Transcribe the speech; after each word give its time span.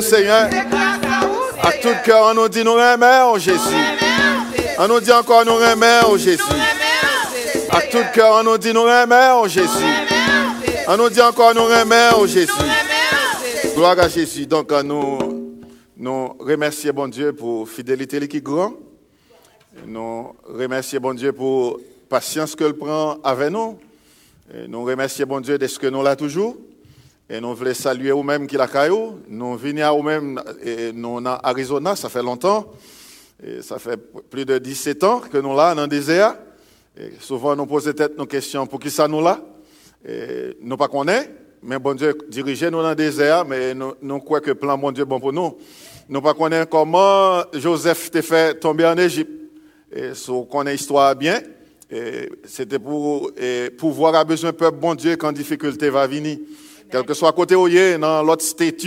Seigneur. 0.00 0.48
À 1.62 1.72
tout 1.72 1.94
cœur, 2.04 2.30
on 2.30 2.34
nous 2.34 2.48
dit 2.48 2.64
nous 2.64 2.74
remercions 2.74 3.38
Jésus. 3.38 3.76
On 4.78 4.88
nous 4.88 5.00
dit 5.00 5.12
encore 5.12 5.44
nous 5.44 5.54
remercions 5.54 6.16
Jésus. 6.16 6.42
À 7.70 7.80
tout 7.82 8.04
cœur, 8.14 8.40
on 8.40 8.44
nous 8.44 8.58
dit 8.58 8.72
nous 8.72 8.82
remercions 8.82 9.46
Jésus. 9.46 9.84
On 10.88 10.96
nous 10.96 11.10
dit 11.10 11.20
encore 11.20 11.54
nous 11.54 11.64
remercions 11.64 12.26
Jésus. 12.26 12.52
Gloire 13.74 13.98
à 13.98 14.08
Jésus. 14.08 14.46
Donc, 14.46 14.70
nous, 14.84 15.52
nous 15.96 16.36
remercions 16.38 16.92
bon 16.92 17.08
Dieu 17.08 17.32
pour 17.32 17.68
fidélité 17.68 18.26
qui 18.26 18.38
est 18.38 18.40
grande. 18.40 18.74
Nous 19.86 20.34
remercions 20.44 21.00
bon 21.00 21.14
Dieu 21.14 21.32
pour 21.32 21.78
patience 22.08 22.54
qu'il 22.54 22.72
prend 22.74 23.18
avec 23.22 23.50
nous. 23.50 23.78
Nous 24.68 24.84
remercions 24.84 25.26
bon 25.26 25.40
Dieu 25.40 25.56
de 25.56 25.66
ce 25.66 25.78
que 25.78 25.86
nous 25.86 26.02
l'a 26.02 26.16
toujours. 26.16 26.56
Et 27.30 27.40
nous 27.40 27.54
voulons 27.54 27.74
saluer 27.74 28.10
vous-même 28.10 28.46
qui 28.46 28.56
l'a 28.56 28.66
caillou. 28.66 29.20
Nous 29.28 29.56
venons 29.56 29.82
à 29.82 29.92
vous-même, 29.92 30.40
nous 30.94 31.16
en 31.16 31.24
Arizona, 31.26 31.96
ça 31.96 32.08
fait 32.08 32.22
longtemps. 32.22 32.72
Ça 33.60 33.78
fait 33.78 33.96
plus 33.96 34.44
de 34.44 34.58
17 34.58 35.04
ans 35.04 35.20
que 35.20 35.38
nous 35.38 35.56
là 35.56 35.74
dans 35.74 35.82
le 35.82 35.88
désert. 35.88 36.36
Souvent, 37.20 37.56
nous 37.56 37.66
posons 37.66 37.92
peut-être 37.92 38.18
nos 38.18 38.26
questions 38.26 38.66
pour 38.66 38.78
qui 38.78 38.90
ça 38.90 39.08
nous 39.08 39.22
là? 39.22 39.40
Et 40.06 40.56
nous 40.60 40.76
pas 40.76 40.88
mais 41.64 41.78
bon 41.78 41.94
Dieu 41.94 42.18
dirige 42.28 42.64
nous 42.64 42.82
dans 42.82 42.90
le 42.90 42.94
désert, 42.96 43.44
mais 43.44 43.72
nous, 43.72 43.94
nous 44.02 44.18
croyons 44.18 44.42
que 44.42 44.50
le 44.50 44.56
plan 44.56 44.76
bon 44.76 44.90
Dieu 44.90 45.04
bon 45.04 45.20
pour 45.20 45.32
nous. 45.32 45.56
Nous 46.08 46.20
pas 46.20 46.34
comment 46.68 47.42
Joseph 47.54 48.10
t'a 48.10 48.20
fait 48.20 48.58
tomber 48.58 48.84
en 48.84 48.98
Égypte. 48.98 49.30
Et 49.92 50.14
si 50.14 50.28
on 50.30 50.44
connaît 50.44 50.72
l'histoire 50.72 51.14
bien, 51.14 51.40
c'était 52.44 52.78
pour 52.78 53.30
pouvoir 53.78 54.08
avoir 54.08 54.26
besoin 54.26 54.52
peuple 54.52 54.78
bon 54.78 54.94
Dieu 54.94 55.16
quand 55.16 55.32
difficulté 55.32 55.88
va 55.88 56.06
venir. 56.06 56.38
Quel 56.92 57.04
que 57.04 57.14
soit 57.14 57.32
côté 57.32 57.54
où 57.54 57.66
il 57.68 57.98
dans 57.98 58.22
l'autre 58.22 58.44
state, 58.44 58.82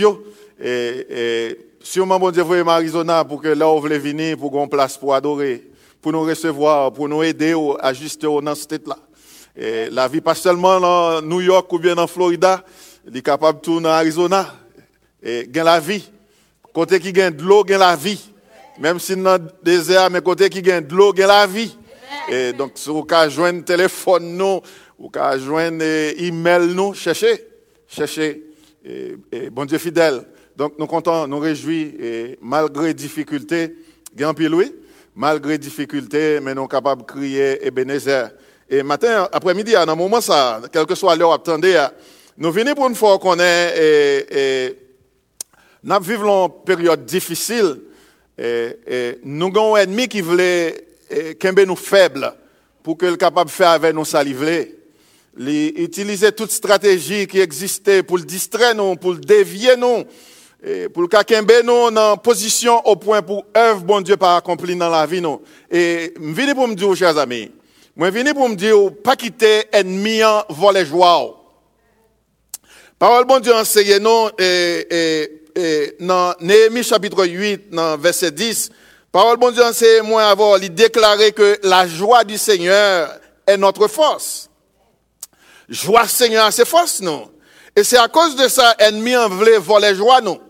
sûrement 1.80 2.20
bon 2.20 2.30
Dieu 2.30 2.44
vous 2.44 2.70
Arizona 2.70 3.24
pour 3.24 3.42
que 3.42 3.48
là 3.48 3.68
où 3.68 3.74
vous 3.74 3.80
voulez 3.80 3.98
venir, 3.98 4.38
pour 4.38 4.52
qu'on 4.52 4.68
place 4.68 4.96
pour 4.96 5.12
adorer, 5.12 5.64
pour 6.00 6.12
nous 6.12 6.22
recevoir, 6.22 6.92
pour 6.92 7.08
nous 7.08 7.24
aider 7.24 7.52
à 7.80 7.88
ajuster 7.88 8.28
dans 8.28 8.54
ce 8.54 8.62
state 8.62 8.86
là. 8.86 8.96
La 9.90 10.06
vie 10.06 10.20
pas 10.20 10.36
seulement 10.36 10.78
dans 10.78 11.20
New 11.20 11.40
York 11.40 11.72
ou 11.72 11.80
bien 11.80 11.96
dans 11.96 12.06
Florida, 12.06 12.64
il 13.08 13.16
est 13.16 13.22
capable 13.22 13.58
de 13.58 13.64
tourner 13.64 13.88
en 13.88 13.90
Arizona. 13.90 14.54
Et 15.20 15.48
gagne 15.48 15.64
la 15.64 15.80
vie. 15.80 16.08
Côté 16.72 17.00
qui 17.00 17.12
gagne 17.12 17.34
de 17.34 17.42
l'eau, 17.42 17.64
gagne 17.64 17.80
la 17.80 17.96
vie. 17.96 18.22
Même 18.78 19.00
si 19.00 19.16
dans 19.16 19.34
le 19.34 19.48
désert, 19.64 20.10
mais 20.12 20.20
côté 20.20 20.48
qui 20.48 20.62
gagne 20.62 20.86
de 20.86 20.94
l'eau, 20.94 21.12
gagne 21.12 21.26
la 21.26 21.44
vie. 21.44 21.76
Donc, 22.56 22.70
si 22.76 22.88
vous 22.88 23.02
pouvez 23.02 23.30
joindre 23.30 23.64
téléphone 23.64 24.36
nous, 24.36 24.60
vous 24.96 25.10
pouvez 25.10 25.40
joindre 25.40 25.82
email 25.82 26.68
nous, 26.72 26.94
cherchez, 26.94 27.44
cherchez. 27.88 28.44
Et, 28.84 29.50
bon 29.50 29.64
Dieu 29.64 29.78
fidèle. 29.78 30.22
Donc, 30.56 30.74
nous 30.78 30.86
comptons, 30.86 31.26
nous 31.26 31.38
réjouis, 31.38 31.94
et 32.00 32.38
malgré 32.40 32.94
difficultés, 32.94 33.76
gagne 34.14 34.34
oui, 34.54 34.74
malgré 35.14 35.58
difficultés, 35.58 36.40
mais 36.40 36.54
nous 36.54 36.62
sommes 36.62 36.68
capables 36.68 37.02
de 37.02 37.06
crier 37.06 37.66
Ebenezer. 37.66 38.30
Et 38.68 38.82
matin, 38.82 39.28
après-midi, 39.32 39.74
à 39.74 39.82
un 39.82 39.94
moment, 39.94 40.20
ça, 40.20 40.62
que 40.72 40.94
soit 40.94 41.14
l'heure, 41.14 41.34
attendez, 41.34 41.86
nous 42.38 42.50
venons 42.50 42.74
pour 42.74 42.88
une 42.88 42.94
fois 42.94 43.18
qu'on 43.18 43.38
est, 43.38 43.74
et, 43.76 44.38
et 44.38 44.78
nous 45.82 46.00
vivons 46.00 46.46
une 46.46 46.64
période 46.64 47.04
difficile, 47.04 47.80
et, 48.38 48.76
et 48.86 49.18
nous 49.24 49.48
avons 49.48 49.74
un 49.74 49.80
ennemi 49.80 50.08
qui 50.08 50.20
voulait 50.20 50.86
kembe 51.38 51.60
nous 51.60 51.76
faibles 51.76 52.32
pour 52.82 52.96
que 52.96 53.06
le 53.06 53.16
capable 53.16 53.50
de 53.50 53.54
faire 53.54 53.70
avec 53.70 53.94
nous 53.94 54.04
Utiliser 55.38 56.32
toute 56.32 56.50
stratégie 56.50 57.26
qui 57.26 57.40
existait 57.40 58.02
pour 58.02 58.16
le 58.16 58.24
distraire 58.24 58.74
nous, 58.74 58.96
pour 58.96 59.12
le 59.12 59.18
dévier 59.18 59.76
nous, 59.76 60.04
et 60.64 60.88
pour 60.88 61.02
le 61.02 61.08
kembe 61.08 61.52
nous 61.62 61.94
en 61.96 62.16
position 62.16 62.84
au 62.86 62.96
point 62.96 63.20
pour 63.20 63.44
œuvre 63.54 63.82
bon 63.82 64.00
Dieu 64.00 64.16
pas 64.16 64.36
accompli 64.36 64.74
dans 64.74 64.88
la 64.88 65.04
vie 65.04 65.20
nous. 65.20 65.42
Et 65.70 66.14
viens 66.18 66.54
pour 66.54 66.66
me 66.66 66.74
dire, 66.74 66.94
chers 66.96 67.18
amis, 67.18 67.50
je 67.98 68.06
viens 68.06 68.32
pour 68.32 68.48
me 68.48 68.54
dire, 68.54 68.76
pas 69.04 69.14
quitter 69.14 69.64
ennemi 69.72 70.24
en 70.24 70.44
voler 70.48 70.86
joie. 70.86 71.42
Parole 72.98 73.26
bon 73.26 73.40
Dieu 73.40 73.54
enseigne 73.54 73.98
nous, 73.98 74.30
et, 74.38 74.86
et, 74.90 75.42
et, 75.54 75.96
dans 76.00 76.34
Néhémie 76.40 76.82
chapitre 76.82 77.26
8, 77.26 77.70
dans 77.70 77.98
verset 77.98 78.30
10, 78.30 78.70
Parole 79.12 79.36
bon 79.36 79.50
Dieu, 79.50 79.62
c'est 79.72 80.00
moi 80.00 80.24
avoir 80.24 80.58
lui 80.58 80.70
déclarer 80.70 81.32
que 81.32 81.58
la 81.62 81.86
joie 81.86 82.24
du 82.24 82.38
Seigneur 82.38 83.18
est 83.46 83.56
notre 83.56 83.86
force. 83.86 84.48
Joie 85.68 86.06
Seigneur, 86.06 86.52
c'est 86.52 86.66
force, 86.66 87.00
non? 87.00 87.30
Et 87.74 87.84
c'est 87.84 87.98
à 87.98 88.08
cause 88.08 88.36
de 88.36 88.48
ça, 88.48 88.74
ennemi 88.78 89.16
en 89.16 89.28
voulait 89.28 89.58
voler 89.58 89.94
joie, 89.94 90.20
non? 90.20 90.40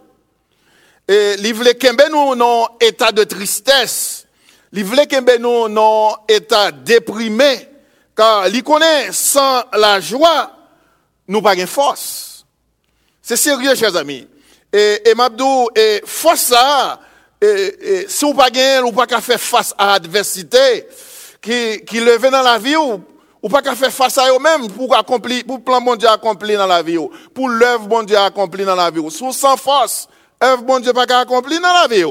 Et 1.09 1.34
il 1.38 1.54
voulait 1.54 1.78
nous 2.10 2.34
dans 2.37 2.69
état 2.81 3.12
de 3.12 3.25
tristesse. 3.25 4.27
Il 4.72 4.84
voulait 4.84 5.09
nous 5.38 5.69
dans 5.69 6.16
état 6.28 6.71
déprimé. 6.71 7.69
Car 8.16 8.49
il 8.49 8.62
connaît 8.62 9.12
sans 9.12 9.65
la 9.72 10.00
joie, 10.00 10.53
nous 11.28 11.43
pas 11.43 11.54
de 11.54 11.66
force. 11.66 12.44
C'est 13.22 13.37
sérieux, 13.37 13.75
chers 13.75 13.97
amis. 13.97 14.27
Et, 14.72 15.10
et 15.10 15.15
Mabdou, 15.15 15.69
et 15.75 16.03
force 16.04 16.41
ça, 16.41 17.00
et, 17.41 18.06
si 18.09 18.25
vous 18.25 18.34
pas 18.34 18.50
gagné, 18.50 18.81
ou 18.81 18.93
pas 18.93 19.06
qu'à 19.06 19.21
faire 19.21 19.41
face 19.41 19.75
à 19.77 19.93
l'adversité 19.93 20.87
qui, 21.41 21.84
qui 21.84 22.00
levait 22.00 22.31
dans 22.31 22.43
la 22.43 22.59
vie, 22.59 22.77
ou, 22.77 23.03
ou 23.42 23.48
pas 23.48 23.62
qu'à 23.62 23.74
faire 23.74 23.92
face 23.92 24.19
à 24.19 24.28
eux-mêmes 24.32 24.70
pour 24.70 24.97
accomplir, 24.97 25.44
pour 25.44 25.58
le 25.58 25.62
plan 25.62 25.80
bon 25.80 25.97
Dieu 25.97 26.08
accompli 26.08 26.54
dans 26.54 26.66
la 26.66 26.82
vie, 26.82 26.98
pour 27.34 27.48
l'œuvre 27.48 27.86
bon 27.86 28.02
Dieu 28.02 28.16
accompli 28.16 28.64
dans 28.64 28.74
la 28.74 28.91
vie. 28.91 29.00
Sous 29.10 29.32
sans 29.32 29.56
force, 29.56 30.08
œuvre 30.42 30.62
bon 30.62 30.80
Dieu 30.80 30.92
pas 30.92 31.06
qu'à 31.06 31.20
accomplir 31.20 31.60
dans 31.60 31.72
la 31.72 31.86
vie. 31.86 32.04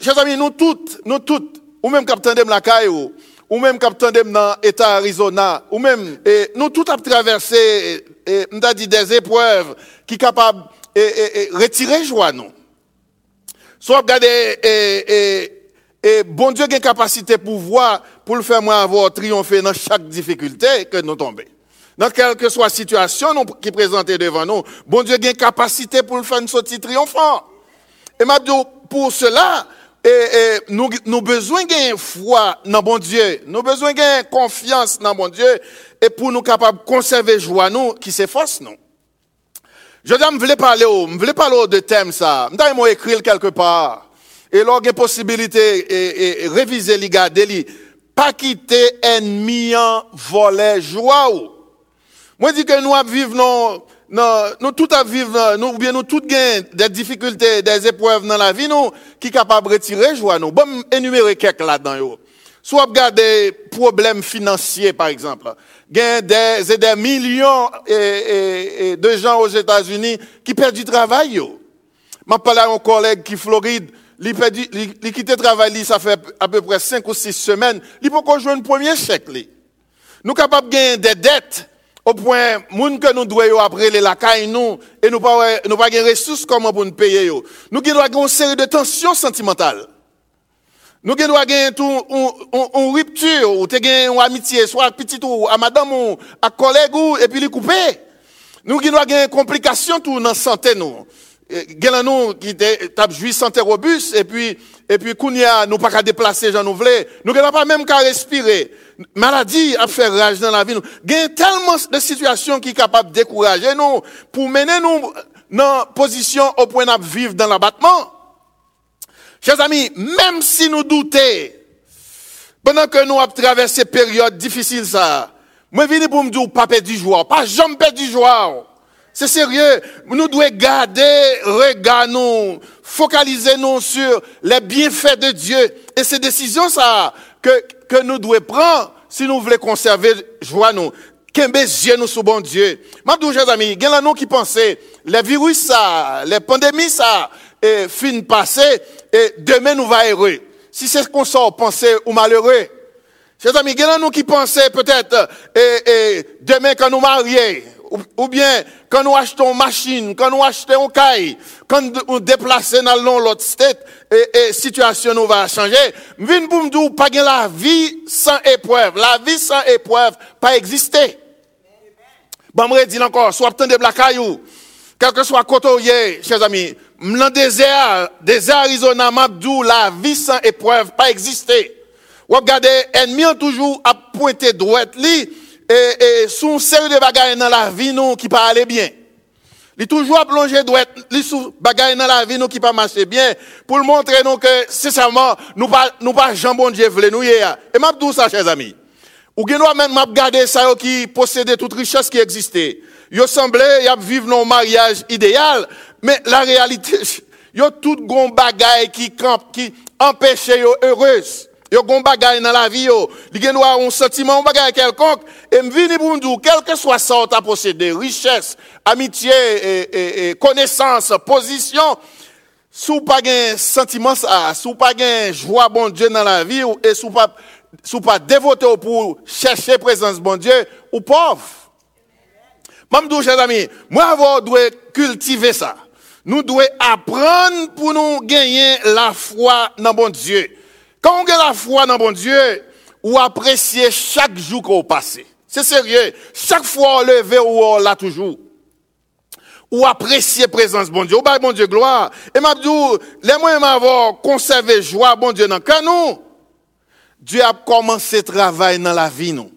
Chers 0.00 0.18
amis, 0.18 0.36
nous 0.36 0.50
toutes, 0.50 1.00
nous 1.04 1.18
toutes, 1.18 1.60
ou 1.82 1.90
même 1.90 2.06
capitaine 2.06 2.44
de 2.44 2.48
la 2.48 2.60
caille, 2.60 2.88
ou 2.88 3.58
même 3.58 3.78
capitaine 3.78 4.32
dans 4.32 4.56
l'État 4.62 4.96
Arizona, 4.96 5.64
ou 5.70 5.78
même, 5.78 6.18
et 6.24 6.50
nous 6.54 6.70
toutes 6.70 6.88
avons 6.88 7.02
traversé, 7.02 8.04
et, 8.26 8.46
dit 8.74 8.88
des 8.88 9.12
épreuves 9.12 9.74
qui 10.06 10.16
capables 10.16 10.64
de 10.94 11.62
retirer 11.62 12.04
joie, 12.04 12.32
nous. 12.32 12.50
Soit 13.78 13.98
regarder, 13.98 14.56
et, 14.62 15.04
et, 15.42 15.53
bon 16.26 16.52
Dieu 16.52 16.66
a 16.70 16.74
une 16.74 16.80
capacité 16.80 17.38
pour 17.38 17.58
voir, 17.58 18.02
pour 18.24 18.36
le 18.36 18.42
faire 18.42 18.60
moi 18.60 18.80
avoir 18.80 19.12
triomphé 19.12 19.62
dans 19.62 19.72
chaque 19.72 20.06
difficulté 20.08 20.84
que 20.90 21.00
nous 21.00 21.16
tombons. 21.16 21.42
Dans 21.96 22.10
quelle 22.10 22.34
que 22.36 22.48
soit 22.48 22.64
la 22.64 22.70
situation 22.70 23.44
qui 23.60 23.70
présente 23.70 24.08
devant 24.08 24.44
nous, 24.44 24.62
bon 24.86 25.02
Dieu 25.02 25.14
a 25.14 25.26
une 25.26 25.32
capacité 25.34 26.02
pour 26.02 26.16
le 26.16 26.22
faire 26.22 26.38
une 26.38 26.48
sortie 26.48 26.80
triomphant. 26.80 27.44
Et 28.20 28.24
pour 28.90 29.12
cela, 29.12 29.66
et, 30.04 30.60
nous, 30.68 30.90
nous 31.06 31.22
besoin 31.22 31.64
d'une 31.64 31.96
foi 31.96 32.58
dans 32.66 32.82
bon 32.82 32.98
Dieu, 32.98 33.40
nous 33.46 33.62
besoin 33.62 33.94
d'une 33.94 34.24
confiance 34.30 34.98
dans 34.98 35.14
bon 35.14 35.28
Dieu, 35.28 35.58
et 36.00 36.10
pour 36.10 36.30
nous 36.30 36.42
capables 36.42 36.78
de 36.78 36.84
conserver 36.84 37.40
joie 37.40 37.70
nous, 37.70 37.94
qui 37.94 38.12
s'efforce 38.12 38.60
nous. 38.60 38.76
Je 40.04 40.14
dis, 40.14 40.22
je 40.22 40.38
voulais 40.38 40.56
parler, 40.56 40.82
je 40.82 41.16
voulais 41.16 41.32
parler 41.32 41.66
de 41.66 41.78
thème 41.78 42.12
ça. 42.12 42.50
Je 42.52 42.74
voulais 42.74 42.92
écrire 42.92 43.22
quelque 43.22 43.46
part. 43.46 44.10
Et 44.54 44.62
là, 44.62 44.78
il 44.80 44.86
y 44.86 44.88
a 44.88 44.92
possibilité, 44.92 46.44
et, 46.44 46.46
réviser 46.46 46.96
les 46.96 47.10
gars, 47.10 47.28
pas 48.14 48.32
quitter 48.32 48.92
ennemi 49.02 49.74
en 49.74 50.04
voler 50.12 50.80
joie. 50.80 51.28
Moi, 52.38 52.50
je 52.50 52.54
dis 52.54 52.64
que 52.64 52.80
nous 52.80 52.92
vivons, 53.10 53.82
non, 54.08 54.44
nous 54.60 54.70
tous 54.70 54.88
vivre, 55.06 55.56
nous, 55.56 55.76
bien 55.76 55.90
nous 55.90 56.04
gagnons 56.04 56.66
des 56.72 56.88
difficultés, 56.88 57.62
des 57.62 57.88
épreuves 57.88 58.24
dans 58.28 58.36
la 58.36 58.52
vie, 58.52 58.68
nous, 58.68 58.92
qui 59.18 59.32
capable 59.32 59.66
de 59.66 59.72
retirer 59.72 60.14
joie, 60.14 60.38
nous. 60.38 60.52
Bon, 60.52 60.84
énumérer 60.92 61.34
quelques 61.34 61.60
là-dedans, 61.60 62.16
Soit 62.62 62.84
regarder 62.84 63.50
problèmes 63.72 64.22
financiers, 64.22 64.92
par 64.92 65.08
exemple. 65.08 65.52
Il 65.90 65.98
y 65.98 66.00
a 66.00 66.20
des, 66.20 66.76
des 66.78 66.94
millions 66.96 67.70
de 67.88 69.16
gens 69.16 69.40
aux 69.40 69.48
États-Unis 69.48 70.16
qui 70.44 70.54
perdent 70.54 70.76
du 70.76 70.84
travail. 70.84 71.34
Je 71.34 72.36
parlé 72.38 72.60
à 72.60 72.70
un 72.70 72.78
collègue 72.78 73.24
qui 73.24 73.36
Floride, 73.36 73.90
il 74.20 74.28
a 74.28 75.10
quitté 75.10 75.32
le 75.32 75.36
travail, 75.36 75.84
ça 75.84 75.98
fait 75.98 76.20
à 76.38 76.48
peu 76.48 76.62
près 76.62 76.78
5 76.78 77.06
ou 77.06 77.14
6 77.14 77.32
semaines. 77.32 77.80
Il 78.02 78.10
peut 78.10 78.18
jouer 78.38 78.52
un 78.52 78.60
premier 78.60 78.96
chèque. 78.96 79.28
Nous 79.28 80.30
sommes 80.30 80.34
capables 80.34 80.68
de 80.68 80.74
gagner 80.74 80.96
des 80.96 81.14
dettes 81.14 81.68
au 82.04 82.12
point, 82.12 82.62
moun 82.70 82.98
que 82.98 83.12
nous 83.14 83.24
devons 83.24 83.58
après 83.58 83.88
les 83.88 84.00
lacailles 84.00 84.46
nous, 84.46 84.78
et 85.02 85.08
nous 85.08 85.20
pas, 85.20 85.58
nous 85.66 85.76
pas 85.76 85.88
de 85.88 85.98
ressources 86.00 86.44
comment 86.44 86.72
pour 86.72 86.84
nous 86.84 86.92
payer 86.92 87.30
Nous 87.70 87.80
avons 87.98 88.22
une 88.22 88.28
série 88.28 88.56
de 88.56 88.64
tensions 88.66 89.14
sentimentales. 89.14 89.86
Nous 91.02 91.14
devons 91.14 91.34
gagner 91.44 91.70
une 91.78 92.94
rupture, 92.94 93.58
ou 93.58 93.66
une 93.66 94.20
amitié, 94.20 94.66
soit 94.66 94.90
petit 94.90 95.18
ou 95.22 95.48
à 95.48 95.56
madame 95.56 95.92
ou 95.92 96.18
à 96.42 96.50
collègue 96.50 96.94
ou, 96.94 97.16
et 97.16 97.28
puis 97.28 97.40
les 97.40 97.48
couper. 97.48 98.00
Nous 98.64 98.80
devons 98.80 99.04
gagner 99.04 99.24
une 99.24 99.28
complication 99.28 99.98
tout 99.98 100.20
dans 100.20 100.34
santé 100.34 100.74
nous. 100.74 101.06
Gagner 101.50 102.02
nous 102.02 102.34
qui 102.34 102.56
t'a 102.56 103.08
joué 103.10 103.32
santé 103.32 103.60
robuste, 103.60 104.16
et 104.16 104.24
puis, 104.24 104.58
et 104.88 104.98
puis, 104.98 105.14
kounia, 105.14 105.66
nous 105.66 105.76
pas 105.76 105.90
qu'à 105.90 106.02
déplacer, 106.02 106.50
j'en 106.50 106.64
nous 106.64 106.74
voulons. 106.74 106.90
Nous 107.24 107.32
n'avons 107.34 107.52
pas 107.52 107.64
même 107.66 107.84
qu'à 107.84 107.98
respirer. 107.98 108.72
Maladie 109.14 109.76
à 109.76 109.86
faire 109.86 110.12
rage 110.12 110.40
dans 110.40 110.50
la 110.50 110.64
vie. 110.64 110.74
Nous 110.74 110.80
avons 110.80 111.34
tellement 111.34 111.76
de 111.90 112.00
situations 112.00 112.60
qui 112.60 112.70
sont 112.70 112.74
capables 112.74 113.10
de 113.10 113.14
décourager 113.14 113.74
nous, 113.74 114.00
pour 114.32 114.48
mener 114.48 114.80
nous, 114.80 115.12
dans 115.50 115.86
position 115.94 116.50
au 116.56 116.66
point 116.66 116.86
de 116.86 117.04
vivre 117.04 117.34
dans 117.34 117.46
l'abattement. 117.46 118.10
Chers 119.40 119.60
amis, 119.60 119.90
même 119.94 120.40
si 120.40 120.70
nous 120.70 120.82
doutons, 120.82 121.18
pendant 122.64 122.86
que 122.86 123.04
nous 123.04 123.20
avons 123.20 123.32
traversé 123.32 123.84
période 123.84 124.38
difficile 124.38 124.86
ça, 124.86 125.30
moi 125.70 125.86
je 125.86 126.08
pour 126.08 126.24
me 126.24 126.30
dire 126.30 126.50
pas 126.50 126.66
perdre 126.66 126.86
du 126.86 126.96
joie, 126.96 127.28
pas 127.28 127.44
jamais 127.44 127.76
perdre 127.76 127.98
du 127.98 128.06
joie. 128.06 128.66
C'est 129.14 129.28
sérieux. 129.28 129.80
Nous 130.06 130.26
devons 130.26 130.48
garder, 130.50 131.40
regarder 131.44 132.12
nous, 132.12 132.58
focaliser 132.82 133.56
nous 133.56 133.80
sur 133.80 134.20
les 134.42 134.60
bienfaits 134.60 135.20
de 135.20 135.30
Dieu. 135.30 135.72
Et 135.96 136.02
ces 136.02 136.18
décisions 136.18 136.68
ça, 136.68 137.14
que, 137.40 138.02
nous 138.02 138.18
devons 138.18 138.40
prendre 138.40 138.92
si 139.08 139.28
nous 139.28 139.40
voulons 139.40 139.56
conserver 139.58 140.14
joie 140.42 140.72
nous. 140.72 140.90
Qu'un 141.32 141.48
Dieu 141.48 141.96
nous 141.96 142.08
sous 142.08 142.24
bon 142.24 142.40
Dieu. 142.40 142.80
Maintenant, 143.04 143.32
chers 143.32 143.48
amis, 143.48 143.72
il 143.72 143.82
y 143.82 143.86
a 143.86 144.00
nous 144.00 144.14
qui 144.14 144.26
les 145.04 145.22
virus 145.22 145.66
ça, 145.66 146.24
les 146.26 146.40
pandémies 146.40 146.90
ça, 146.90 147.30
et 147.62 147.86
fin 147.88 148.20
passé, 148.20 148.80
et 149.12 149.34
demain 149.38 149.74
nous 149.74 149.86
va 149.86 150.10
heureux. 150.10 150.38
Si 150.72 150.88
c'est 150.88 151.04
ce 151.04 151.08
qu'on 151.08 151.24
sort, 151.24 151.54
penser 151.54 151.94
ou 152.04 152.12
malheureux. 152.12 152.66
Chers 153.40 153.56
amis, 153.56 153.72
il 153.72 153.80
y 153.80 153.82
a 153.82 153.98
nous 153.98 154.10
qui 154.10 154.24
peut-être, 154.24 155.28
et, 155.54 155.90
et 155.90 156.26
demain 156.40 156.74
quand 156.74 156.90
nous 156.90 157.00
marions, 157.00 157.62
ou, 158.16 158.28
bien 158.28 158.64
quand 158.88 159.02
nous 159.02 159.14
achetons 159.14 159.52
une 159.52 159.58
machine, 159.58 160.14
quand 160.16 160.30
nous 160.30 160.42
achetons 160.42 160.86
un 160.86 160.90
caille, 160.90 161.36
quand 161.68 161.82
nous 162.08 162.20
déplaçons 162.20 162.82
dans 162.82 162.96
l'autre 162.96 163.42
state, 163.42 163.84
et, 164.10 164.38
et 164.48 164.52
situation 164.52 165.14
nous 165.14 165.26
va 165.26 165.48
changer. 165.48 165.76
Vin 166.18 166.46
pour 166.46 166.64
nous 166.64 166.90
pas 166.90 167.08
la 167.12 167.48
vie 167.48 168.00
sans 168.06 168.38
épreuve. 168.44 168.96
La 168.96 169.18
vie 169.24 169.38
sans 169.38 169.62
épreuve 169.62 170.14
pas 170.40 170.56
exister. 170.56 171.18
Bon, 172.54 172.68
me 172.68 172.84
dit 172.84 173.02
encore, 173.02 173.34
soit 173.34 173.50
de 173.66 173.82
la 173.82 173.92
caillou, 173.92 174.40
quel 174.98 175.12
que 175.12 175.24
soit 175.24 175.42
côté, 175.42 176.22
chers 176.22 176.42
amis, 176.42 176.74
dans 177.00 177.26
le 177.26 177.30
désert, 177.30 178.08
désert 178.20 178.58
Arizona, 178.58 179.10
Mabdou, 179.10 179.62
la 179.64 179.90
vie 179.90 180.14
sans 180.14 180.38
épreuve 180.38 180.92
pas 180.92 181.10
exister. 181.10 181.74
Ou 182.28 182.36
regardez, 182.36 182.84
ennemi 182.92 183.24
toujours 183.38 183.80
à 183.84 183.92
pointer 183.94 184.52
droite, 184.52 184.94
li, 184.96 185.28
et, 185.68 186.24
et 186.24 186.28
sous 186.28 186.60
série 186.60 186.88
de 186.88 186.98
bagages 186.98 187.36
dans 187.36 187.48
la 187.48 187.70
vie 187.70 187.92
nous 187.92 188.16
qui 188.16 188.28
pas 188.28 188.46
aller 188.46 188.66
bien. 188.66 188.88
Il 189.76 189.88
toujours 189.88 190.20
à 190.20 190.24
plonger 190.24 190.62
droite, 190.62 190.88
li 191.10 191.22
sous 191.22 191.52
dans 191.60 192.06
la 192.06 192.24
vie 192.24 192.38
nous 192.38 192.46
qui 192.46 192.60
pas 192.60 192.72
marcher 192.72 193.06
bien 193.06 193.34
pour 193.66 193.78
montrer 193.78 194.22
nous 194.24 194.36
que 194.36 194.48
sincèrement 194.68 195.34
nous 195.56 195.66
pas 195.66 195.90
nous 196.00 196.12
pas 196.12 196.34
Jean 196.34 196.54
bon 196.54 196.70
Dieu 196.70 196.88
voulait 196.88 197.10
nous 197.10 197.22
hier. 197.22 197.56
Et 197.74 197.78
m'a 197.78 197.92
dit 197.92 198.12
ça 198.12 198.28
chers 198.28 198.46
amis. 198.46 198.74
Ou 199.36 199.44
gen 199.48 199.60
même 199.76 199.92
m'a 199.92 200.04
regarder 200.04 200.46
ça 200.46 200.72
qui 200.78 201.08
possédait 201.08 201.56
toute 201.56 201.74
richesse 201.74 202.08
qui 202.08 202.18
existait. 202.18 202.80
Yo 203.10 203.26
semblait 203.26 203.84
y 203.84 203.88
a 203.88 203.96
vivre 203.96 204.32
un 204.32 204.44
mariage 204.44 205.04
idéal, 205.08 205.68
mais 206.00 206.20
la 206.24 206.40
réalité 206.40 206.98
yo 207.54 207.70
tout 207.70 207.96
gon 207.96 208.28
bagaille 208.28 208.90
qui 208.92 209.12
qui 209.52 209.74
empêchait 209.98 210.62
heureuse. 210.82 211.48
Yo 211.74 211.82
gon 211.82 212.02
bagay 212.02 212.40
dans 212.40 212.52
la 212.52 212.68
vie 212.68 212.84
yo, 212.86 213.10
li 213.32 213.40
gen 213.42 213.56
un 213.56 213.90
sentiment, 213.90 214.38
un 214.38 214.42
bagay 214.42 214.70
quelconque, 214.72 215.22
et 215.50 215.60
m'vini 215.60 215.98
pour 215.98 216.16
nous 216.16 216.36
quel 216.36 216.62
que 216.62 216.76
soit 216.76 217.00
ça 217.00 217.16
ta 217.28 217.42
possédé, 217.42 217.90
richesse, 217.90 218.56
amitié, 218.84 219.32
et, 219.32 220.28
et, 220.28 220.34
connaissance, 220.36 221.12
position, 221.26 221.98
sous 222.70 223.00
pas 223.00 223.18
un 223.26 223.56
sentiment 223.56 224.14
ça, 224.14 224.54
sous 224.54 224.76
pas 224.76 224.92
un 224.96 225.32
joie 225.32 225.68
bon 225.68 225.88
Dieu 225.88 226.08
dans 226.10 226.22
la 226.22 226.44
vie, 226.44 226.62
et 226.84 226.94
sous 226.94 227.10
pas, 227.10 227.34
sous 227.82 228.00
pas 228.00 228.20
dévoté 228.20 228.66
pour 228.80 229.18
chercher 229.26 229.76
présence 229.76 230.20
bon 230.20 230.36
Dieu, 230.36 230.66
ou 230.92 231.00
pauvre. 231.00 231.42
Mamdou, 232.88 233.20
chers 233.20 233.40
amis, 233.40 233.66
moi, 233.90 234.04
avoir 234.04 234.42
doit 234.42 234.70
cultiver 234.92 235.52
ça. 235.52 235.74
Nous 236.24 236.44
devons 236.44 236.60
apprendre 236.78 237.70
pour 237.74 237.92
nous 237.92 238.20
gagner 238.20 238.76
la 238.84 239.12
foi 239.12 239.70
dans 239.76 239.92
bon 239.92 240.08
Dieu. 240.10 240.48
Quand 241.04 241.22
on 241.22 241.24
a 241.24 241.48
la 241.48 241.52
foi 241.52 241.84
dans 241.84 241.98
bon 241.98 242.12
Dieu, 242.12 242.64
ou 243.02 243.18
apprécier 243.18 243.90
chaque 243.90 244.38
jour 244.38 244.62
qu'on 244.62 244.82
passe. 244.82 245.18
C'est 245.46 245.62
sérieux. 245.62 246.14
Chaque 246.32 246.64
fois 246.64 247.00
on 247.00 247.02
levé 247.02 247.38
ou 247.38 247.62
on 247.62 247.76
l'a 247.76 247.94
toujours. 247.94 248.38
Ou 249.70 249.84
apprécier 249.84 250.48
présence 250.48 250.88
bon 250.88 251.04
Dieu. 251.04 251.18
Ou 251.18 251.20
bah 251.20 251.38
bon 251.38 251.52
Dieu 251.52 251.66
gloire. 251.66 252.10
Et 252.34 252.40
m'a 252.40 252.54
dit, 252.54 252.68
les 253.22 253.36
moyens 253.36 253.60
m'avoir 253.60 254.18
conservé 254.22 254.80
joie 254.80 255.14
bon 255.14 255.32
Dieu 255.32 255.46
dans 255.46 255.60
nous. 255.82 256.22
Dieu 257.20 257.44
a 257.44 257.52
commencé 257.52 258.22
travail 258.22 258.78
dans 258.78 258.94
la 258.94 259.10
vie 259.10 259.34
nous. 259.34 259.52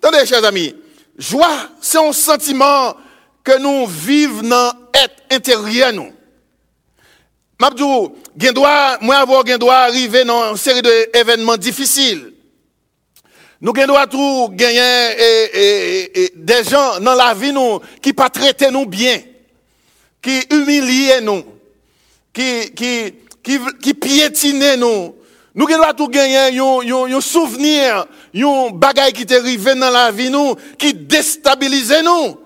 Attendez, 0.00 0.24
chers 0.24 0.44
amis. 0.44 0.72
Joie, 1.18 1.68
c'est 1.80 1.98
un 1.98 2.12
sentiment 2.12 2.94
que 3.42 3.58
nous 3.58 3.88
vivons 3.88 4.42
dans 4.42 4.72
être 4.94 5.16
intérieur 5.32 5.92
nous. 5.92 6.12
Mabdou, 7.58 8.14
moi 9.00 9.16
avoir 9.16 9.46
gen 9.46 9.56
doit 9.56 9.76
arriver 9.76 10.24
dans 10.24 10.50
une 10.50 10.56
série 10.58 10.82
d'événements 10.82 11.56
difficiles. 11.56 12.34
Nous 13.62 13.74
gen 13.74 13.86
doit 13.86 14.06
tout 14.06 14.50
gagner 14.50 15.14
des 16.34 16.64
gens 16.64 17.00
dans 17.00 17.14
la 17.14 17.32
vie 17.32 17.54
nous 17.54 17.80
qui 18.02 18.12
pas 18.12 18.28
traiter 18.28 18.70
nous 18.70 18.84
bien, 18.84 19.22
qui 20.20 20.42
humilient 20.50 21.22
nous, 21.22 21.44
qui 22.34 22.72
qui 22.74 23.14
qui 23.42 23.58
qui 24.32 24.52
nous. 24.76 25.14
Nous 25.54 25.66
gen 25.66 25.76
doit 25.78 25.94
tout 25.94 26.08
gagner 26.08 26.60
un 26.60 27.20
souvenir, 27.22 28.06
un 28.34 28.70
bagage 28.70 29.14
qui 29.14 29.24
t'est 29.24 29.38
arrivé 29.38 29.74
dans 29.74 29.88
la 29.88 30.10
vie 30.10 30.28
nous 30.28 30.56
qui 30.78 30.92
déstabilise 30.92 31.94
nous. 32.04 32.36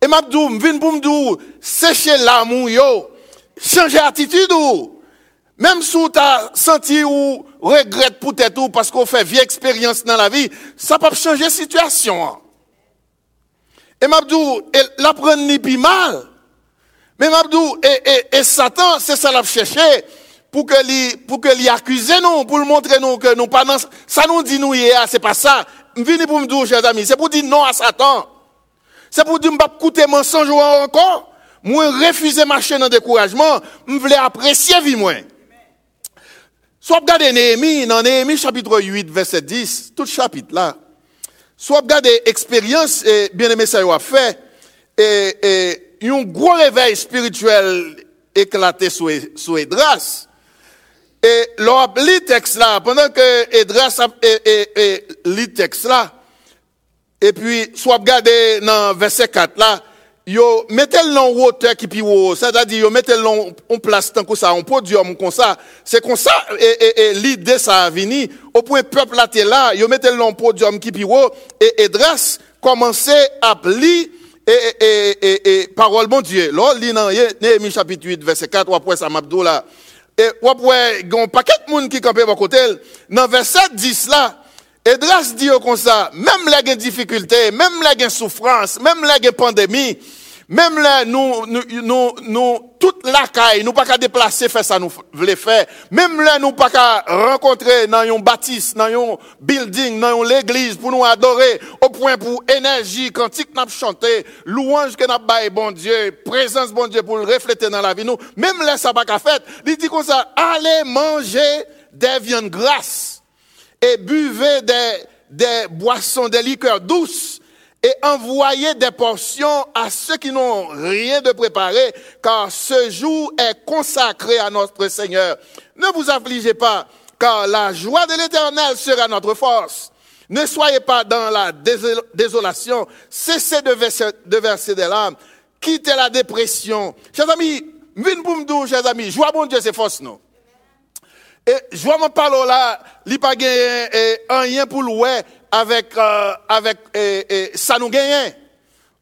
Et 0.00 0.06
m'abdou, 0.06 0.58
vinn 0.58 0.80
pour 0.80 1.38
sécher 1.60 2.16
l'amour 2.16 2.70
yo 2.70 3.10
changer 3.64 3.98
attitude 3.98 4.52
ou? 4.52 5.00
Même 5.56 5.82
si 5.82 5.98
tu 6.12 6.18
as 6.18 6.50
senti 6.54 7.04
ou 7.04 7.46
regrette 7.60 8.18
peut-être 8.18 8.58
ou 8.58 8.68
parce 8.68 8.90
qu'on 8.90 9.06
fait 9.06 9.24
vieille 9.24 9.42
expérience 9.42 10.04
dans 10.04 10.16
la 10.16 10.28
vie, 10.28 10.50
ça 10.76 10.98
peut 10.98 11.14
changer 11.14 11.48
situation. 11.48 12.38
Et 14.00 14.08
Mabdou, 14.08 14.62
la 14.98 15.14
prendre 15.14 15.44
ni 15.44 15.58
plus 15.58 15.78
mal. 15.78 16.24
Mais 17.18 17.30
Mabdou, 17.30 17.76
et, 17.82 18.10
et, 18.10 18.38
et 18.38 18.44
Satan, 18.44 18.98
c'est 18.98 19.16
ça 19.16 19.30
l'a 19.30 19.44
cherché 19.44 19.80
pour 20.50 20.66
que 20.66 20.86
lui, 20.86 21.16
pour 21.18 21.40
que 21.40 21.56
lui 21.56 21.68
accuse 21.68 22.12
nous, 22.20 22.44
pour 22.44 22.58
le 22.58 22.64
montrer 22.64 22.98
nous 22.98 23.16
que 23.18 23.34
nous 23.34 23.46
pas 23.46 23.64
ça 24.06 24.22
nous 24.28 24.42
dit 24.42 24.58
nous 24.58 24.74
hier, 24.74 25.04
c'est 25.08 25.20
pas 25.20 25.34
ça. 25.34 25.64
Vini 25.96 26.26
pour 26.26 26.40
me 26.40 26.46
dire, 26.46 26.66
chers 26.66 26.84
amis, 26.84 27.06
c'est 27.06 27.16
pour 27.16 27.28
dire 27.28 27.44
non 27.44 27.62
à 27.62 27.72
Satan. 27.72 28.26
C'est 29.10 29.24
pour 29.24 29.38
dire, 29.38 29.52
pas 29.56 29.72
écouter 29.76 30.06
mensonge 30.08 30.50
encore. 30.50 31.33
Moi, 31.64 31.90
refuser 31.90 32.44
marcher 32.44 32.76
dans 32.76 32.84
le 32.84 32.90
découragement, 32.90 33.58
je 33.88 33.94
voulais 33.94 34.16
apprécier 34.16 34.78
vie 34.82 34.96
moi. 34.96 35.14
Soit 36.78 36.98
regarder 36.98 37.32
Néhémie, 37.32 37.86
dans 37.86 38.02
Néhémie 38.02 38.36
chapitre 38.36 38.78
8, 38.82 39.08
verset 39.10 39.40
10, 39.40 39.94
tout 39.96 40.04
chapitre 40.04 40.54
là. 40.54 40.76
Soit 41.56 41.80
regarder 41.80 42.20
expérience, 42.26 43.02
et 43.06 43.30
bien 43.32 43.48
aimé 43.48 43.64
ça 43.64 43.80
a 43.80 43.98
fait, 43.98 44.38
et, 44.98 45.36
et, 46.02 46.08
un 46.10 46.22
gros 46.24 46.52
réveil 46.52 46.94
spirituel 46.94 47.96
éclaté 48.34 48.90
sous, 48.90 49.08
sous 49.34 49.56
Edras. 49.56 50.26
Et 51.22 51.48
l'on 51.56 51.86
lit 51.96 52.26
texte 52.26 52.56
là, 52.56 52.78
pendant 52.80 53.08
que 53.08 53.56
Edras 53.58 53.98
a, 54.00 54.08
et, 54.22 54.68
et, 54.76 55.08
lit 55.24 55.54
texte 55.54 55.84
là, 55.84 56.12
et 57.22 57.32
puis, 57.32 57.70
soit 57.74 57.96
regarder 57.96 58.60
dans 58.60 58.92
verset 58.92 59.28
4 59.28 59.58
là, 59.58 59.82
yo 60.26 60.64
mettez 60.70 61.02
le 61.04 61.12
nom 61.12 61.44
hauteur 61.44 61.76
qui 61.76 61.86
puis 61.86 62.02
c'est-à-dire 62.36 62.78
yo 62.78 62.90
mettez 62.90 63.16
le 63.16 63.26
en 63.26 63.78
place 63.78 64.12
tant 64.12 64.24
que 64.24 64.34
ça 64.34 64.50
un 64.50 64.62
podium 64.62 65.16
comme 65.16 65.30
ça. 65.30 65.56
C'est 65.84 66.02
comme 66.02 66.16
ça 66.16 66.32
et, 66.58 67.00
et, 67.00 67.14
l'idée 67.14 67.58
ça 67.58 67.84
a 67.84 67.90
venu. 67.90 68.28
Au 68.54 68.62
point 68.62 68.82
peuple 68.82 69.16
là 69.16 69.28
là 69.44 69.74
yo 69.74 69.86
mettez 69.88 70.10
le 70.10 70.16
nom 70.16 70.32
podium 70.32 70.78
qui 70.78 70.92
puis 70.92 71.04
et 71.60 71.82
Edras 71.82 72.38
commençait 72.60 73.30
à 73.42 73.58
lire 73.64 74.06
et, 74.46 74.52
et, 74.80 75.10
et, 75.22 75.60
et, 75.60 75.68
parole 75.68 76.06
bon 76.06 76.20
Dieu. 76.22 76.50
Là 76.52 76.74
lit 76.74 76.92
dans 76.92 77.10
Néhémie 77.40 77.70
chapitre 77.70 78.06
8 78.06 78.24
verset 78.24 78.48
4 78.48 78.70
ou 78.70 78.74
après 78.74 78.96
ça 78.96 79.08
m'abdou 79.08 79.42
là. 79.42 79.64
Et 80.16 80.28
ou 80.40 80.48
après 80.48 81.02
gon 81.04 81.28
paquet 81.28 81.52
de 81.66 81.72
monde 81.72 81.90
qui 81.90 82.00
campait 82.00 82.22
à 82.22 82.34
côté. 82.34 82.56
Dans 83.10 83.28
verset 83.28 83.58
10 83.74 84.08
là 84.08 84.43
Edras 84.84 85.32
dit 85.34 85.48
comme 85.62 85.76
ça, 85.76 86.10
même 86.12 86.54
les 86.66 86.76
difficultés, 86.76 87.50
même 87.50 87.72
les 87.98 88.10
souffrances, 88.10 88.78
même 88.80 89.02
les 89.22 89.32
pandémies, 89.32 89.98
même 90.48 90.78
là, 90.78 91.06
nous, 91.06 91.46
nous, 91.46 91.62
nous, 91.82 92.12
nous, 92.20 92.70
toute 92.78 93.06
la 93.06 93.26
caille, 93.28 93.64
nous 93.64 93.72
pas 93.72 93.86
qu'à 93.86 93.96
déplacer, 93.96 94.48
faire 94.50 94.64
ça, 94.64 94.78
nous 94.78 94.92
voulons 95.12 95.36
faire. 95.36 95.64
Même 95.90 96.20
là, 96.20 96.38
nous 96.38 96.52
pas 96.52 96.68
qu'à 96.68 97.00
rencontrer 97.06 97.86
dans 97.86 98.00
un 98.00 98.18
bâtisse, 98.18 98.74
dans 98.74 98.84
un 98.84 99.16
building, 99.40 99.98
dans 99.98 100.22
l'église, 100.22 100.76
pour 100.76 100.90
nous 100.90 101.02
adorer, 101.04 101.60
au 101.80 101.88
point 101.88 102.18
pour 102.18 102.44
énergie, 102.54 103.10
cantique 103.10 103.54
n'a 103.54 103.66
chanté, 103.66 104.26
louange 104.44 104.96
que 104.96 105.06
n'a 105.06 105.18
bon 105.50 105.72
Dieu, 105.72 106.14
présence 106.26 106.72
bon 106.72 106.88
Dieu 106.88 107.02
pour 107.02 107.16
le 107.16 107.24
refléter 107.24 107.70
dans 107.70 107.80
la 107.80 107.94
vie, 107.94 108.04
nous. 108.04 108.18
Même 108.36 108.60
là, 108.60 108.76
ça 108.76 108.92
pas 108.92 109.06
qu'à 109.06 109.18
faire. 109.18 109.38
Il 109.66 109.78
dit 109.78 109.88
comme 109.88 110.04
ça, 110.04 110.34
allez 110.36 110.84
manger 110.84 111.64
des 111.90 112.18
viandes 112.20 112.50
grasses 112.50 113.13
et 113.84 113.98
buvez 113.98 114.62
des, 114.62 114.92
des 115.30 115.66
boissons, 115.68 116.28
des 116.28 116.42
liqueurs 116.42 116.80
douces 116.80 117.40
et 117.82 117.92
envoyez 118.02 118.74
des 118.74 118.90
portions 118.90 119.66
à 119.74 119.90
ceux 119.90 120.16
qui 120.16 120.32
n'ont 120.32 120.68
rien 120.68 121.20
de 121.20 121.32
préparé, 121.32 121.92
car 122.22 122.50
ce 122.50 122.88
jour 122.88 123.30
est 123.36 123.62
consacré 123.66 124.38
à 124.38 124.48
notre 124.48 124.88
Seigneur. 124.88 125.36
Ne 125.76 125.88
vous 125.94 126.08
affligez 126.08 126.54
pas, 126.54 126.88
car 127.18 127.46
la 127.46 127.74
joie 127.74 128.06
de 128.06 128.14
l'Éternel 128.14 128.74
sera 128.78 129.06
notre 129.06 129.34
force. 129.34 129.92
Ne 130.30 130.46
soyez 130.46 130.80
pas 130.80 131.04
dans 131.04 131.28
la 131.28 131.52
désolation, 132.14 132.88
cessez 133.10 133.60
de 133.60 133.72
verser, 133.72 134.06
de 134.24 134.36
verser 134.38 134.74
des 134.74 134.88
larmes, 134.88 135.16
quittez 135.60 135.94
la 135.94 136.08
dépression. 136.08 136.94
Chers 137.14 137.28
amis, 137.28 137.62
vine 137.94 138.22
pour 138.22 138.66
chers 138.66 138.86
amis, 138.86 139.10
joie 139.10 139.30
bon 139.30 139.44
Dieu, 139.44 139.58
c'est 139.60 139.74
force, 139.74 140.00
non? 140.00 140.18
Et 141.46 141.56
je 141.72 141.82
vois 141.82 141.98
mon 141.98 142.08
là, 142.46 142.80
il 143.04 143.18
pas 143.18 143.34
gagné 143.34 144.18
rien 144.30 144.66
pour 144.66 144.82
louer 144.82 145.20
avec 145.50 145.96
euh, 145.96 146.32
avec 146.48 146.78
et, 146.94 147.26
et, 147.28 147.56
ça 147.56 147.78
nous 147.78 147.90
gagne. 147.90 148.34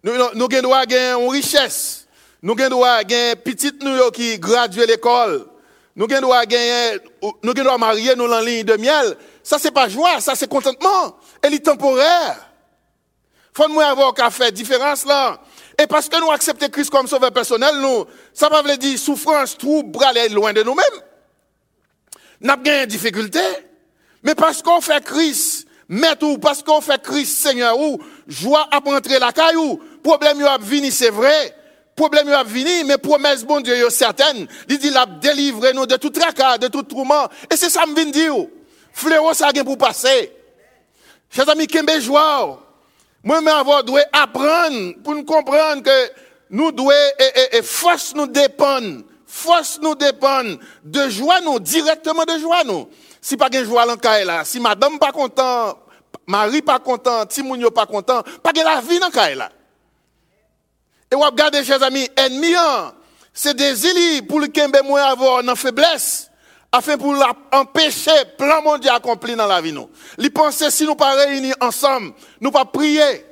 Nous 0.03 0.13
nous 0.35 0.49
gagner 0.49 1.13
une 1.13 1.31
richesse. 1.31 2.07
Nous 2.43 2.57
gagnons 2.57 2.83
gagner 2.83 3.37
petite 3.37 3.81
nous 3.85 4.11
qui 4.11 4.41
gradué 4.41 4.87
l'école. 4.87 5.47
Nous 5.95 6.09
gagnons 6.09 6.31
gagner 6.31 6.99
nous 7.45 7.55
gagnons 7.55 7.79
marier 7.79 8.17
nous 8.17 8.25
en 8.25 8.41
ligne 8.41 8.65
de 8.65 8.77
miel. 8.77 9.17
Ça 9.45 9.59
c'est 9.61 9.71
pas 9.71 9.89
joie, 9.89 10.21
ça 10.21 10.35
c'est 10.35 10.49
contentement. 10.49 11.17
Elle 11.43 11.55
est 11.55 11.65
temporaire. 11.65 12.49
Faut 13.55 13.69
nous 13.69 13.81
avoir 13.81 14.15
qu'à 14.15 14.31
faire 14.31 14.51
différence 14.51 15.05
là. 15.05 15.41
Et 15.79 15.87
parce 15.87 16.09
que 16.09 16.19
nous 16.21 16.31
acceptons 16.33 16.69
Christ 16.69 16.91
comme 16.91 17.07
sauveur 17.07 17.31
personnel, 17.31 17.77
nous, 17.81 18.05
ça 18.35 18.49
va 18.49 18.63
veut 18.63 18.77
dire 18.77 18.99
souffrance, 18.99 19.57
trouble, 19.57 20.05
aller 20.05 20.29
loin 20.29 20.53
de 20.53 20.63
nous-mêmes 20.63 21.12
n'a 22.43 22.57
pas 22.57 22.81
de 22.81 22.91
difficulté. 22.91 23.41
Mais 24.23 24.35
parce 24.35 24.63
qu'on 24.63 24.81
fait 24.81 25.05
Christ, 25.05 25.67
mais 25.89 26.17
tout, 26.17 26.39
parce 26.39 26.63
qu'on 26.63 26.81
fait 26.81 27.01
Christ 27.03 27.37
Seigneur, 27.37 27.79
ou, 27.79 28.01
joie 28.27 28.69
à 28.71 28.79
rentrer 28.79 29.19
la 29.19 29.33
caillou, 29.33 29.81
problème 30.03 30.41
y 30.41 30.45
a 30.45 30.59
venu, 30.59 30.91
c'est 30.91 31.11
vrai. 31.11 31.57
Problème 31.95 32.29
y 32.29 32.33
a 32.33 32.43
venu, 32.43 32.85
mais 32.85 32.99
promesse 32.99 33.45
bon 33.45 33.61
Dieu 33.61 33.75
est 33.75 33.91
certaine. 33.91 34.47
Il 34.69 34.79
dit, 34.79 34.97
a 34.97 35.05
délivré 35.05 35.73
nous 35.75 35.87
de 35.87 35.97
tout 35.97 36.11
tracas, 36.11 36.59
de 36.59 36.69
tout 36.69 36.83
tourment. 36.83 37.29
Et 37.51 37.57
c'est 37.57 37.69
ça 37.69 37.83
que 37.83 38.01
je 38.01 38.11
dire. 38.11 38.35
Fléau, 38.93 39.33
ça 39.35 39.51
pour 39.65 39.77
passer. 39.77 40.33
Chers 41.31 41.49
amis, 41.49 41.67
qu'est-ce 41.67 42.01
joie? 42.01 42.63
Moi, 43.25 43.41
mais 43.41 43.51
avoir 43.51 43.85
doit 43.85 44.03
apprendre 44.13 44.95
pour 45.03 45.15
nous 45.15 45.25
comprendre 45.25 45.83
que 45.83 46.11
nous 46.51 46.73
devons, 46.73 46.91
et, 46.91 47.57
et, 47.57 47.59
et 47.59 47.63
force 47.63 48.15
nous 48.15 48.27
dépendre 48.27 49.03
force 49.33 49.79
nous 49.81 49.95
dépend 49.95 50.43
de 50.85 51.09
joie 51.09 51.41
nous, 51.41 51.59
directement 51.59 52.25
de 52.25 52.39
joie 52.39 52.65
nous. 52.65 52.87
Si 53.21 53.37
pas 53.37 53.49
de 53.49 53.65
joie 53.65 53.87
dans 53.87 53.97
là, 54.27 54.45
si 54.45 54.61
madame 54.61 54.99
pas 54.99 55.11
content, 55.11 55.79
mari 56.27 56.61
pas 56.61 56.79
content, 56.79 57.25
Timounio 57.25 57.71
pas 57.71 57.87
content, 57.87 58.23
pas 58.43 58.53
de 58.53 58.61
la 58.61 58.83
vie 58.83 58.99
dans 58.99 59.09
là. 59.35 59.51
Et 61.11 61.15
vous 61.15 61.23
regardez, 61.23 61.65
chers 61.65 61.83
amis, 61.83 62.09
ennemi, 62.15 62.55
hein, 62.55 62.93
c'est 63.33 63.55
des 63.55 63.87
élites 63.87 64.29
pour 64.29 64.39
le 64.39 64.49
kembe 64.49 64.77
avoir 64.77 65.41
une 65.41 65.57
faiblesse, 65.57 66.31
afin 66.71 66.99
pour 66.99 67.15
empêcher 67.53 68.11
plein 68.37 68.61
mondial 68.61 68.97
accompli 68.97 69.35
dans 69.35 69.47
la 69.47 69.63
vie 69.63 69.73
nous. 69.73 69.89
Li 70.19 70.29
penser 70.29 70.71
si 70.71 70.85
nous 70.85 70.95
pas 70.95 71.15
réunis 71.15 71.55
ensemble, 71.59 72.13
nous 72.39 72.51
pas 72.51 72.67
prier. 72.67 73.25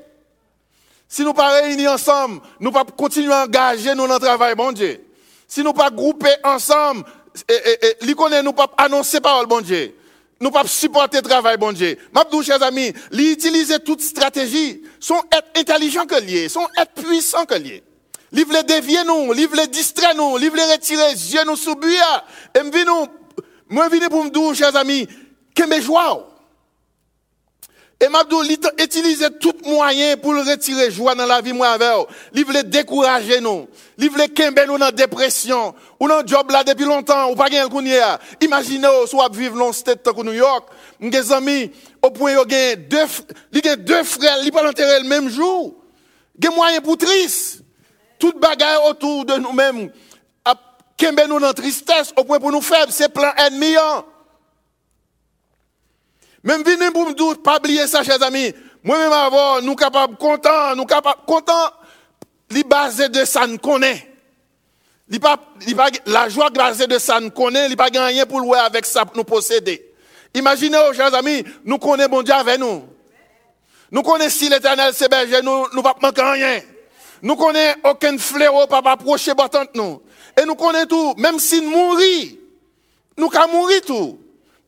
Si 1.07 1.25
nous 1.25 1.35
pas 1.35 1.61
réunis 1.61 1.89
ensemble, 1.89 2.41
nous 2.59 2.73
pas 2.73 2.85
continuer 2.85 3.35
à 3.35 3.45
engager 3.45 3.95
nous 3.95 4.07
dans 4.07 4.15
le 4.15 4.21
travail, 4.21 4.55
bon 4.55 4.73
Dieu 4.73 5.10
si 5.51 5.65
nous 5.65 5.73
pas 5.73 5.91
grouper 5.91 6.33
ensemble, 6.45 7.05
et, 7.49 7.53
et, 7.53 8.09
et, 8.09 8.43
nous 8.43 8.53
pas 8.53 8.71
annoncer 8.79 9.21
parole, 9.21 9.47
bon 9.47 9.61
Dieu. 9.61 9.95
Nous 10.41 10.51
pas 10.51 10.65
supporter 10.67 11.21
travail, 11.21 11.57
bon 11.59 11.73
Dieu. 11.73 11.99
M'abdou, 12.15 12.43
chers 12.43 12.63
amis, 12.63 12.93
utiliser 13.13 13.81
toute 13.81 14.01
stratégie, 14.01 14.83
sont 15.01 15.21
être 15.33 15.49
intelligents 15.57 16.07
que 16.07 16.15
liés, 16.21 16.49
sont 16.49 16.67
être 16.79 16.95
puissants 16.95 17.45
que 17.47 17.57
liés. 17.57 17.83
Li 18.33 18.45
vle 18.45 18.63
dévier 18.63 19.03
nous, 19.05 19.33
li 19.33 19.47
vle 19.47 19.67
distraire 19.67 20.15
nous, 20.15 20.37
li 20.39 20.49
vle 20.49 20.63
retirer 20.71 21.17
Dieu 21.17 21.41
nous 21.45 21.57
sous 21.57 21.75
Et 22.55 22.63
m'vini 22.63 22.85
nous, 22.85 23.07
moi 23.69 23.89
pour 24.09 24.25
m'dou, 24.25 24.55
chers 24.55 24.77
amis, 24.77 25.09
que 25.53 25.65
mes 25.65 25.83
joie. 25.83 26.30
Et 28.03 28.09
Mabdou, 28.09 28.43
il 28.45 28.59
utilise 28.83 29.29
tout 29.41 29.53
moyen 29.67 30.17
pour 30.17 30.33
le 30.33 30.41
retirer 30.41 30.91
joie 30.91 31.15
dans 31.15 31.27
la 31.27 31.43
vie, 31.43 31.53
moi, 31.53 31.69
avec 31.69 31.87
Il 32.33 32.47
voulait 32.47 32.63
décourager 32.63 33.41
nous. 33.41 33.69
Il 33.99 34.09
voulait 34.09 34.29
kembe 34.29 34.59
nous 34.67 34.79
dans 34.79 34.91
dépression. 34.91 35.75
Ou 36.01 36.09
dans 36.09 36.27
job 36.27 36.51
là 36.51 36.65
depuis 36.65 36.87
longtemps, 36.87 37.31
ou 37.31 37.35
pas 37.35 37.51
gagner 37.51 37.69
le 37.69 38.45
Imaginez, 38.45 38.89
soit 39.07 39.29
vivre 39.31 39.59
dans 39.59 39.71
state 39.73 40.03
de 40.03 40.23
New 40.23 40.33
York, 40.33 40.67
mes 40.99 41.33
amis, 41.33 41.71
au 42.01 42.11
point 42.11 42.37
où 42.37 42.45
il 42.49 42.89
deux, 42.89 43.05
il 43.53 43.77
deux 43.85 44.03
frères, 44.05 44.39
il 44.43 44.51
pas 44.51 44.63
l'enterrer 44.63 45.01
le 45.01 45.09
même 45.09 45.29
jour. 45.29 45.75
Il 46.39 46.45
y 46.47 46.49
a 46.49 46.51
moyen 46.53 46.81
pour 46.81 46.97
triste. 46.97 47.61
Toute 48.19 48.41
bagarre 48.41 48.87
autour 48.87 49.27
de 49.27 49.35
nous-mêmes, 49.35 49.91
kembe 50.97 51.21
nous 51.29 51.41
dans 51.41 51.53
tristesse, 51.53 52.13
au 52.17 52.25
point 52.25 52.39
pour 52.39 52.53
nous 52.53 52.61
faibles, 52.61 52.93
c'est 52.93 53.09
plein 53.09 53.33
ennemi, 53.37 53.75
hein. 53.77 54.05
Même 56.43 56.63
venir 56.63 56.93
pour 56.93 57.07
me 57.07 57.35
pas 57.35 57.59
oublier 57.59 57.87
ça, 57.87 58.03
chers 58.03 58.23
amis. 58.23 58.53
Moi-même 58.83 59.13
avoir, 59.13 59.61
nous 59.63 59.75
capables 59.75 60.17
contents, 60.17 60.75
nous 60.75 60.87
capables 60.87 61.21
contents, 61.27 61.71
les 62.51 62.65
basés 62.65 63.09
de 63.09 63.25
ça 63.25 63.47
nous 63.47 63.59
connaît. 63.59 64.07
La 66.07 66.29
joie 66.29 66.51
basée 66.51 66.87
de 66.87 66.99
ça 66.99 67.21
nous 67.21 67.31
connaît, 67.31 67.67
il 67.69 67.77
pas 67.77 67.91
gagné 67.91 68.25
pour 68.25 68.41
louer 68.41 68.59
avec 68.59 68.87
ça 68.87 69.05
nous 69.15 69.25
posséder. 69.25 69.93
Imaginez, 70.35 70.79
chers 70.95 71.13
amis, 71.15 71.45
nous 71.65 71.79
connaissons 71.79 72.11
bon 72.11 72.23
Dieu 72.23 72.33
avec 72.33 72.59
nous. 72.59 72.85
Nous 73.91 74.03
connaissons 74.03 74.39
si 74.39 74.49
l'éternel 74.49 74.93
c'est 74.95 75.11
berger, 75.11 75.43
nous 75.43 75.67
ne 75.75 75.83
pas 75.83 75.97
manquer 76.01 76.23
rien. 76.23 76.61
Nous 77.23 77.37
connaissons 77.37 77.79
aucun 77.85 78.17
fléau, 78.17 78.67
pas 78.67 78.81
approcher 78.85 79.35
battante 79.35 79.75
nous. 79.75 80.01
Et 80.41 80.47
nous 80.47 80.55
connaissons 80.55 80.87
tout, 80.87 81.15
même 81.19 81.39
si 81.39 81.61
nous 81.61 81.71
mourons, 81.71 82.01
nous 83.19 83.29
pouvons 83.29 83.49
mourir 83.53 83.81
tout. 83.83 84.20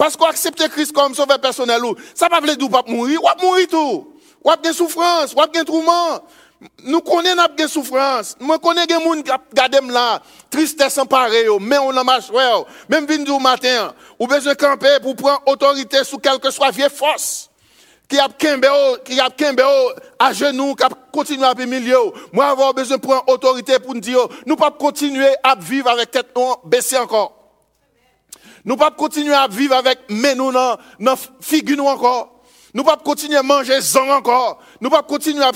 Parce 0.02 0.16
qu'on 0.16 0.26
accepte 0.26 0.68
Christ 0.71 0.92
comme 0.92 1.14
sauveur 1.14 1.40
personnel, 1.40 1.80
ça 2.12 2.26
ne 2.26 2.35
veut 2.35 2.40
pas 2.44 2.56
dire 2.56 2.68
pas 2.68 2.82
mourir, 2.88 3.21
ou 3.23 3.28
mourir 3.40 3.68
tout. 3.68 4.12
Ou 4.42 4.50
des 4.61 4.73
souffrance, 4.73 5.32
ou 5.32 5.47
des 5.47 5.64
tourment. 5.64 6.18
Nous 6.82 7.00
connaissons 7.02 7.47
des 7.56 7.68
souffrance. 7.68 8.37
Nous 8.40 8.59
connaissons 8.59 8.87
des 8.87 8.94
gens 8.94 9.23
qui 9.23 9.54
gardent 9.54 9.92
là, 9.92 10.21
tristesse 10.50 10.99
emparée, 10.99 11.47
mais 11.61 11.78
on 11.78 11.97
a 11.97 12.02
marché, 12.02 12.32
même 12.88 13.06
venu 13.06 13.23
du 13.23 13.38
matin, 13.38 13.94
ou 14.18 14.26
besoin 14.26 14.54
de 14.54 14.59
camper 14.59 14.99
pour 15.00 15.14
prendre 15.14 15.40
autorité 15.47 16.02
sur 16.02 16.21
quelque 16.21 16.50
soit 16.50 16.73
vieille 16.73 16.90
force. 16.90 17.49
Qui 18.09 18.18
a 18.18 18.28
qui 18.28 19.21
a 19.21 19.28
à 20.18 20.32
genoux, 20.32 20.75
qui 20.75 20.82
a 20.82 20.88
continué 21.12 21.44
à 21.44 21.54
milieu. 21.54 21.97
Moi, 22.32 22.44
avoir 22.44 22.75
besoin 22.75 22.97
de 22.97 23.02
prendre 23.02 23.23
autorité 23.28 23.78
pour 23.78 23.94
nous 23.94 24.00
dire, 24.00 24.26
nous 24.47 24.56
pas 24.56 24.73
continuer 24.73 25.30
à 25.44 25.54
vivre 25.54 25.88
avec 25.88 26.11
tête 26.11 26.35
baissée 26.64 26.99
encore. 26.99 27.42
Nous 28.64 28.75
ne 28.75 28.78
pouvons 28.78 28.90
pas 28.90 28.97
continuer 28.97 29.35
à 29.35 29.49
vivre 29.49 29.75
avec 29.75 29.99
mais 30.09 30.35
nous 30.35 30.52
dans 30.52 30.76
nos 30.99 31.14
figure 31.40 31.76
nous 31.76 31.87
encore. 31.87 32.42
Nous 32.75 32.83
pouvons 32.83 32.97
pas 32.97 33.02
continuer 33.02 33.37
à 33.37 33.42
manger 33.42 33.81
zang 33.81 34.09
encore. 34.09 34.61
Nous 34.81 34.88
ne 34.88 34.90
pouvons 34.90 35.02
pas 35.02 35.09
continuer 35.09 35.42
à 35.42 35.50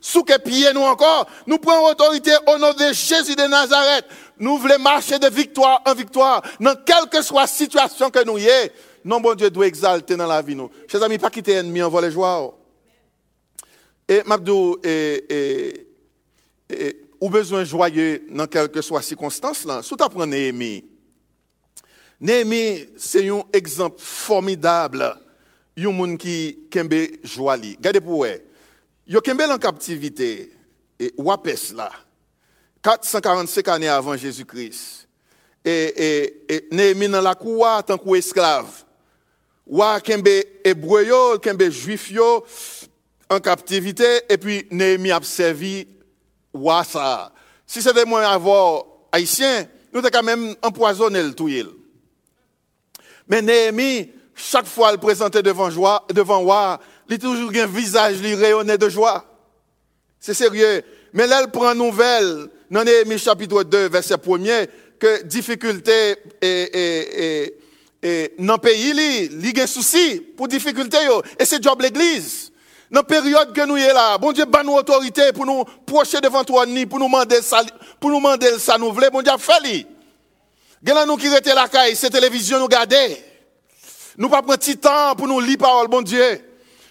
souquer 0.00 0.38
pieds 0.38 0.72
nous 0.72 0.82
encore. 0.82 1.26
Nous 1.46 1.58
prenons 1.58 1.86
autorité 1.86 2.30
au 2.46 2.58
nom 2.58 2.72
de 2.72 2.92
Jésus 2.92 3.34
de 3.34 3.42
Nazareth. 3.42 4.06
Nous 4.38 4.56
voulons 4.56 4.78
marcher 4.78 5.18
de 5.18 5.28
victoire 5.28 5.82
en 5.84 5.94
victoire 5.94 6.42
dans 6.60 6.76
quelle 6.86 7.08
que 7.10 7.22
soit 7.22 7.42
la 7.42 7.46
situation 7.48 8.08
que 8.10 8.24
nous 8.24 8.38
y 8.38 8.46
est. 8.46 8.72
Non, 9.04 9.20
bon 9.20 9.34
Dieu 9.34 9.50
doit 9.50 9.66
exalter 9.66 10.16
dans 10.16 10.26
la 10.26 10.40
vie 10.40 10.54
nous. 10.54 10.70
Chers 10.90 11.02
amis, 11.02 11.18
pas 11.18 11.30
quitter 11.30 11.52
ennemi 11.52 11.82
en 11.82 11.88
voler 11.88 12.10
joie. 12.10 12.54
Et 14.08 14.22
Mabdou, 14.24 14.78
et, 14.82 15.86
et, 16.70 17.00
ou 17.20 17.28
besoin 17.28 17.64
joyeux 17.64 18.26
dans 18.30 18.46
quelle 18.46 18.68
que 18.68 18.80
soit 18.80 19.02
circonstance 19.02 19.64
là? 19.64 19.82
Sous 19.82 19.96
ta 19.96 20.08
Néhémie. 20.08 20.84
Néhémie, 22.20 22.88
c'est 22.96 23.28
un 23.28 23.42
exemple 23.52 24.00
formidable. 24.00 25.16
Un 25.78 25.92
monde 25.92 26.18
qui 26.18 26.66
kembe 26.70 26.94
joali. 27.22 27.76
Regardez 27.76 28.00
pour 28.00 28.24
vous. 28.24 28.32
Yo 29.06 29.20
kembe 29.20 29.42
en 29.42 29.58
captivité. 29.58 30.52
Et 30.98 31.14
là. 31.74 31.90
445 32.82 33.68
années 33.68 33.88
avant 33.88 34.16
Jésus-Christ. 34.16 35.06
Et, 35.64 35.70
et, 35.70 36.54
et 36.54 36.68
Néhémie 36.72 37.08
dans 37.08 37.20
la 37.20 37.36
cour, 37.36 37.66
tant 37.86 37.96
qu'esclave. 37.96 38.84
Wa 39.64 40.00
kembe 40.00 40.42
hébreu 40.64 41.04
yo, 41.04 41.38
kembe 41.38 41.70
juif 41.70 42.12
en 43.30 43.38
captivité. 43.38 44.22
Et 44.28 44.38
puis 44.38 44.66
Néhémie 44.72 45.12
a 45.12 45.20
servi 45.22 45.86
ça. 46.84 47.32
Si 47.64 47.80
c'était 47.80 48.04
moi 48.04 48.26
avoir 48.26 48.84
haïtien, 49.12 49.68
nous 49.92 50.00
avons 50.00 50.08
quand 50.10 50.22
même 50.22 50.56
empoisonné 50.62 51.22
le 51.22 51.34
tout. 51.34 51.48
Mais 53.28 53.42
Néhémie, 53.42 54.10
chaque 54.34 54.66
fois 54.66 54.92
le 54.92 54.98
présentait 54.98 55.42
devant 55.42 55.70
joie, 55.70 56.06
devant 56.12 56.40
roi, 56.40 56.80
il 57.08 57.14
a 57.14 57.18
toujours 57.18 57.50
un 57.54 57.66
visage 57.66 58.20
lui 58.20 58.34
rayonnait 58.34 58.78
de 58.78 58.88
joie. 58.88 59.24
C'est 60.20 60.34
sérieux. 60.34 60.82
Mais 61.12 61.26
là, 61.26 61.40
elle 61.42 61.50
prend 61.50 61.74
nouvelle, 61.74 62.48
dans 62.70 62.84
Néhémie 62.84 63.18
chapitre 63.18 63.62
2, 63.62 63.88
verset 63.88 64.14
1er, 64.14 64.68
que 64.98 65.22
difficulté 65.24 66.16
et, 66.42 67.54
et, 68.02 68.34
dans 68.38 68.58
pays, 68.58 68.92
il 69.32 69.56
y 69.56 69.60
a 69.60 69.64
un 69.64 69.66
souci 69.66 70.20
pour 70.36 70.48
difficulté. 70.48 70.98
Et 71.38 71.44
c'est 71.44 71.62
job 71.62 71.80
l'église. 71.80 72.52
Dans 72.90 73.00
la 73.00 73.04
période 73.04 73.52
que 73.52 73.60
nous 73.66 73.76
sommes 73.76 73.94
là, 73.94 74.16
bon 74.16 74.32
Dieu, 74.32 74.46
ban 74.46 74.64
nous 74.64 74.74
autorité 74.74 75.32
pour 75.34 75.44
nous 75.44 75.64
procher 75.84 76.20
devant 76.20 76.42
toi, 76.42 76.64
pour 76.88 76.98
nous 76.98 77.06
demander 77.06 77.42
ça, 77.42 77.62
pour 78.00 78.10
nous 78.10 78.16
demander 78.16 78.58
ça, 78.58 78.78
nous 78.78 78.92
voulons, 78.92 79.08
bon 79.12 79.20
Dieu, 79.20 79.32
fait 79.38 79.86
là 80.86 81.06
nous 81.06 81.16
qui 81.16 81.26
étaient 81.26 81.54
la 81.54 81.68
caille, 81.68 81.96
cette 81.96 82.12
télévision 82.12 82.58
nous 82.58 82.68
garder. 82.68 83.22
Nous 84.16 84.28
pas 84.28 84.42
prendre 84.42 84.58
petit 84.58 84.76
temps 84.76 85.14
pour 85.16 85.28
nous 85.28 85.40
lire 85.40 85.58
parole, 85.58 85.88
bon 85.88 86.02
Dieu. 86.02 86.40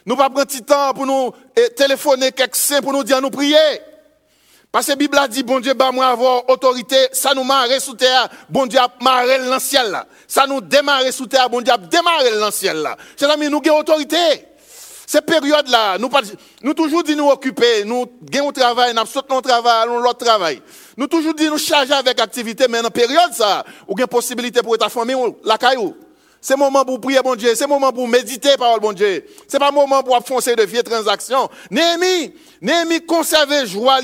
Nous 0.06 0.16
pas 0.16 0.30
prendre 0.30 0.46
petit 0.46 0.64
temps 0.64 0.94
pour 0.94 1.06
nous 1.06 1.32
eh, 1.56 1.70
téléphoner 1.70 2.32
quelqu'un 2.32 2.82
pour 2.82 2.94
nous 2.94 3.04
dire 3.04 3.22
nous 3.22 3.30
prier. 3.30 3.58
Parce 4.72 4.88
que 4.88 4.96
Bible 4.96 5.18
a 5.18 5.28
dit, 5.28 5.44
bon 5.44 5.60
Dieu, 5.60 5.74
bah, 5.74 5.92
moi 5.92 6.08
avoir 6.08 6.50
autorité, 6.50 6.96
ça 7.12 7.34
nous 7.34 7.44
marre 7.44 7.68
sous 7.80 7.96
terre, 7.96 8.30
bon 8.50 8.66
Dieu 8.66 8.80
a 8.80 8.90
marré 9.02 9.40
dans 9.46 9.60
ciel 9.60 9.90
là. 9.92 10.06
Ça 10.28 10.46
nous 10.46 10.62
démarre 10.62 11.12
sous 11.12 11.26
terre, 11.26 11.50
bon 11.50 11.62
Dieu 11.62 11.74
a 11.74 11.78
démarré 11.78 12.38
dans 12.38 12.48
le 12.48 12.52
ciel 12.52 12.78
là. 12.78 12.98
Chers 13.20 13.32
amis, 13.32 13.50
nous 13.50 13.62
avons 13.66 13.80
autorité. 13.80 14.46
Cette 15.10 15.26
période-là, 15.26 15.98
nous, 16.00 16.10
nous 16.62 16.74
toujours 16.74 17.02
dit 17.02 17.16
nous 17.16 17.30
occuper, 17.30 17.86
nous 17.86 18.06
gagnons 18.22 18.52
travail, 18.52 18.94
nous 18.94 19.06
sautons 19.06 19.36
notre 19.36 19.48
travail, 19.48 19.88
nous 19.88 20.00
l'autre 20.00 20.26
travail. 20.26 20.62
Nous 20.98 21.06
toujours 21.06 21.36
dit 21.36 21.46
nous 21.46 21.60
charger 21.60 21.94
avec 21.94 22.20
activité, 22.20 22.66
mais 22.68 22.82
dans 22.82 22.90
période 22.90 23.32
ça, 23.32 23.64
ou 23.88 23.94
une 23.98 24.08
possibilité 24.08 24.62
pour 24.64 24.78
ta 24.80 24.90
famille, 24.90 25.16
la 25.44 25.58
caillou. 25.58 25.96
C'est 26.42 26.58
moment 26.58 26.84
pour 26.84 27.00
prier, 27.00 27.22
bon 27.24 27.36
Dieu. 27.36 27.54
C'est 27.56 27.68
moment 27.68 27.92
pour 27.94 28.08
méditer, 28.08 28.58
parole, 28.58 28.80
bon 28.80 28.94
Dieu. 28.94 29.26
C'est 29.48 29.60
pas 29.60 29.72
moment 29.72 30.02
pour 30.02 30.18
foncer 30.26 30.56
de 30.56 30.64
vieilles 30.64 30.84
transactions. 30.84 31.50
Néhémie, 31.70 32.34
Néhémie 32.62 33.06
conservait 33.06 33.68
joie, 33.68 34.00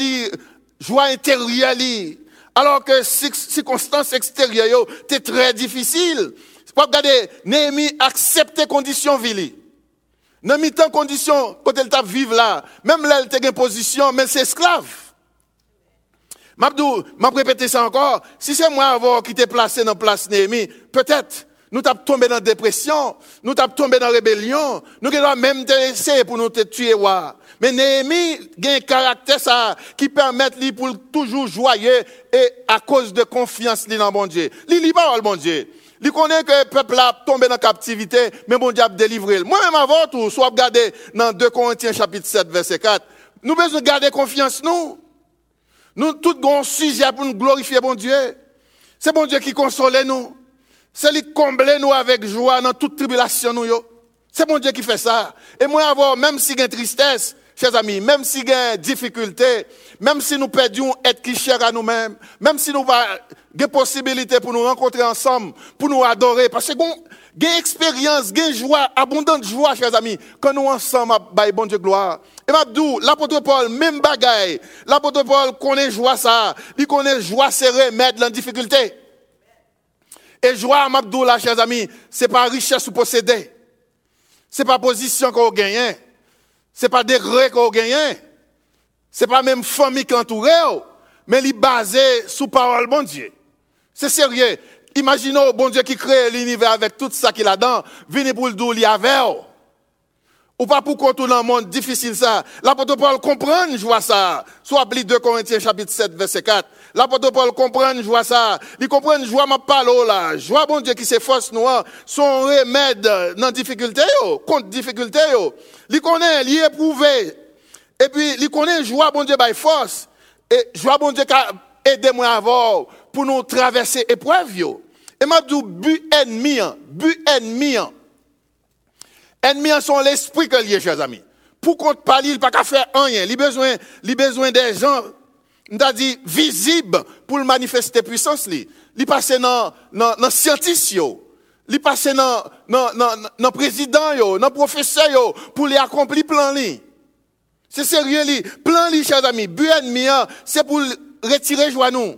joie 0.79 1.05
intérieure, 1.05 1.75
alors 2.53 2.83
que 2.83 3.01
circonstances 3.01 4.13
extérieures 4.13 4.85
étaient 5.01 5.19
très 5.19 5.53
difficiles. 5.53 6.33
Pour 6.75 6.85
regarder, 6.85 7.29
Néhémie 7.45 7.91
acceptait 7.99 8.67
conditions 8.67 9.17
viles. 9.17 9.53
Dans 10.43 10.57
mi 10.57 10.71
temps 10.71 10.89
condition, 10.89 11.57
quand 11.63 11.77
elle 11.77 11.87
t'a 11.87 12.01
vivre 12.01 12.35
là, 12.35 12.65
même 12.83 13.03
là, 13.03 13.19
elle 13.19 13.27
était 13.27 13.47
en 13.47 13.53
position, 13.53 14.11
mais 14.11 14.27
c'est 14.27 14.41
esclave. 14.41 15.02
Mabdou, 16.57 17.03
m'a 17.17 17.29
répété 17.29 17.67
ça 17.67 17.85
encore. 17.85 18.21
Si 18.39 18.53
c'est 18.53 18.69
moi 18.69 18.85
avoir 18.85 19.23
qui 19.23 19.33
t'ai 19.33 19.47
placé 19.47 19.83
dans 19.83 19.95
place 19.95 20.29
Néhémie, 20.29 20.67
peut-être, 20.91 21.47
nous 21.71 21.81
t'avons 21.81 22.01
tombé 22.05 22.27
dans 22.27 22.35
la 22.35 22.41
dépression, 22.41 23.15
nous 23.41 23.55
t'avons 23.55 23.73
tombé 23.73 23.97
dans 23.97 24.05
la 24.07 24.13
rébellion, 24.13 24.83
nous 25.01 25.09
devons 25.09 25.35
même 25.35 25.65
essayer 25.89 26.23
pour 26.23 26.37
nous 26.37 26.49
te 26.49 26.61
tuer. 26.61 26.93
Mais 27.59 27.71
Néhémie 27.71 28.51
a 28.63 28.69
un 28.75 28.79
caractère 28.81 29.39
ça, 29.39 29.75
qui 29.97 30.09
permet 30.09 30.49
lui 30.59 30.71
pour 30.71 30.89
toujours 31.11 31.47
joyeux 31.47 32.03
et 32.31 32.49
à 32.67 32.79
cause 32.79 33.11
de 33.11 33.23
confiance 33.23 33.87
dans 33.87 34.11
bon 34.11 34.27
Dieu. 34.27 34.51
Lui, 34.69 34.81
il 34.83 34.93
parle 34.93 35.21
bon 35.21 35.35
Dieu. 35.35 35.67
Il 35.99 36.11
connaît 36.11 36.43
que 36.43 36.51
le 36.51 36.69
peuple 36.69 36.99
a 36.99 37.13
tombé 37.25 37.47
dans 37.47 37.53
la 37.53 37.57
captivité, 37.57 38.29
mais 38.47 38.57
bon 38.57 38.71
Dieu 38.71 38.83
a 38.83 38.89
délivré. 38.89 39.41
Moi-même 39.43 39.73
avant 39.73 40.05
tout, 40.11 40.29
soit 40.29 40.49
regarder 40.49 40.93
dans 41.15 41.31
2 41.31 41.49
Corinthiens 41.49 41.93
chapitre 41.93 42.27
7, 42.27 42.49
verset 42.49 42.77
4, 42.77 43.03
nous 43.41 43.55
besoin 43.55 43.81
garder 43.81 44.11
confiance, 44.11 44.61
nous. 44.63 44.99
Nous, 45.95 46.13
tout 46.13 46.39
grand 46.39 46.63
sujet 46.63 47.11
pour 47.15 47.25
nous 47.25 47.35
glorifier 47.35 47.79
bon 47.79 47.95
Dieu. 47.95 48.37
C'est 48.99 49.13
bon 49.13 49.25
Dieu 49.25 49.39
qui 49.39 49.53
console 49.53 50.03
nous. 50.05 50.35
C'est 50.93 51.11
lui 51.11 51.33
combler 51.33 51.77
nous 51.79 51.91
avec 51.91 52.25
joie 52.25 52.61
dans 52.61 52.73
toute 52.73 52.95
tribulation 52.97 53.53
nous, 53.53 53.65
C'est 54.31 54.47
bon 54.47 54.59
Dieu 54.59 54.71
qui 54.71 54.83
fait 54.83 54.97
ça. 54.97 55.35
Et 55.59 55.67
moi, 55.67 55.85
avoir, 55.85 56.15
même 56.15 56.39
si 56.39 56.53
il 56.53 56.59
y 56.59 56.63
a 56.63 56.67
tristesse, 56.67 57.35
chers 57.55 57.75
amis, 57.75 57.99
même 57.99 58.23
si 58.23 58.41
y 58.41 58.51
a 58.51 58.77
difficulté, 58.77 59.65
même 59.99 60.21
si 60.21 60.37
nous 60.37 60.47
perdons 60.47 60.93
être 61.03 61.21
qui 61.21 61.35
cher 61.35 61.63
à 61.63 61.71
nous-mêmes, 61.71 62.15
même 62.39 62.57
si 62.57 62.71
nous 62.71 62.81
avons 62.81 63.19
des 63.53 63.67
possibilités 63.67 64.39
pour 64.39 64.53
nous 64.53 64.63
rencontrer 64.63 65.03
ensemble, 65.03 65.53
pour 65.77 65.89
nous 65.89 66.03
adorer, 66.03 66.49
parce 66.49 66.67
que 66.67 66.73
a 67.41 67.57
expérience, 67.57 68.31
a 68.31 68.51
joie, 68.51 68.89
abondante 68.95 69.43
joie, 69.43 69.75
chers 69.75 69.93
amis, 69.95 70.17
quand 70.39 70.53
nous 70.53 70.67
ensemble, 70.67 71.13
bah, 71.31 71.51
bon 71.51 71.65
Dieu 71.65 71.77
gloire. 71.77 72.19
Et 72.47 72.51
Mabdou, 72.51 72.99
l'apôtre 72.99 73.39
Paul, 73.39 73.69
même 73.69 73.99
bagaille, 73.99 74.59
l'apôtre 74.85 75.23
Paul 75.23 75.57
connaît 75.57 75.89
joie 75.89 76.17
ça, 76.17 76.53
il 76.77 76.85
connaît 76.85 77.21
joie 77.21 77.51
serrée, 77.51 77.91
mettre 77.91 78.19
dans 78.19 78.29
difficulté. 78.29 78.93
Et 80.41 80.55
joie, 80.55 80.89
Mabdou, 80.89 81.23
là, 81.23 81.39
chers 81.39 81.59
amis, 81.59 81.87
c'est 82.09 82.27
pas 82.27 82.45
richesse 82.45 82.87
ou 82.87 82.91
posséder. 82.91 83.49
C'est 84.49 84.65
pas 84.65 84.77
position 84.77 85.31
qu'on 85.31 85.49
gagne. 85.49 85.95
C'est 86.73 86.89
pas 86.89 87.03
degré 87.03 87.49
qu'on 87.49 87.69
gagne. 87.69 88.17
C'est 89.09 89.27
pas 89.27 89.41
même 89.41 89.63
famille 89.63 90.05
qui 90.05 90.13
entoure, 90.13 90.85
mais 91.27 91.39
il 91.39 91.47
est 91.47 91.53
basé 91.53 92.27
sous 92.27 92.47
parole 92.47 92.87
bon 92.87 93.03
Dieu. 93.03 93.31
C'est 93.93 94.09
sérieux. 94.09 94.57
Imaginez 94.95 95.53
bon 95.53 95.69
Dieu 95.69 95.81
qui 95.81 95.95
crée 95.95 96.29
l'univers 96.31 96.71
avec 96.71 96.97
tout 96.97 97.09
ça 97.11 97.31
qu'il 97.31 97.47
a 97.47 97.55
dedans, 97.55 97.83
venez 98.07 98.33
pour 98.33 98.47
le 98.47 98.53
dos, 98.53 98.73
il 98.73 98.85
avait. 98.85 99.09
Ou 100.59 100.67
pas 100.67 100.83
pour 100.83 100.95
contourner 100.97 101.33
dans 101.33 101.41
le 101.41 101.47
monde 101.47 101.69
difficile 101.69 102.15
ça. 102.15 102.43
L'apôtre 102.61 102.95
Paul 102.95 103.19
comprend, 103.19 103.65
je 103.75 103.83
vois 103.83 104.01
ça. 104.01 104.45
Soit 104.63 104.85
2 104.85 105.17
Corinthiens 105.19 105.59
chapitre 105.59 105.91
7 105.91 106.13
verset 106.13 106.43
4. 106.43 106.69
L'apôtre 106.93 107.31
Paul 107.31 107.51
comprend, 107.53 107.95
je 107.95 108.03
vois 108.03 108.23
ça. 108.23 108.59
Il 108.79 108.87
comprend, 108.87 109.19
je 109.19 109.29
vois 109.29 109.47
ma 109.47 109.57
parole 109.57 110.05
là. 110.07 110.37
Je 110.37 110.47
vois 110.47 110.67
bon 110.67 110.79
Dieu 110.79 110.93
qui 110.93 111.05
s'efforce 111.05 111.51
nous, 111.51 111.65
son 112.05 112.41
remède 112.41 113.01
dans 113.01 113.35
la 113.37 113.51
difficulté 113.51 114.03
contre 114.45 114.67
difficulté 114.67 115.19
Il 115.89 116.01
connaît, 116.01 116.43
il 116.43 116.63
éprouvé. 116.63 117.35
Et 117.99 118.09
puis, 118.09 118.35
il 118.39 118.49
connaît, 118.49 118.83
je 118.83 118.93
vois 118.93 119.09
bon 119.09 119.23
Dieu 119.23 119.35
by 119.37 119.53
force. 119.55 120.07
Et 120.51 120.69
je 120.75 120.81
vois 120.81 120.99
bon 120.99 121.11
Dieu 121.11 121.23
qui 121.23 121.33
a 121.33 121.51
aidé 121.83 122.11
moi 122.11 122.27
avoir 122.29 122.85
pour 123.13 123.25
nous 123.25 123.43
traverser 123.43 124.03
épreuve 124.09 124.59
Et 125.21 125.25
m'a 125.25 125.39
dit, 125.39 125.61
but 125.63 126.03
ennemi, 126.13 126.59
but 126.89 127.17
ennemi. 127.29 127.77
Ennemi 129.41 129.69
sont 129.81 129.99
l'esprit 129.99 130.49
que 130.49 130.57
lié, 130.57 130.81
chers 130.81 130.99
amis. 130.99 131.21
Pour 131.61 131.77
qu'on 131.77 131.93
parle, 131.93 132.25
il 132.25 132.39
pas 132.39 132.51
qu'à 132.51 132.65
faire 132.65 132.87
rien. 132.93 133.23
Il 133.23 133.31
a 133.31 133.35
besoin, 133.35 133.75
il 134.03 134.15
besoin 134.15 134.51
des 134.51 134.73
gens, 134.73 135.03
on 135.71 135.91
dit, 135.93 136.19
visibles 136.25 137.03
pour 137.25 137.37
manifester 137.45 138.01
puissance. 138.01 138.49
Il 138.97 139.05
passe 139.05 139.31
dans, 139.39 139.71
dans, 139.93 140.15
dans 140.15 140.29
il 141.69 141.79
dans, 142.15 142.43
dans, 142.67 142.93
dans, 142.93 143.29
dans 143.39 143.51
président, 143.51 144.37
dans 144.39 144.49
professeur, 144.49 145.33
pour 145.53 145.67
les 145.67 145.77
accomplir 145.77 146.25
plan 146.25 146.53
C'est 147.69 147.85
sérieux, 147.85 148.23
li. 148.23 148.41
Plan 148.41 148.89
li, 148.89 149.03
chers 149.03 149.23
amis. 149.23 149.47
But 149.47 149.69
ennemi, 149.69 150.07
c'est 150.43 150.65
pour 150.65 150.81
retirer 151.23 151.71
joie 151.71 151.91
nous. 151.91 152.15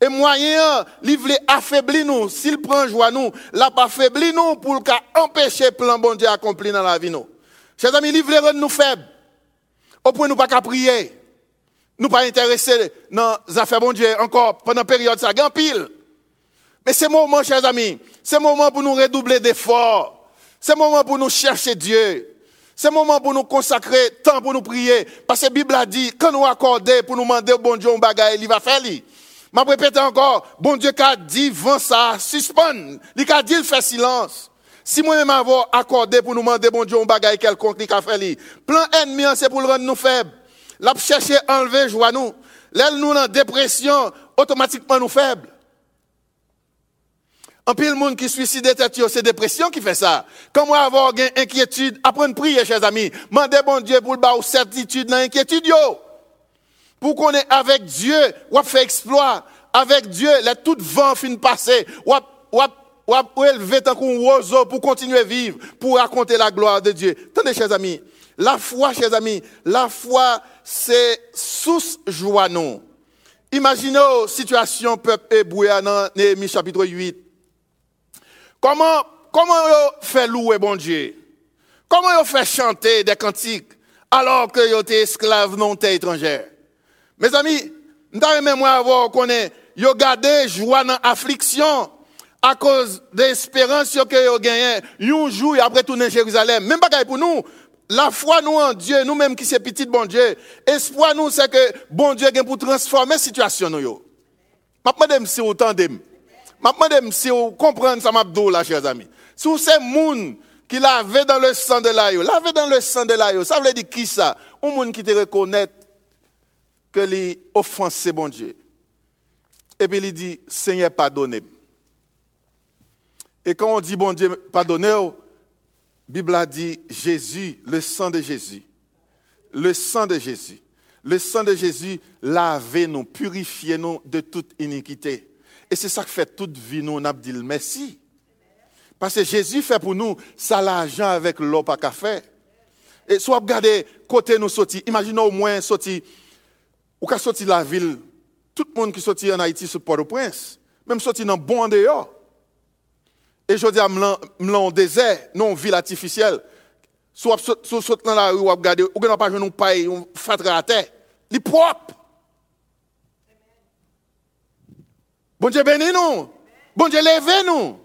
Et 0.00 0.08
moyen, 0.08 0.84
il 1.02 1.18
veut 1.18 1.36
affaiblir 1.46 2.06
nous. 2.06 2.28
S'il 2.30 2.58
prend 2.58 2.88
joie 2.88 3.10
nous, 3.10 3.30
l'a 3.52 3.70
pas 3.70 3.84
affaibli 3.84 4.32
nous 4.32 4.56
pour 4.56 4.82
empêcher 5.14 5.66
le 5.66 5.70
plan 5.72 5.98
bon 5.98 6.14
Dieu 6.14 6.26
accompli 6.28 6.72
dans 6.72 6.82
la 6.82 6.98
vie 6.98 7.10
nous. 7.10 7.28
Chers 7.76 7.94
amis, 7.94 8.08
il 8.08 8.22
veut 8.22 8.38
rendre 8.38 8.58
nous 8.58 8.68
faibles. 8.70 9.06
Au 10.02 10.12
point 10.12 10.26
nous 10.26 10.36
pas 10.36 10.46
qu'à 10.46 10.62
prier. 10.62 11.12
Nous 11.98 12.08
pas 12.08 12.24
intéressés 12.24 12.90
dans 13.10 13.36
les 13.46 13.58
affaires 13.58 13.80
bon 13.80 13.92
Dieu 13.92 14.08
encore 14.20 14.58
pendant 14.58 14.80
la 14.80 14.84
période 14.86 15.18
ça, 15.18 15.32
pile. 15.50 15.88
Mais 16.86 16.94
c'est 16.94 17.08
moment, 17.10 17.42
chers 17.42 17.62
amis, 17.66 17.98
c'est 18.22 18.40
moment 18.40 18.70
pour 18.70 18.82
nous 18.82 18.94
redoubler 18.94 19.38
d'efforts. 19.38 20.30
C'est 20.58 20.76
moment 20.76 21.04
pour 21.04 21.18
nous 21.18 21.28
chercher 21.28 21.74
Dieu. 21.74 22.26
C'est 22.74 22.90
moment 22.90 23.20
pour 23.20 23.34
nous 23.34 23.44
consacrer 23.44 24.10
temps 24.24 24.40
pour 24.40 24.54
nous 24.54 24.62
prier. 24.62 25.06
Parce 25.26 25.40
que 25.40 25.46
la 25.46 25.50
Bible 25.50 25.74
a 25.74 25.84
dit, 25.84 26.12
quand 26.18 26.32
nous 26.32 26.46
accorder 26.46 27.02
pour 27.02 27.16
nous 27.16 27.24
demander 27.24 27.52
au 27.52 27.58
bon 27.58 27.76
Dieu 27.76 27.90
un 27.94 27.98
bagage, 27.98 28.38
il 28.40 28.48
va 28.48 28.60
faire. 28.60 28.80
Je 29.52 29.60
répète 29.60 29.98
encore, 29.98 30.46
bon 30.60 30.76
Dieu 30.76 30.92
qui 30.92 31.02
a 31.02 31.16
dit, 31.16 31.50
vent 31.50 31.78
ça, 31.78 32.16
suspend. 32.18 32.98
Il 33.16 33.32
a 33.32 33.42
dit, 33.42 33.54
il 33.54 33.64
fait 33.64 33.82
silence. 33.82 34.50
Si 34.84 35.02
moi-même 35.02 35.30
avoir 35.30 35.68
accordé 35.72 36.22
pour 36.22 36.34
nous 36.34 36.40
demander, 36.40 36.70
bon 36.70 36.84
Dieu, 36.84 37.00
un 37.00 37.04
bagage 37.04 37.38
quelconque, 37.38 37.76
il 37.80 37.92
a 37.92 38.00
fait. 38.00 38.38
Plan 38.66 38.84
ennemi, 39.02 39.24
c'est 39.34 39.48
pour 39.48 39.60
le 39.60 39.66
rendre 39.66 39.84
nous 39.84 39.96
faibles. 39.96 40.30
L'a 40.78 40.94
chercher 40.96 41.36
enlever 41.48 41.88
joie 41.88 42.12
nous. 42.12 42.32
L'aile 42.72 42.96
nous 42.96 43.10
en 43.10 43.26
dépression, 43.26 44.12
automatiquement 44.36 44.98
nous 44.98 45.08
faibles. 45.08 45.48
En 47.66 47.74
pile 47.74 47.94
monde 47.94 48.16
qui 48.16 48.28
suicide 48.28 48.74
c'est 49.08 49.22
dépression 49.22 49.70
qui 49.70 49.80
fait 49.80 49.94
ça. 49.94 50.24
Comment 50.52 50.74
avoir 50.74 51.12
une 51.12 51.28
inquiétude, 51.36 52.00
apprendre 52.02 52.34
prier, 52.34 52.64
chers 52.64 52.82
amis. 52.82 53.12
Mandez 53.30 53.58
bon 53.64 53.80
Dieu 53.80 54.00
pour 54.00 54.14
le 54.14 54.20
bas 54.20 54.34
certitude 54.42 55.08
dans 55.08 55.16
l'inquiétude, 55.16 55.66
yo. 55.66 55.76
Pour 57.00 57.14
qu'on 57.14 57.32
est 57.32 57.46
avec 57.48 57.84
Dieu, 57.84 58.20
ou 58.50 58.62
fait 58.62 58.82
exploit. 58.82 59.44
Avec 59.72 60.08
Dieu, 60.08 60.30
les 60.44 60.54
tout 60.62 60.76
vent 60.78 61.14
fin 61.14 61.34
passer. 61.36 61.86
Ou 62.04 62.14
ou 63.36 63.44
élever 63.44 63.80
tant 63.80 63.94
qu'on 63.94 64.18
oiseau 64.18 64.66
pour 64.66 64.80
continuer 64.80 65.18
à 65.18 65.24
vivre, 65.24 65.58
pour 65.78 65.96
raconter 65.96 66.36
la 66.36 66.50
gloire 66.50 66.80
de 66.80 66.92
Dieu. 66.92 67.16
Attendez, 67.32 67.54
chers 67.54 67.72
amis. 67.72 68.00
La 68.38 68.56
foi, 68.56 68.92
chers 68.92 69.12
amis, 69.12 69.42
la 69.64 69.88
foi, 69.88 70.40
c'est 70.64 71.20
source 71.34 71.98
joie, 72.06 72.48
non. 72.48 72.82
Imaginez 73.52 73.94
la 73.94 74.26
situation 74.28 74.96
peuple 74.96 75.34
hébreu 75.34 75.66
dans 75.82 76.08
Néhémie 76.14 76.48
chapitre 76.48 76.86
8. 76.86 77.16
Comment, 78.60 79.04
comment 79.32 79.52
on 79.52 80.04
fait 80.04 80.26
louer 80.26 80.58
bon 80.58 80.76
Dieu? 80.76 81.16
Comment 81.88 82.20
on 82.20 82.24
fait 82.24 82.44
chanter 82.44 83.02
des 83.02 83.16
cantiques 83.16 83.72
alors 84.10 84.52
que 84.52 84.60
vous 84.60 84.80
êtes 84.80 84.90
esclaves 84.90 85.56
non 85.56 85.74
étrangers? 85.74 86.49
Mes 87.20 87.34
amis, 87.34 87.70
nous 88.12 88.20
avons 88.26 88.64
avoir 88.64 89.10
qu'on 89.10 89.28
est, 89.28 89.52
yo 89.76 89.94
gardé 89.94 90.48
joie 90.48 90.82
dans 90.84 90.96
affliction 91.02 91.90
à 92.40 92.54
cause 92.54 93.02
de 93.12 93.24
l'espérance 93.24 93.92
que 93.92 94.24
yo 94.24 94.38
gagné 94.38 94.80
un 95.00 95.28
jour 95.28 95.54
après 95.62 95.82
tourner 95.82 96.08
Jérusalem. 96.08 96.64
Même 96.64 96.80
pas 96.80 97.04
pour 97.04 97.18
nous. 97.18 97.42
la 97.90 98.10
foi 98.10 98.40
nous 98.40 98.54
en 98.54 98.72
Dieu, 98.72 99.04
nous-mêmes 99.04 99.36
qui 99.36 99.44
sommes 99.44 99.58
petits 99.58 99.84
bon 99.84 100.06
Dieu, 100.06 100.34
espoir 100.66 101.14
nous 101.14 101.28
c'est 101.28 101.50
que 101.50 101.72
bon 101.90 102.14
Dieu 102.14 102.28
vient 102.32 102.42
pour 102.42 102.56
transformer 102.56 103.16
la 103.16 103.18
situation 103.18 103.68
nous. 103.68 103.80
Je 103.80 104.92
demande 105.06 105.26
si 105.26 105.42
vous 105.42 105.50
entendez. 105.50 105.88
Je 105.88 106.88
demande 106.88 107.12
si 107.12 107.28
vous 107.28 107.50
comprenez 107.50 108.00
ça 108.00 108.10
m'a 108.12 108.24
là 108.24 108.64
chers 108.64 108.86
amis. 108.86 109.06
Si 109.36 109.46
vous 109.46 109.58
c'est 109.58 109.78
monde 109.78 110.36
qui 110.66 110.78
lavait 110.78 111.26
dans 111.26 111.38
le 111.38 111.52
sang 111.52 111.82
de 111.82 111.90
l'aïe, 111.90 112.16
lavé 112.16 112.52
dans 112.52 112.66
le 112.66 112.80
sang 112.80 113.04
de 113.04 113.12
l'aïe, 113.12 113.44
ça 113.44 113.60
veut 113.60 113.72
dire 113.74 113.88
qui 113.90 114.06
ça 114.06 114.38
Un 114.62 114.70
monde 114.70 114.92
qui 114.92 115.02
te 115.02 115.10
reconnaît 115.10 115.66
que 116.92 117.00
les 117.00 117.40
offensé 117.54 118.12
bon 118.12 118.28
Dieu. 118.28 118.56
Et 119.78 119.88
puis 119.88 119.98
il 119.98 120.12
dit 120.12 120.40
Seigneur 120.46 120.90
pardonnez. 120.90 121.42
Et 123.44 123.54
quand 123.54 123.76
on 123.76 123.80
dit 123.80 123.96
bon 123.96 124.12
Dieu 124.12 124.36
pardonnez, 124.52 125.10
Bible 126.08 126.34
a 126.34 126.44
dit 126.44 126.80
Jésus, 126.90 127.60
le 127.64 127.80
sang 127.80 128.10
de 128.10 128.20
Jésus. 128.20 128.62
Le 129.52 129.72
sang 129.72 130.06
de 130.06 130.18
Jésus. 130.18 130.60
Le 131.02 131.18
sang 131.18 131.44
de 131.44 131.54
Jésus 131.54 132.00
lave 132.20 132.86
nous, 132.86 133.04
purifie 133.04 133.78
nous 133.78 134.00
de 134.04 134.20
toute 134.20 134.52
iniquité. 134.58 135.28
Et 135.70 135.76
c'est 135.76 135.88
ça 135.88 136.04
que 136.04 136.10
fait 136.10 136.36
toute 136.36 136.58
vie 136.58 136.82
nous, 136.82 136.92
on 136.92 137.04
a 137.04 137.12
dit 137.12 137.32
merci. 137.32 137.98
Parce 138.98 139.14
que 139.14 139.24
Jésus 139.24 139.62
fait 139.62 139.78
pour 139.78 139.94
nous 139.94 140.16
ça 140.36 140.60
l'argent 140.60 141.08
avec 141.08 141.38
l'eau 141.38 141.62
pas 141.62 141.76
café. 141.76 142.18
Et 143.08 143.18
soit 143.18 143.38
regardez 143.38 143.86
côté 144.06 144.38
nous 144.38 144.48
sorti, 144.48 144.82
imaginez 144.86 145.20
au 145.20 145.30
moins 145.30 145.60
sorti 145.60 146.02
ou 147.00 147.06
qu'à 147.06 147.18
sorti 147.18 147.44
la 147.44 147.64
ville, 147.64 147.98
tout 148.54 148.64
le 148.74 148.80
monde 148.80 148.92
qui 148.92 149.00
sorti 149.00 149.32
en 149.32 149.40
Haïti 149.40 149.66
sur 149.66 149.80
Port-au-Prince, 149.80 150.58
même 150.86 151.00
sorti 151.00 151.24
dans 151.24 151.36
bon 151.36 151.68
dehors. 151.68 152.10
Et 153.48 153.56
je 153.56 153.66
dis 153.66 153.80
à 153.80 153.86
un 153.86 154.70
désert, 154.70 155.28
non 155.34 155.54
ville 155.54 155.74
artificielle. 155.74 156.40
Soit 157.12 157.38
soit 157.62 158.04
dans 158.04 158.14
la 158.14 158.30
rue 158.30 158.38
ou 158.38 158.44
regarder, 158.46 158.84
ou 158.94 159.00
n'a 159.00 159.16
pas 159.16 159.28
un 159.28 159.48
paille, 159.50 159.88
on 159.88 160.06
fatra 160.14 160.58
à 160.58 160.62
terre. 160.62 160.86
Il 161.30 161.40
propre. 161.40 161.94
Bon 165.38 165.50
Dieu 165.50 165.62
bénis 165.62 165.92
nous. 165.92 166.28
Bon 166.76 166.88
Dieu 166.88 167.00
levez 167.00 167.46
nous. 167.46 167.80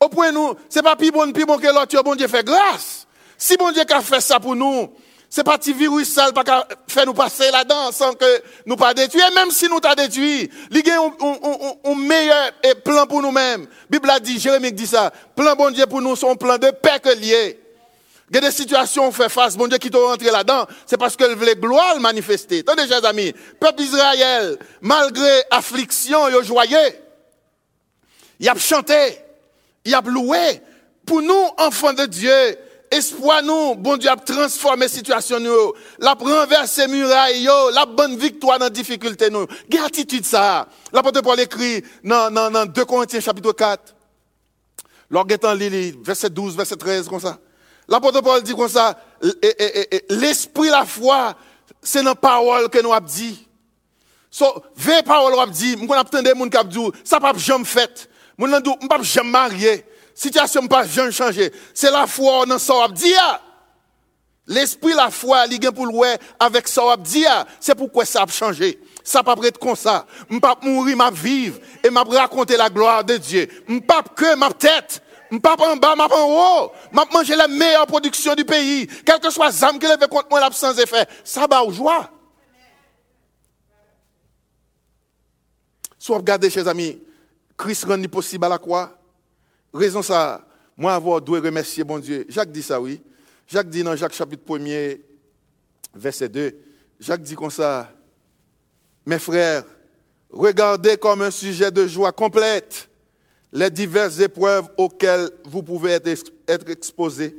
Au 0.00 0.08
point 0.08 0.32
nous, 0.32 0.54
c'est 0.68 0.82
pas 0.82 0.96
plus 0.96 1.10
bon, 1.10 1.32
plus 1.32 1.46
bon 1.46 1.58
que 1.58 1.66
l'autre, 1.66 2.02
bon 2.02 2.14
Dieu 2.14 2.26
fait 2.26 2.44
grâce. 2.44 3.06
Si 3.38 3.56
bon 3.56 3.70
Dieu 3.72 3.82
a 3.88 4.00
fait 4.00 4.20
ça 4.20 4.40
pour 4.40 4.56
nous, 4.56 4.92
c'est 5.34 5.42
pas 5.42 5.58
petit 5.58 5.72
virus 5.72 6.12
sale 6.12 6.32
pas 6.32 6.44
faire 6.86 7.06
nous 7.06 7.12
passer 7.12 7.50
là-dedans 7.50 7.90
sans 7.90 8.14
que 8.14 8.24
nous 8.66 8.76
pas 8.76 8.94
détruire. 8.94 9.32
Même 9.34 9.50
si 9.50 9.68
nous 9.68 9.80
t'a 9.80 9.96
détruit, 9.96 10.48
il 10.70 10.86
y 10.86 10.90
a 10.92 11.00
un, 11.02 11.94
meilleur 11.96 12.52
plan 12.84 13.04
pour 13.04 13.20
nous-mêmes. 13.20 13.66
Bible 13.90 14.08
a 14.10 14.20
dit, 14.20 14.38
Jérémie 14.38 14.70
dit 14.70 14.86
ça, 14.86 15.12
plan 15.34 15.56
bon 15.56 15.72
Dieu 15.72 15.86
pour 15.86 16.00
nous, 16.00 16.14
son 16.14 16.36
plan 16.36 16.56
de 16.56 16.70
paix 16.70 17.00
que 17.02 17.08
lié. 17.08 17.58
Il 18.30 18.36
y 18.36 18.40
des 18.40 18.52
situations 18.52 19.06
où 19.06 19.08
on 19.08 19.10
fait 19.10 19.28
face, 19.28 19.56
bon 19.56 19.66
Dieu 19.66 19.78
qui 19.78 19.90
t'ont 19.90 20.06
rentré 20.06 20.30
là-dedans, 20.30 20.68
c'est 20.86 20.98
parce 20.98 21.16
que 21.16 21.24
voulait 21.34 21.56
gloire 21.56 21.98
manifester. 21.98 22.60
Attendez, 22.60 22.86
chers 22.86 23.04
amis, 23.04 23.34
peuple 23.58 23.78
d'Israël, 23.82 24.56
malgré 24.80 25.42
affliction 25.50 26.28
et 26.28 26.44
joyeux, 26.44 26.78
il 28.38 28.48
a 28.48 28.54
chanté, 28.54 29.18
il 29.84 29.92
a 29.96 30.00
loué. 30.00 30.60
Pour 31.04 31.22
nous, 31.22 31.44
enfants 31.58 31.92
de 31.92 32.06
Dieu, 32.06 32.56
espoir 32.96 33.42
nous, 33.42 33.74
bon 33.74 33.96
Dieu 33.96 34.10
a 34.10 34.16
transformé 34.16 34.88
situation 34.88 35.40
nous, 35.40 35.72
la 35.98 36.12
renversé 36.12 36.86
muraille 36.86 37.48
la 37.72 37.86
bonne 37.86 38.16
victoire 38.16 38.58
dans 38.58 38.70
difficulté 38.70 39.30
nous. 39.30 39.46
Gratitude 39.68 40.24
ça. 40.24 40.68
L'apôtre 40.92 41.20
Paul 41.20 41.40
écrit 41.40 41.82
dans, 42.02 42.32
dans, 42.32 42.50
dans 42.50 42.66
2 42.66 42.84
Corinthiens 42.84 43.20
chapitre 43.20 43.52
4. 43.52 43.94
Lorsqu'on 45.10 45.54
lit 45.54 45.94
verset 46.02 46.30
12, 46.30 46.56
verset 46.56 46.76
13 46.76 47.08
comme 47.08 47.20
ça. 47.20 47.38
L'apôtre 47.88 48.20
Paul 48.22 48.42
dit 48.42 48.54
comme 48.54 48.68
ça, 48.68 48.98
l'esprit, 50.08 50.68
la 50.68 50.84
foi, 50.84 51.36
c'est 51.82 52.02
dans 52.02 52.14
parole 52.14 52.68
que 52.68 52.80
nous 52.80 52.92
avons 52.92 53.06
dit. 53.06 53.46
So, 54.30 54.46
vraie 54.74 55.02
parole 55.02 55.34
nous 55.34 55.52
dit, 55.52 55.76
des 55.76 55.86
gens 55.86 56.04
qui 56.04 56.58
ont 56.58 56.64
dit, 56.64 56.98
ça 57.04 57.20
pas 57.20 57.32
jamais 57.36 57.64
fait. 57.64 58.08
Nous 58.36 58.52
avons 58.52 58.74
pas 58.88 59.00
jamais 59.02 59.30
marié 59.30 59.84
situation 60.14 60.66
pas 60.66 60.86
jamais 60.86 61.12
changé. 61.12 61.52
C'est 61.72 61.90
la 61.90 62.06
foi 62.06 62.46
dans 62.46 62.58
ça 62.58 62.86
dit. 62.92 63.14
L'esprit, 64.46 64.92
la 64.92 65.10
foi, 65.10 65.46
le 65.46 66.18
avec 66.38 66.68
ça 66.68 66.96
dit. 66.98 67.24
C'est 67.60 67.74
pourquoi 67.74 68.04
ça 68.04 68.22
a 68.22 68.26
changé. 68.26 68.78
Ça 69.02 69.22
pas 69.22 69.36
être 69.42 69.58
comme 69.58 69.76
ça. 69.76 70.06
Pas 70.40 70.56
mourir, 70.62 70.96
je 71.10 71.20
vivre 71.20 71.58
et 71.82 71.88
je 71.88 72.16
raconter 72.16 72.56
la 72.56 72.70
gloire 72.70 73.04
de 73.04 73.16
Dieu. 73.16 73.48
Pas 73.86 74.02
que 74.02 74.34
ma 74.34 74.50
tête. 74.52 75.02
Pas 75.42 75.56
en 75.58 75.76
bas, 75.76 75.94
je 75.96 76.14
en 76.14 76.64
haut. 76.64 76.72
Je 76.92 77.12
manger 77.12 77.36
la 77.36 77.48
meilleure 77.48 77.86
production 77.86 78.34
du 78.34 78.44
pays. 78.44 78.86
Quel 79.04 79.18
que 79.18 79.30
soit 79.30 79.60
l'âme 79.60 79.78
qui 79.78 79.86
lève 79.86 80.06
contre 80.08 80.28
moi 80.30 80.40
l'absence 80.40 80.76
d'effet. 80.76 81.06
Ça 81.24 81.46
va 81.50 81.62
joie. 81.70 82.10
Soit 85.98 86.18
regardez, 86.18 86.50
chers 86.50 86.68
amis, 86.68 87.00
Christ 87.56 87.84
rend 87.84 88.02
possible 88.04 88.44
à 88.44 88.48
la 88.50 88.58
croix? 88.58 88.90
Raison 89.74 90.02
ça, 90.02 90.46
moi 90.76 90.94
avoir 90.94 91.20
doit 91.20 91.40
remercier 91.40 91.82
bon 91.82 91.98
Dieu. 91.98 92.24
Jacques 92.28 92.52
dit 92.52 92.62
ça, 92.62 92.80
oui. 92.80 93.02
Jacques 93.48 93.68
dit 93.68 93.82
dans 93.82 93.96
Jacques 93.96 94.14
chapitre 94.14 94.44
1er, 94.46 95.00
verset 95.92 96.28
2, 96.28 96.56
Jacques 97.00 97.22
dit 97.22 97.34
comme 97.34 97.50
ça, 97.50 97.90
mes 99.04 99.18
frères, 99.18 99.64
regardez 100.30 100.96
comme 100.96 101.22
un 101.22 101.30
sujet 101.32 101.72
de 101.72 101.88
joie 101.88 102.12
complète 102.12 102.88
les 103.52 103.70
diverses 103.70 104.20
épreuves 104.20 104.68
auxquelles 104.76 105.30
vous 105.44 105.62
pouvez 105.62 105.92
être, 105.92 106.70
exposés. 106.70 107.36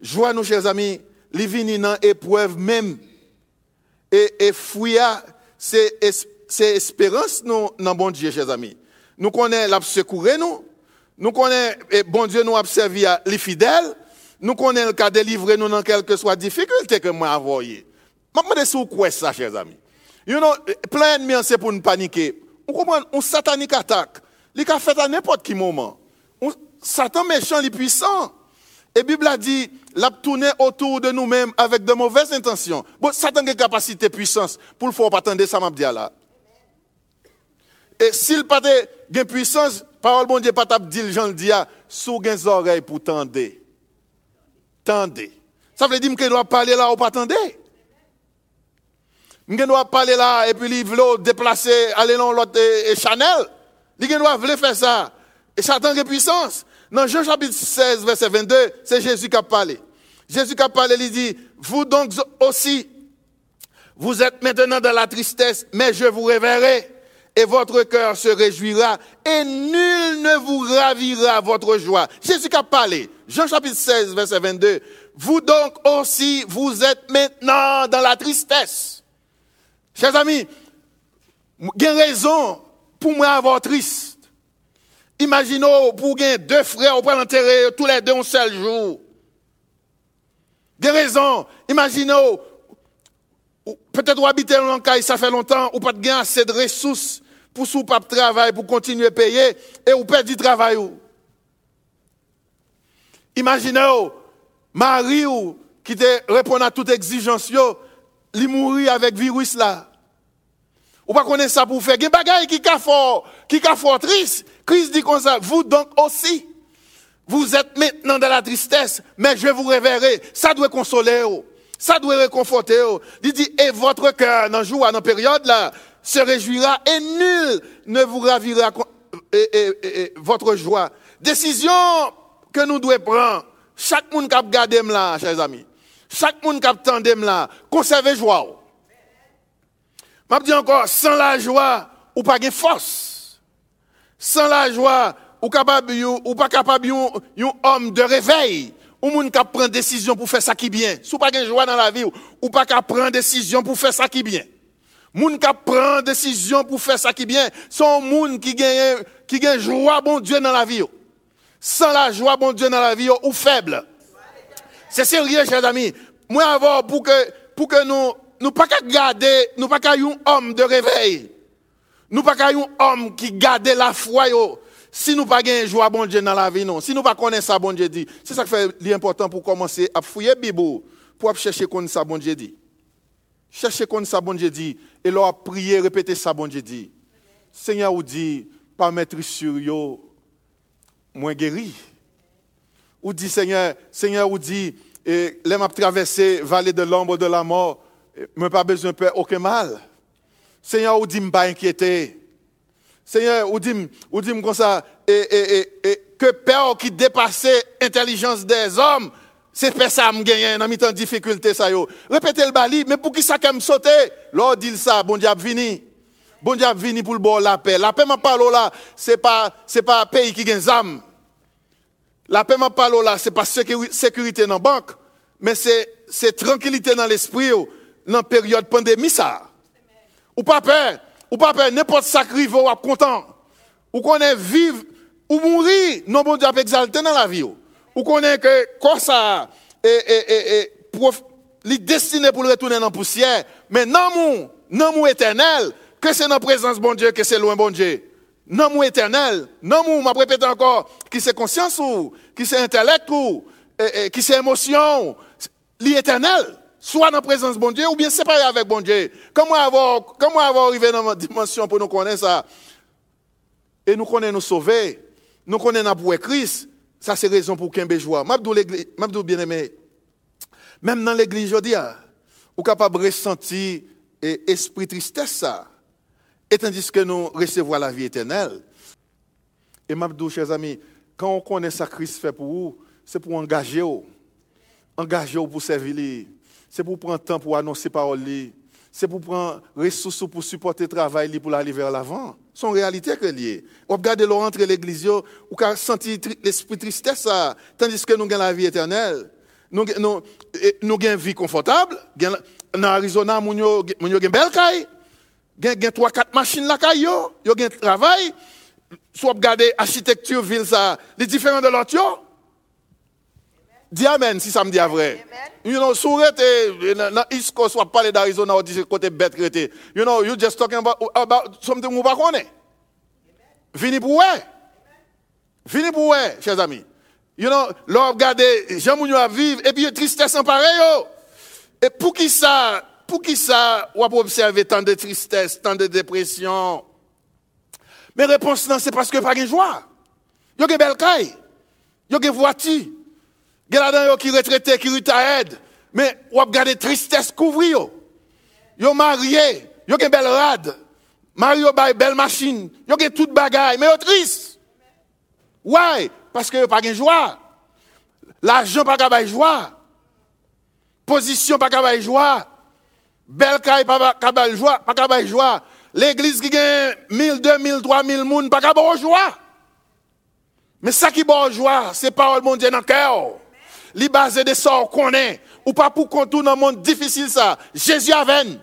Joie, 0.00 0.32
nous, 0.32 0.44
chers 0.44 0.66
amis, 0.66 1.00
les 1.32 1.78
dans 1.78 1.96
épreuve 2.00 2.58
même. 2.58 2.98
Et, 4.10 4.34
et 4.38 4.52
fouilla, 4.52 5.24
c'est 5.56 5.96
espérance, 6.60 7.42
nous, 7.44 7.70
dans 7.78 7.94
bon 7.94 8.10
Dieu, 8.10 8.30
chers 8.30 8.50
amis. 8.50 8.76
Nous 9.16 9.30
connaissons 9.30 9.70
la 9.70 9.80
secourir, 9.80 10.38
nous. 10.38 10.65
Nous 11.18 11.32
connaissons, 11.32 11.78
et 11.90 12.02
bon 12.02 12.26
Dieu 12.26 12.42
nous 12.42 12.56
a 12.56 12.64
servi 12.64 13.04
les 13.24 13.38
fidèles. 13.38 13.94
Nous 14.40 14.54
connaissons 14.54 14.88
le 14.88 14.92
cas 14.92 15.10
délivrer 15.10 15.56
nous 15.56 15.68
dans 15.68 15.82
quelque 15.82 16.16
soit 16.16 16.36
difficulté 16.36 17.00
que 17.00 17.08
moi 17.08 17.30
envoyé. 17.30 17.86
Je 18.34 18.40
me 18.40 18.48
demande 18.50 18.66
si 18.66 18.96
quoi 18.96 19.10
ça, 19.10 19.32
chers 19.32 19.56
amis. 19.56 19.78
You 20.26 20.38
know, 20.38 20.52
plein 20.90 21.18
d'ennemis, 21.18 21.44
c'est 21.44 21.56
pour 21.56 21.72
nous 21.72 21.80
paniquer. 21.80 22.42
On 22.68 22.72
comprend, 22.72 23.00
on 23.12 23.20
satanique 23.20 23.72
attaque. 23.72 24.18
Il 24.54 24.70
a 24.70 24.78
fait 24.78 24.98
à 24.98 25.08
n'importe 25.08 25.42
quel 25.42 25.56
moment. 25.56 25.98
Satan 26.82 27.24
méchant, 27.24 27.60
il 27.60 27.66
est 27.66 27.70
puissant. 27.70 28.32
Et 28.94 29.00
la 29.00 29.02
Bible 29.04 29.26
a 29.26 29.36
dit, 29.36 29.70
l'a 29.94 30.10
tourné 30.10 30.48
autour 30.58 31.00
de 31.00 31.10
nous-mêmes 31.10 31.52
avec 31.56 31.84
de 31.84 31.92
mauvaises 31.92 32.32
intentions. 32.32 32.84
Bon, 33.00 33.12
Satan 33.12 33.46
a 33.46 33.50
une 33.50 33.56
capacité, 33.56 34.10
puissance, 34.10 34.58
pour 34.78 34.88
le 34.88 34.94
faire 34.94 35.08
pas 35.10 35.18
attendre 35.18 35.44
ça 35.46 35.60
m'a 35.60 35.70
dit 35.70 35.82
là. 35.82 36.12
Et 38.00 38.12
s'il 38.12 38.44
pas 38.44 38.60
de 38.60 39.22
puissance, 39.22 39.84
parole 40.06 40.26
bon 40.28 40.38
Dieu 40.38 40.52
pas 40.52 40.66
t'a 40.66 40.78
dit 40.78 41.12
Jean 41.12 41.26
le 41.26 41.32
dit 41.32 41.50
sous 41.88 42.20
les 42.20 42.46
oreilles 42.46 42.80
pour 42.80 43.02
tendre. 43.02 43.40
Tendez. 44.84 45.32
Ça 45.74 45.88
veut 45.88 45.98
dire 45.98 46.14
que 46.14 46.28
doit 46.28 46.44
parler 46.44 46.76
là 46.76 46.92
ou 46.92 46.96
pas 46.96 47.10
tendre? 47.10 47.34
Je 49.48 49.64
doit 49.64 49.84
parler 49.90 50.14
là 50.14 50.46
et 50.48 50.54
puis 50.54 50.68
il 50.78 50.86
veut 50.86 50.96
déplacer 51.18 51.92
aller 51.96 52.16
dans 52.16 52.30
l'autre 52.30 52.56
Chanel. 52.96 53.48
Il 53.98 54.06
doit 54.06 54.38
faire 54.38 54.76
ça. 54.76 55.12
Et 55.56 55.62
Satan 55.62 55.88
a 55.88 56.04
puissance. 56.04 56.64
Dans 56.92 57.08
Jean 57.08 57.24
chapitre 57.24 57.54
16 57.54 58.04
verset 58.04 58.28
22, 58.28 58.54
c'est 58.84 59.00
Jésus 59.00 59.28
qui 59.28 59.36
a 59.36 59.42
parlé. 59.42 59.80
Jésus 60.28 60.54
qui 60.54 60.62
a 60.62 60.68
parlé, 60.68 60.94
il 61.00 61.10
dit, 61.10 61.36
vous 61.58 61.84
donc 61.84 62.12
aussi, 62.38 62.88
vous 63.96 64.22
êtes 64.22 64.40
maintenant 64.40 64.78
dans 64.78 64.92
la 64.92 65.08
tristesse, 65.08 65.66
mais 65.72 65.92
je 65.92 66.04
vous 66.04 66.22
réveillerai 66.22 66.95
et 67.36 67.44
votre 67.44 67.82
cœur 67.82 68.16
se 68.16 68.28
réjouira, 68.28 68.98
et 69.24 69.44
nul 69.44 70.22
ne 70.22 70.38
vous 70.38 70.60
ravira 70.60 71.42
votre 71.42 71.76
joie. 71.76 72.08
Jésus 72.22 72.48
qui 72.48 72.56
a 72.56 72.62
parlé, 72.62 73.10
Jean 73.28 73.46
chapitre 73.46 73.76
16, 73.76 74.14
verset 74.14 74.40
22, 74.40 74.80
vous 75.14 75.42
donc 75.42 75.74
aussi, 75.86 76.44
vous 76.48 76.82
êtes 76.82 77.10
maintenant 77.10 77.86
dans 77.88 78.00
la 78.00 78.16
tristesse. 78.16 79.02
Chers 79.94 80.16
amis, 80.16 80.46
il 81.60 81.88
raison 81.88 82.62
pour 82.98 83.12
moi 83.12 83.28
avoir 83.28 83.60
triste. 83.60 84.18
Imaginons 85.18 85.92
pour 85.92 86.16
gagner 86.16 86.38
deux 86.38 86.62
frères, 86.62 86.96
on 86.96 87.02
peut 87.02 87.12
enterrer 87.12 87.70
tous 87.76 87.86
les 87.86 88.00
deux 88.00 88.14
un 88.14 88.22
seul 88.22 88.52
jour. 88.54 89.00
Il 90.82 90.90
raison. 90.90 91.46
Imaginons, 91.68 92.38
peut-être 93.92 94.18
vous 94.18 94.26
habitez 94.26 94.54
dans 94.54 94.80
ça 95.02 95.16
fait 95.16 95.30
longtemps, 95.30 95.70
ou 95.72 95.80
pas 95.80 95.92
de 95.92 96.00
gain 96.00 96.18
assez 96.18 96.44
de 96.44 96.52
ressources 96.52 97.22
pour 97.56 97.66
sous 97.66 97.84
pas 97.84 98.00
travail, 98.00 98.52
pour 98.52 98.66
continuer 98.66 99.06
à 99.06 99.10
payer, 99.10 99.56
et 99.86 99.92
vous 99.92 100.04
perdez 100.04 100.34
du 100.34 100.36
travail. 100.36 100.76
Imaginez, 103.34 104.08
Marie 104.74 105.24
qui 105.82 105.96
répond 106.28 106.60
à 106.60 106.70
toute 106.70 106.90
exigence, 106.90 107.50
il 108.34 108.48
mourit 108.48 108.90
avec 108.90 109.14
virus 109.14 109.54
là. 109.54 109.90
Ou 111.08 111.14
pas 111.14 111.24
connaître 111.24 111.52
ça 111.52 111.64
pour 111.64 111.82
faire. 111.82 111.94
Il 111.98 112.02
y 112.02 112.06
a 112.06 112.40
des 112.40 112.46
qui 112.46 112.60
sont 112.62 112.78
fort, 112.78 113.24
qui 113.48 113.60
sont 113.60 113.76
fort 113.76 113.98
triste. 114.00 114.44
Christ 114.66 114.92
dit 114.92 115.02
comme 115.02 115.20
ça, 115.20 115.38
vous 115.40 115.64
donc 115.64 115.88
aussi. 115.98 116.46
Vous 117.28 117.56
êtes 117.56 117.78
maintenant 117.78 118.18
dans 118.18 118.28
la 118.28 118.42
tristesse, 118.42 119.00
mais 119.16 119.36
je 119.36 119.48
vous 119.48 119.62
reverrai. 119.62 120.20
Ça 120.34 120.52
doit 120.52 120.68
consoler. 120.68 121.24
Ça 121.78 121.98
doit 121.98 122.16
réconforter. 122.16 122.82
Il 123.22 123.32
dit, 123.32 123.48
et 123.58 123.70
votre 123.70 124.10
cœur, 124.12 124.50
dans 124.50 124.62
jour, 124.62 124.90
dans 124.92 125.00
période 125.00 125.46
là, 125.46 125.72
se 126.06 126.20
réjouira 126.20 126.78
et 126.86 127.00
nul 127.00 127.60
ne 127.86 128.04
vous 128.04 128.20
ravira 128.20 128.70
votre 130.16 130.54
joie. 130.54 130.90
Décision 131.20 131.72
que 132.52 132.64
nous 132.64 132.78
devons 132.78 133.00
prendre. 133.00 133.44
Chaque 133.74 134.10
monde 134.14 134.28
qui 134.28 134.36
a 134.36 134.42
gardé 134.42 134.80
là, 134.82 135.18
chers 135.18 135.38
amis. 135.40 135.66
Chaque 136.08 136.42
monde 136.44 136.60
qui 136.60 136.66
a 136.66 136.70
attendu 136.70 137.14
là, 137.16 137.48
conservez 137.68 138.14
joie. 138.14 138.62
Je 140.30 140.38
dis 140.44 140.52
encore, 140.52 140.86
sans 140.86 141.16
la 141.16 141.38
joie, 141.38 141.90
ou 142.14 142.22
pas 142.22 142.38
de 142.38 142.50
force. 142.50 143.40
Sans 144.16 144.46
la 144.46 144.72
joie, 144.72 145.14
ou, 145.42 145.50
capable, 145.50 145.92
ou 146.24 146.34
pas 146.34 146.48
capable 146.48 146.88
un 146.88 147.52
homme 147.64 147.90
de 147.90 148.02
réveil, 148.02 148.72
ou 149.02 149.10
moun 149.10 149.30
qui 149.30 149.40
prend 149.52 149.68
décision 149.68 150.14
pour 150.14 150.30
faire 150.30 150.42
ça 150.42 150.54
qui 150.54 150.70
bien. 150.70 150.96
Si 151.02 151.14
ou 151.14 151.18
pas 151.18 151.30
de 151.30 151.44
joie 151.44 151.66
dans 151.66 151.76
la 151.76 151.90
vie, 151.90 152.04
ou 152.40 152.48
pas 152.48 152.64
capable 152.64 152.86
prendre 152.86 153.10
décision 153.10 153.62
pour 153.62 153.76
faire 153.76 153.92
ça 153.92 154.08
qui 154.08 154.22
bien. 154.22 154.42
Moun 155.16 155.38
kap 155.40 155.62
pran 155.64 156.04
desisyon 156.04 156.66
pou 156.68 156.76
fè 156.76 156.98
sa 157.00 157.14
ki 157.16 157.24
byen, 157.30 157.48
son 157.72 158.04
moun 158.04 158.34
ki 158.42 158.52
gen, 158.58 159.00
ki 159.24 159.40
gen 159.40 159.62
jwa 159.64 159.96
bon 160.04 160.20
Diyo 160.20 160.42
nan 160.44 160.52
la 160.52 160.66
vi 160.68 160.82
yo. 160.82 160.90
San 161.56 161.94
la 161.96 162.10
jwa 162.12 162.34
bon 162.36 162.52
Diyo 162.52 162.68
nan 162.68 162.84
la 162.84 162.92
vi 162.98 163.08
yo 163.08 163.16
ou 163.22 163.32
feble. 163.32 163.80
Se 164.92 165.06
serye, 165.08 165.46
chèz 165.48 165.64
ami, 165.64 165.88
mwen 166.28 166.44
avor 166.44 166.82
pou 166.90 167.00
ke, 167.06 167.16
pou 167.56 167.64
ke 167.70 167.80
nou, 167.88 168.12
nou 168.44 168.52
pa 168.52 168.66
ka 168.68 168.82
gade, 168.84 169.32
nou 169.56 169.72
pa 169.72 169.80
ka 169.80 169.94
yon 169.96 170.20
om 170.28 170.52
de 170.52 170.68
revey. 170.68 171.16
Nou 172.12 172.20
pa 172.26 172.36
ka 172.36 172.50
yon 172.52 172.68
om 172.76 173.08
ki 173.16 173.32
gade 173.40 173.72
la 173.72 173.94
fwa 173.96 174.28
yo. 174.28 174.44
Si 174.92 175.16
nou 175.16 175.24
pa 175.28 175.40
gen 175.44 175.64
jwa 175.64 175.88
bon 175.92 176.04
Diyo 176.04 176.20
nan 176.20 176.36
la 176.36 176.50
vi 176.52 176.68
non, 176.68 176.84
si 176.84 176.92
nou 176.92 177.04
pa 177.04 177.16
konen 177.16 177.40
sa 177.40 177.56
bon 177.62 177.72
Diyo 177.72 177.88
di, 177.88 178.04
se 178.20 178.36
sa 178.36 178.44
ki 178.44 178.52
fè 178.52 178.62
li 178.84 178.92
important 178.92 179.32
pou 179.32 179.40
komanse 179.40 179.88
ap 179.96 180.04
fouye 180.04 180.36
bibou, 180.44 180.84
pou 181.16 181.32
ap 181.32 181.40
chèche 181.40 181.64
kon 181.72 181.88
sa 181.88 182.04
bon 182.04 182.20
Diyo 182.20 182.36
di. 182.36 182.52
Chercher 183.50 183.86
connaître 183.86 184.10
ça 184.10 184.20
bon 184.20 184.34
Dieu 184.34 184.50
dit 184.50 184.76
et 185.02 185.10
leur 185.10 185.42
prier 185.42 185.80
répéter 185.80 186.14
ça 186.14 186.32
bon 186.32 186.46
Dieu 186.46 186.62
dit. 186.62 186.90
Seigneur 187.52 187.94
ou 187.94 188.02
dit 188.02 188.48
pas 188.76 188.90
mettre 188.90 189.20
sur 189.22 189.58
yo 189.58 190.12
moins 191.14 191.34
guéri. 191.34 191.74
Ou 193.02 193.12
dit 193.12 193.28
Seigneur, 193.28 193.74
Seigneur 193.90 194.30
ou 194.30 194.38
dit 194.38 194.74
et 195.06 195.40
les 195.44 195.56
m'a 195.56 195.68
traversé 195.68 196.40
vallée 196.42 196.72
de 196.72 196.82
l'ombre 196.82 197.16
de 197.16 197.26
la 197.26 197.44
mort, 197.44 197.80
me 198.34 198.48
pas 198.48 198.64
besoin 198.64 198.90
de 198.90 198.96
faire 198.96 199.16
aucun 199.16 199.38
mal. 199.38 199.80
Seigneur, 200.60 200.98
ou 200.98 201.06
dit 201.06 201.20
pas 201.30 201.42
inquiéter. 201.42 202.18
Seigneur, 203.04 203.48
ou 203.52 203.60
dit, 203.60 203.88
ou 204.10 204.20
dit 204.20 204.42
comme 204.42 204.52
ça, 204.52 204.84
et, 205.06 205.60
et, 205.84 206.02
que 206.18 206.32
peur 206.32 206.76
qui 206.76 206.90
dépassait 206.90 207.62
l'intelligence 207.80 208.44
des 208.44 208.76
hommes, 208.78 209.12
c'est 209.58 209.70
pas 209.70 209.88
ça 209.88 210.12
me 210.12 210.22
gagne 210.22 210.58
dans 210.58 210.68
mes 210.68 210.76
difficulté 210.92 211.54
ça 211.54 211.70
yo. 211.70 211.88
Répétez 212.10 212.44
le 212.44 212.52
bali, 212.52 212.84
mais 212.86 212.98
pour 212.98 213.10
qui 213.10 213.22
ça 213.22 213.38
me 213.54 213.58
sauter? 213.58 213.88
Lors 214.30 214.54
dit 214.54 214.76
ça, 214.76 215.02
bon 215.02 215.16
Dieu 215.16 215.30
vini. 215.38 215.82
Bon 216.42 216.54
Dieu 216.54 216.66
vini 216.76 217.02
pour 217.02 217.14
le 217.14 217.20
bon 217.20 217.38
la 217.38 217.56
paix. 217.56 217.78
La 217.78 217.94
paix 217.94 218.04
m'a 218.04 218.18
parlé 218.18 218.44
là, 218.52 218.70
c'est 218.94 219.16
pas 219.16 219.50
c'est 219.66 219.80
pas 219.80 220.04
pays 220.04 220.34
qui 220.34 220.44
gagne 220.44 220.68
âme. 220.68 221.00
La 222.28 222.44
paix 222.44 222.58
m'a 222.58 222.68
parlé 222.68 223.02
là, 223.02 223.16
c'est 223.16 223.30
pas 223.30 223.46
sécurité 223.46 224.46
dans 224.46 224.56
la 224.56 224.58
banque, 224.58 224.90
mais 225.40 225.54
c'est 225.54 225.88
c'est 226.06 226.36
tranquillité 226.36 226.94
dans 226.94 227.06
l'esprit 227.06 227.48
dans 228.06 228.18
la 228.18 228.22
période 228.22 228.66
pandémie 228.66 229.08
ça. 229.08 229.40
Ou 230.36 230.42
pas 230.42 230.60
peur, 230.60 230.98
ou 231.30 231.38
pas 231.38 231.54
peur, 231.54 231.72
n'importe 231.72 232.04
ça 232.04 232.26
qui 232.26 232.46
ou 232.46 232.74
content. 232.82 233.24
Ou 233.90 234.02
qu'on 234.02 234.18
est 234.18 234.36
vivre 234.36 234.82
ou 235.30 235.40
mourir, 235.40 236.02
non 236.08 236.20
bon 236.20 236.36
Dieu 236.36 236.46
exalté 236.58 237.00
dans 237.00 237.14
la 237.14 237.26
vie. 237.26 237.46
Ou 237.96 238.18
est 238.18 238.38
que 238.38 238.78
quoi 238.78 239.00
ça 239.00 239.48
est, 239.82 240.04
est, 240.08 240.72
destiné 241.80 242.30
pour 242.30 242.42
le 242.42 242.50
retourner 242.50 242.76
dans 242.76 242.86
la 242.86 242.90
poussière, 242.90 243.44
mais 243.70 243.86
non 243.86 244.10
mon, 244.14 244.50
non 244.70 245.06
éternel, 245.06 245.72
que 245.98 246.12
c'est 246.12 246.24
dans 246.24 246.34
la 246.34 246.40
présence 246.40 246.78
bon 246.78 246.94
Dieu, 246.94 247.10
que 247.10 247.24
c'est 247.24 247.38
loin 247.38 247.56
bon 247.56 247.70
Dieu. 247.70 248.04
Non 248.46 248.68
mon 248.70 248.82
éternel, 248.82 249.48
non 249.62 249.82
mon, 249.82 250.02
m'a 250.02 250.12
encore, 250.50 250.90
qui 251.10 251.22
c'est 251.22 251.34
conscience 251.34 251.78
ou, 251.78 252.12
qui 252.36 252.44
c'est 252.44 252.58
intellect 252.58 253.08
ou, 253.08 253.44
qui 254.12 254.22
c'est 254.22 254.38
émotion, 254.38 255.16
l'éternel 255.80 256.58
soit 256.78 257.10
dans 257.10 257.16
la 257.16 257.22
présence 257.22 257.54
de 257.54 257.60
bon 257.60 257.72
Dieu 257.72 257.88
ou 257.88 257.96
bien 257.96 258.10
séparé 258.10 258.42
avec 258.42 258.68
bon 258.68 258.82
Dieu. 258.82 259.10
Comment 259.32 259.54
avoir, 259.54 260.04
comment 260.18 260.40
avoir 260.40 260.66
arrivé 260.66 260.92
dans 260.92 261.02
ma 261.02 261.14
dimension 261.14 261.66
pour 261.66 261.78
nous 261.78 261.88
connaître 261.88 262.20
ça? 262.20 262.44
Et 263.86 263.96
nous 263.96 264.04
connaissons 264.04 264.34
nous 264.34 264.40
sauver, 264.42 265.02
nous 265.46 265.58
connaissons 265.58 265.96
pour 265.96 266.14
Christ, 266.18 266.68
ça 267.06 267.14
c'est 267.14 267.28
raison 267.28 267.56
pour 267.56 267.70
qu'un 267.70 267.88
joie. 268.00 268.24
M'abdou 268.24 269.22
bien 269.22 269.38
aimé, 269.38 269.70
même 270.82 271.04
dans 271.04 271.12
l'église, 271.12 271.50
je 271.50 271.60
dis, 271.60 271.72
ah, 271.72 271.96
ou 272.56 272.64
capable 272.64 272.98
de 272.98 273.04
ressentir 273.04 273.82
esprit 274.20 274.88
tristesse 274.88 275.30
ça. 275.30 275.70
Et 276.50 276.58
tandis 276.58 276.90
que 276.90 276.98
nous 276.98 277.28
recevons 277.28 277.78
la 277.78 277.92
vie 277.92 278.06
éternelle. 278.06 278.60
Et 279.88 279.94
m'abdou, 279.94 280.28
chers 280.28 280.50
amis, 280.50 280.80
quand 281.16 281.32
on 281.32 281.40
connaît 281.40 281.70
ça 281.70 281.86
Christ 281.86 282.20
fait 282.20 282.32
pour 282.32 282.46
vous, 282.46 282.78
c'est 283.04 283.20
pour 283.20 283.34
engager 283.34 283.82
vous. 283.82 284.04
Engager 284.96 285.38
vous 285.38 285.46
pour 285.46 285.62
servir 285.62 286.26
c'est 286.68 286.82
pour 286.82 286.98
prendre 286.98 287.18
temps 287.18 287.38
pour 287.38 287.56
annoncer 287.56 287.88
parole, 287.88 288.20
c'est 288.98 289.06
pour 289.06 289.20
prendre 289.20 289.60
ressources 289.76 290.24
pour 290.26 290.42
supporter 290.42 290.84
le 290.84 290.88
travail 290.88 291.38
pour 291.38 291.52
aller 291.52 291.70
vers 291.70 291.90
l'avant. 291.90 292.34
C'est 292.54 292.66
une 292.66 292.72
réalité 292.72 293.14
que 293.18 293.26
lié. 293.26 293.62
On 293.90 293.96
regarde 293.96 294.22
le 294.22 294.32
rentrer 294.32 294.64
l'église, 294.64 295.06
on 295.06 295.76
sentir 295.76 296.16
l'esprit 296.42 296.78
tristesse, 296.78 297.28
tandis 297.76 298.02
que 298.06 298.14
nous 298.14 298.24
avons 298.24 298.38
la 298.38 298.54
vie 298.54 298.64
éternelle. 298.64 299.30
Nous 299.70 299.84
avons 299.94 300.22
une 300.82 301.16
vie 301.16 301.34
confortable. 301.34 301.98
Dans 302.16 302.84
Arizona, 302.84 303.38
nous 303.38 303.52
avons 303.52 303.84
une 304.00 304.28
belle 304.30 304.50
caille. 304.50 304.86
Nous 305.62 305.68
avons 305.68 306.08
3-4 306.08 306.24
machines 306.32 306.66
là, 306.66 306.78
nous 306.94 307.52
avons 307.52 307.64
un 307.64 307.68
travail. 307.68 308.32
Soit 309.12 309.34
regarder 309.34 309.74
l'architecture, 309.78 310.40
ville, 310.40 310.64
les 311.18 311.26
différents 311.26 311.60
de 311.60 311.68
l'autre. 311.68 312.22
Dis 313.90 314.06
Amen 314.06 314.40
si 314.40 314.50
ça 314.50 314.64
me 314.64 314.70
dit 314.70 314.78
vrai. 314.78 315.24
You 315.64 315.78
know, 315.78 315.94
sourette, 315.94 316.40
dans 316.96 317.24
East 317.30 317.52
Coast, 317.52 317.72
soit 317.72 317.90
parler 317.90 318.12
d'Arizona, 318.12 318.56
on 318.56 318.62
dit 318.62 318.84
côté 318.84 319.10
bête. 319.10 319.36
You 319.94 320.04
know, 320.04 320.24
you 320.24 320.36
just 320.38 320.58
talking 320.58 320.78
about, 320.78 320.96
about 321.14 321.58
something 321.60 321.90
vous 321.90 322.02
ne 322.02 322.14
connaissez. 322.14 322.46
Vini 323.74 324.00
pour 324.00 324.16
ouais. 324.16 324.42
Vini 325.66 325.92
pour 325.92 326.08
ouais, 326.08 326.38
chers 326.40 326.58
amis. 326.58 326.84
You 327.38 327.48
know, 327.48 327.68
regardez, 327.86 328.78
Jean 328.78 328.96
Mounio 328.96 329.16
à 329.16 329.28
vivre, 329.28 329.60
et 329.64 329.72
puis 329.72 329.92
tristesse 329.92 330.34
en 330.34 330.42
pareil, 330.42 331.04
Et 331.82 331.90
pour 331.90 332.14
qui 332.14 332.30
ça, 332.30 332.82
pour 333.06 333.20
qui 333.20 333.36
ça, 333.36 333.90
on 333.94 334.08
peut 334.08 334.16
observer 334.16 334.64
tant 334.64 334.82
de 334.82 334.94
tristesse, 334.94 335.60
tant 335.60 335.76
de 335.76 335.86
dépression? 335.86 336.82
Mais 338.16 338.24
réponse 338.24 338.66
non, 338.68 338.78
c'est 338.78 338.90
parce 338.90 339.10
que 339.10 339.18
pas 339.18 339.34
de 339.34 339.44
joie. 339.44 339.82
Il 340.58 340.62
y 340.62 340.74
a 340.74 340.78
belle 340.78 340.96
caille. 340.96 341.34
Il 342.08 342.24
y 342.24 342.28
a 342.28 342.30
voiture. 342.32 342.84
Il 343.70 343.74
y 343.74 343.78
a 343.78 344.16
qui 344.16 344.30
retraité, 344.30 344.78
qui 344.78 344.88
aide. 344.88 345.58
Mais 345.92 346.18
on 346.30 346.40
regarde 346.40 346.78
tristesse 346.78 347.32
couvrir. 347.32 347.88
Yo 348.78 348.92
marié, 348.92 349.70
yo 349.88 349.96
une 349.98 350.08
belle 350.08 350.26
rade. 350.26 350.76
Mario 351.34 351.68
a 351.74 351.90
une 351.90 351.96
belle 351.96 352.14
machine. 352.14 352.70
Yo 352.86 352.96
gen 352.98 353.10
toute 353.10 353.32
bagaille, 353.32 353.78
mais 353.78 353.86
yo 353.86 353.96
triste. 353.96 354.58
Ouais, 355.64 356.10
parce 356.32 356.50
que 356.50 356.58
yo 356.58 356.68
pas 356.68 356.80
de 356.80 356.92
joie. 356.92 357.38
L'argent 358.42 358.84
pas 358.84 358.96
de 358.96 359.26
joie. 359.26 359.70
Position 361.06 361.58
pas 361.58 361.70
de 361.70 362.00
joie. 362.00 362.46
Belle 363.26 363.60
caille 363.60 363.84
pas 363.84 363.98
de 363.98 364.54
joie, 364.54 364.78
pas 364.78 364.94
de 365.22 365.26
joie. 365.26 365.62
L'église 365.94 366.40
qui 366.40 366.50
gagne 366.50 366.94
1000, 367.10 367.40
2000, 367.40 367.80
3000 367.82 368.24
moun 368.24 368.50
pas 368.50 368.60
de 368.60 368.98
joie. 369.00 369.38
Mais 370.82 370.92
ça 370.92 371.10
qui 371.10 371.24
bon 371.24 371.50
joie, 371.50 371.92
c'est 371.94 372.10
parole 372.10 372.42
mon 372.42 372.54
Dieu 372.54 372.70
dans 372.70 372.78
le 372.78 372.84
cœur 372.84 373.38
li 373.96 374.08
basé 374.08 374.44
de 374.44 374.54
ça 374.54 374.84
qu'on 374.92 375.12
est, 375.12 375.40
ou 375.64 375.72
pas 375.72 375.90
pour 375.90 376.08
qu'on 376.08 376.26
tourne 376.26 376.44
dans 376.44 376.52
un 376.52 376.56
monde 376.56 376.82
difficile 376.82 377.28
ça. 377.28 377.58
Jésus 377.74 378.12
a 378.12 378.24
veine. 378.24 378.60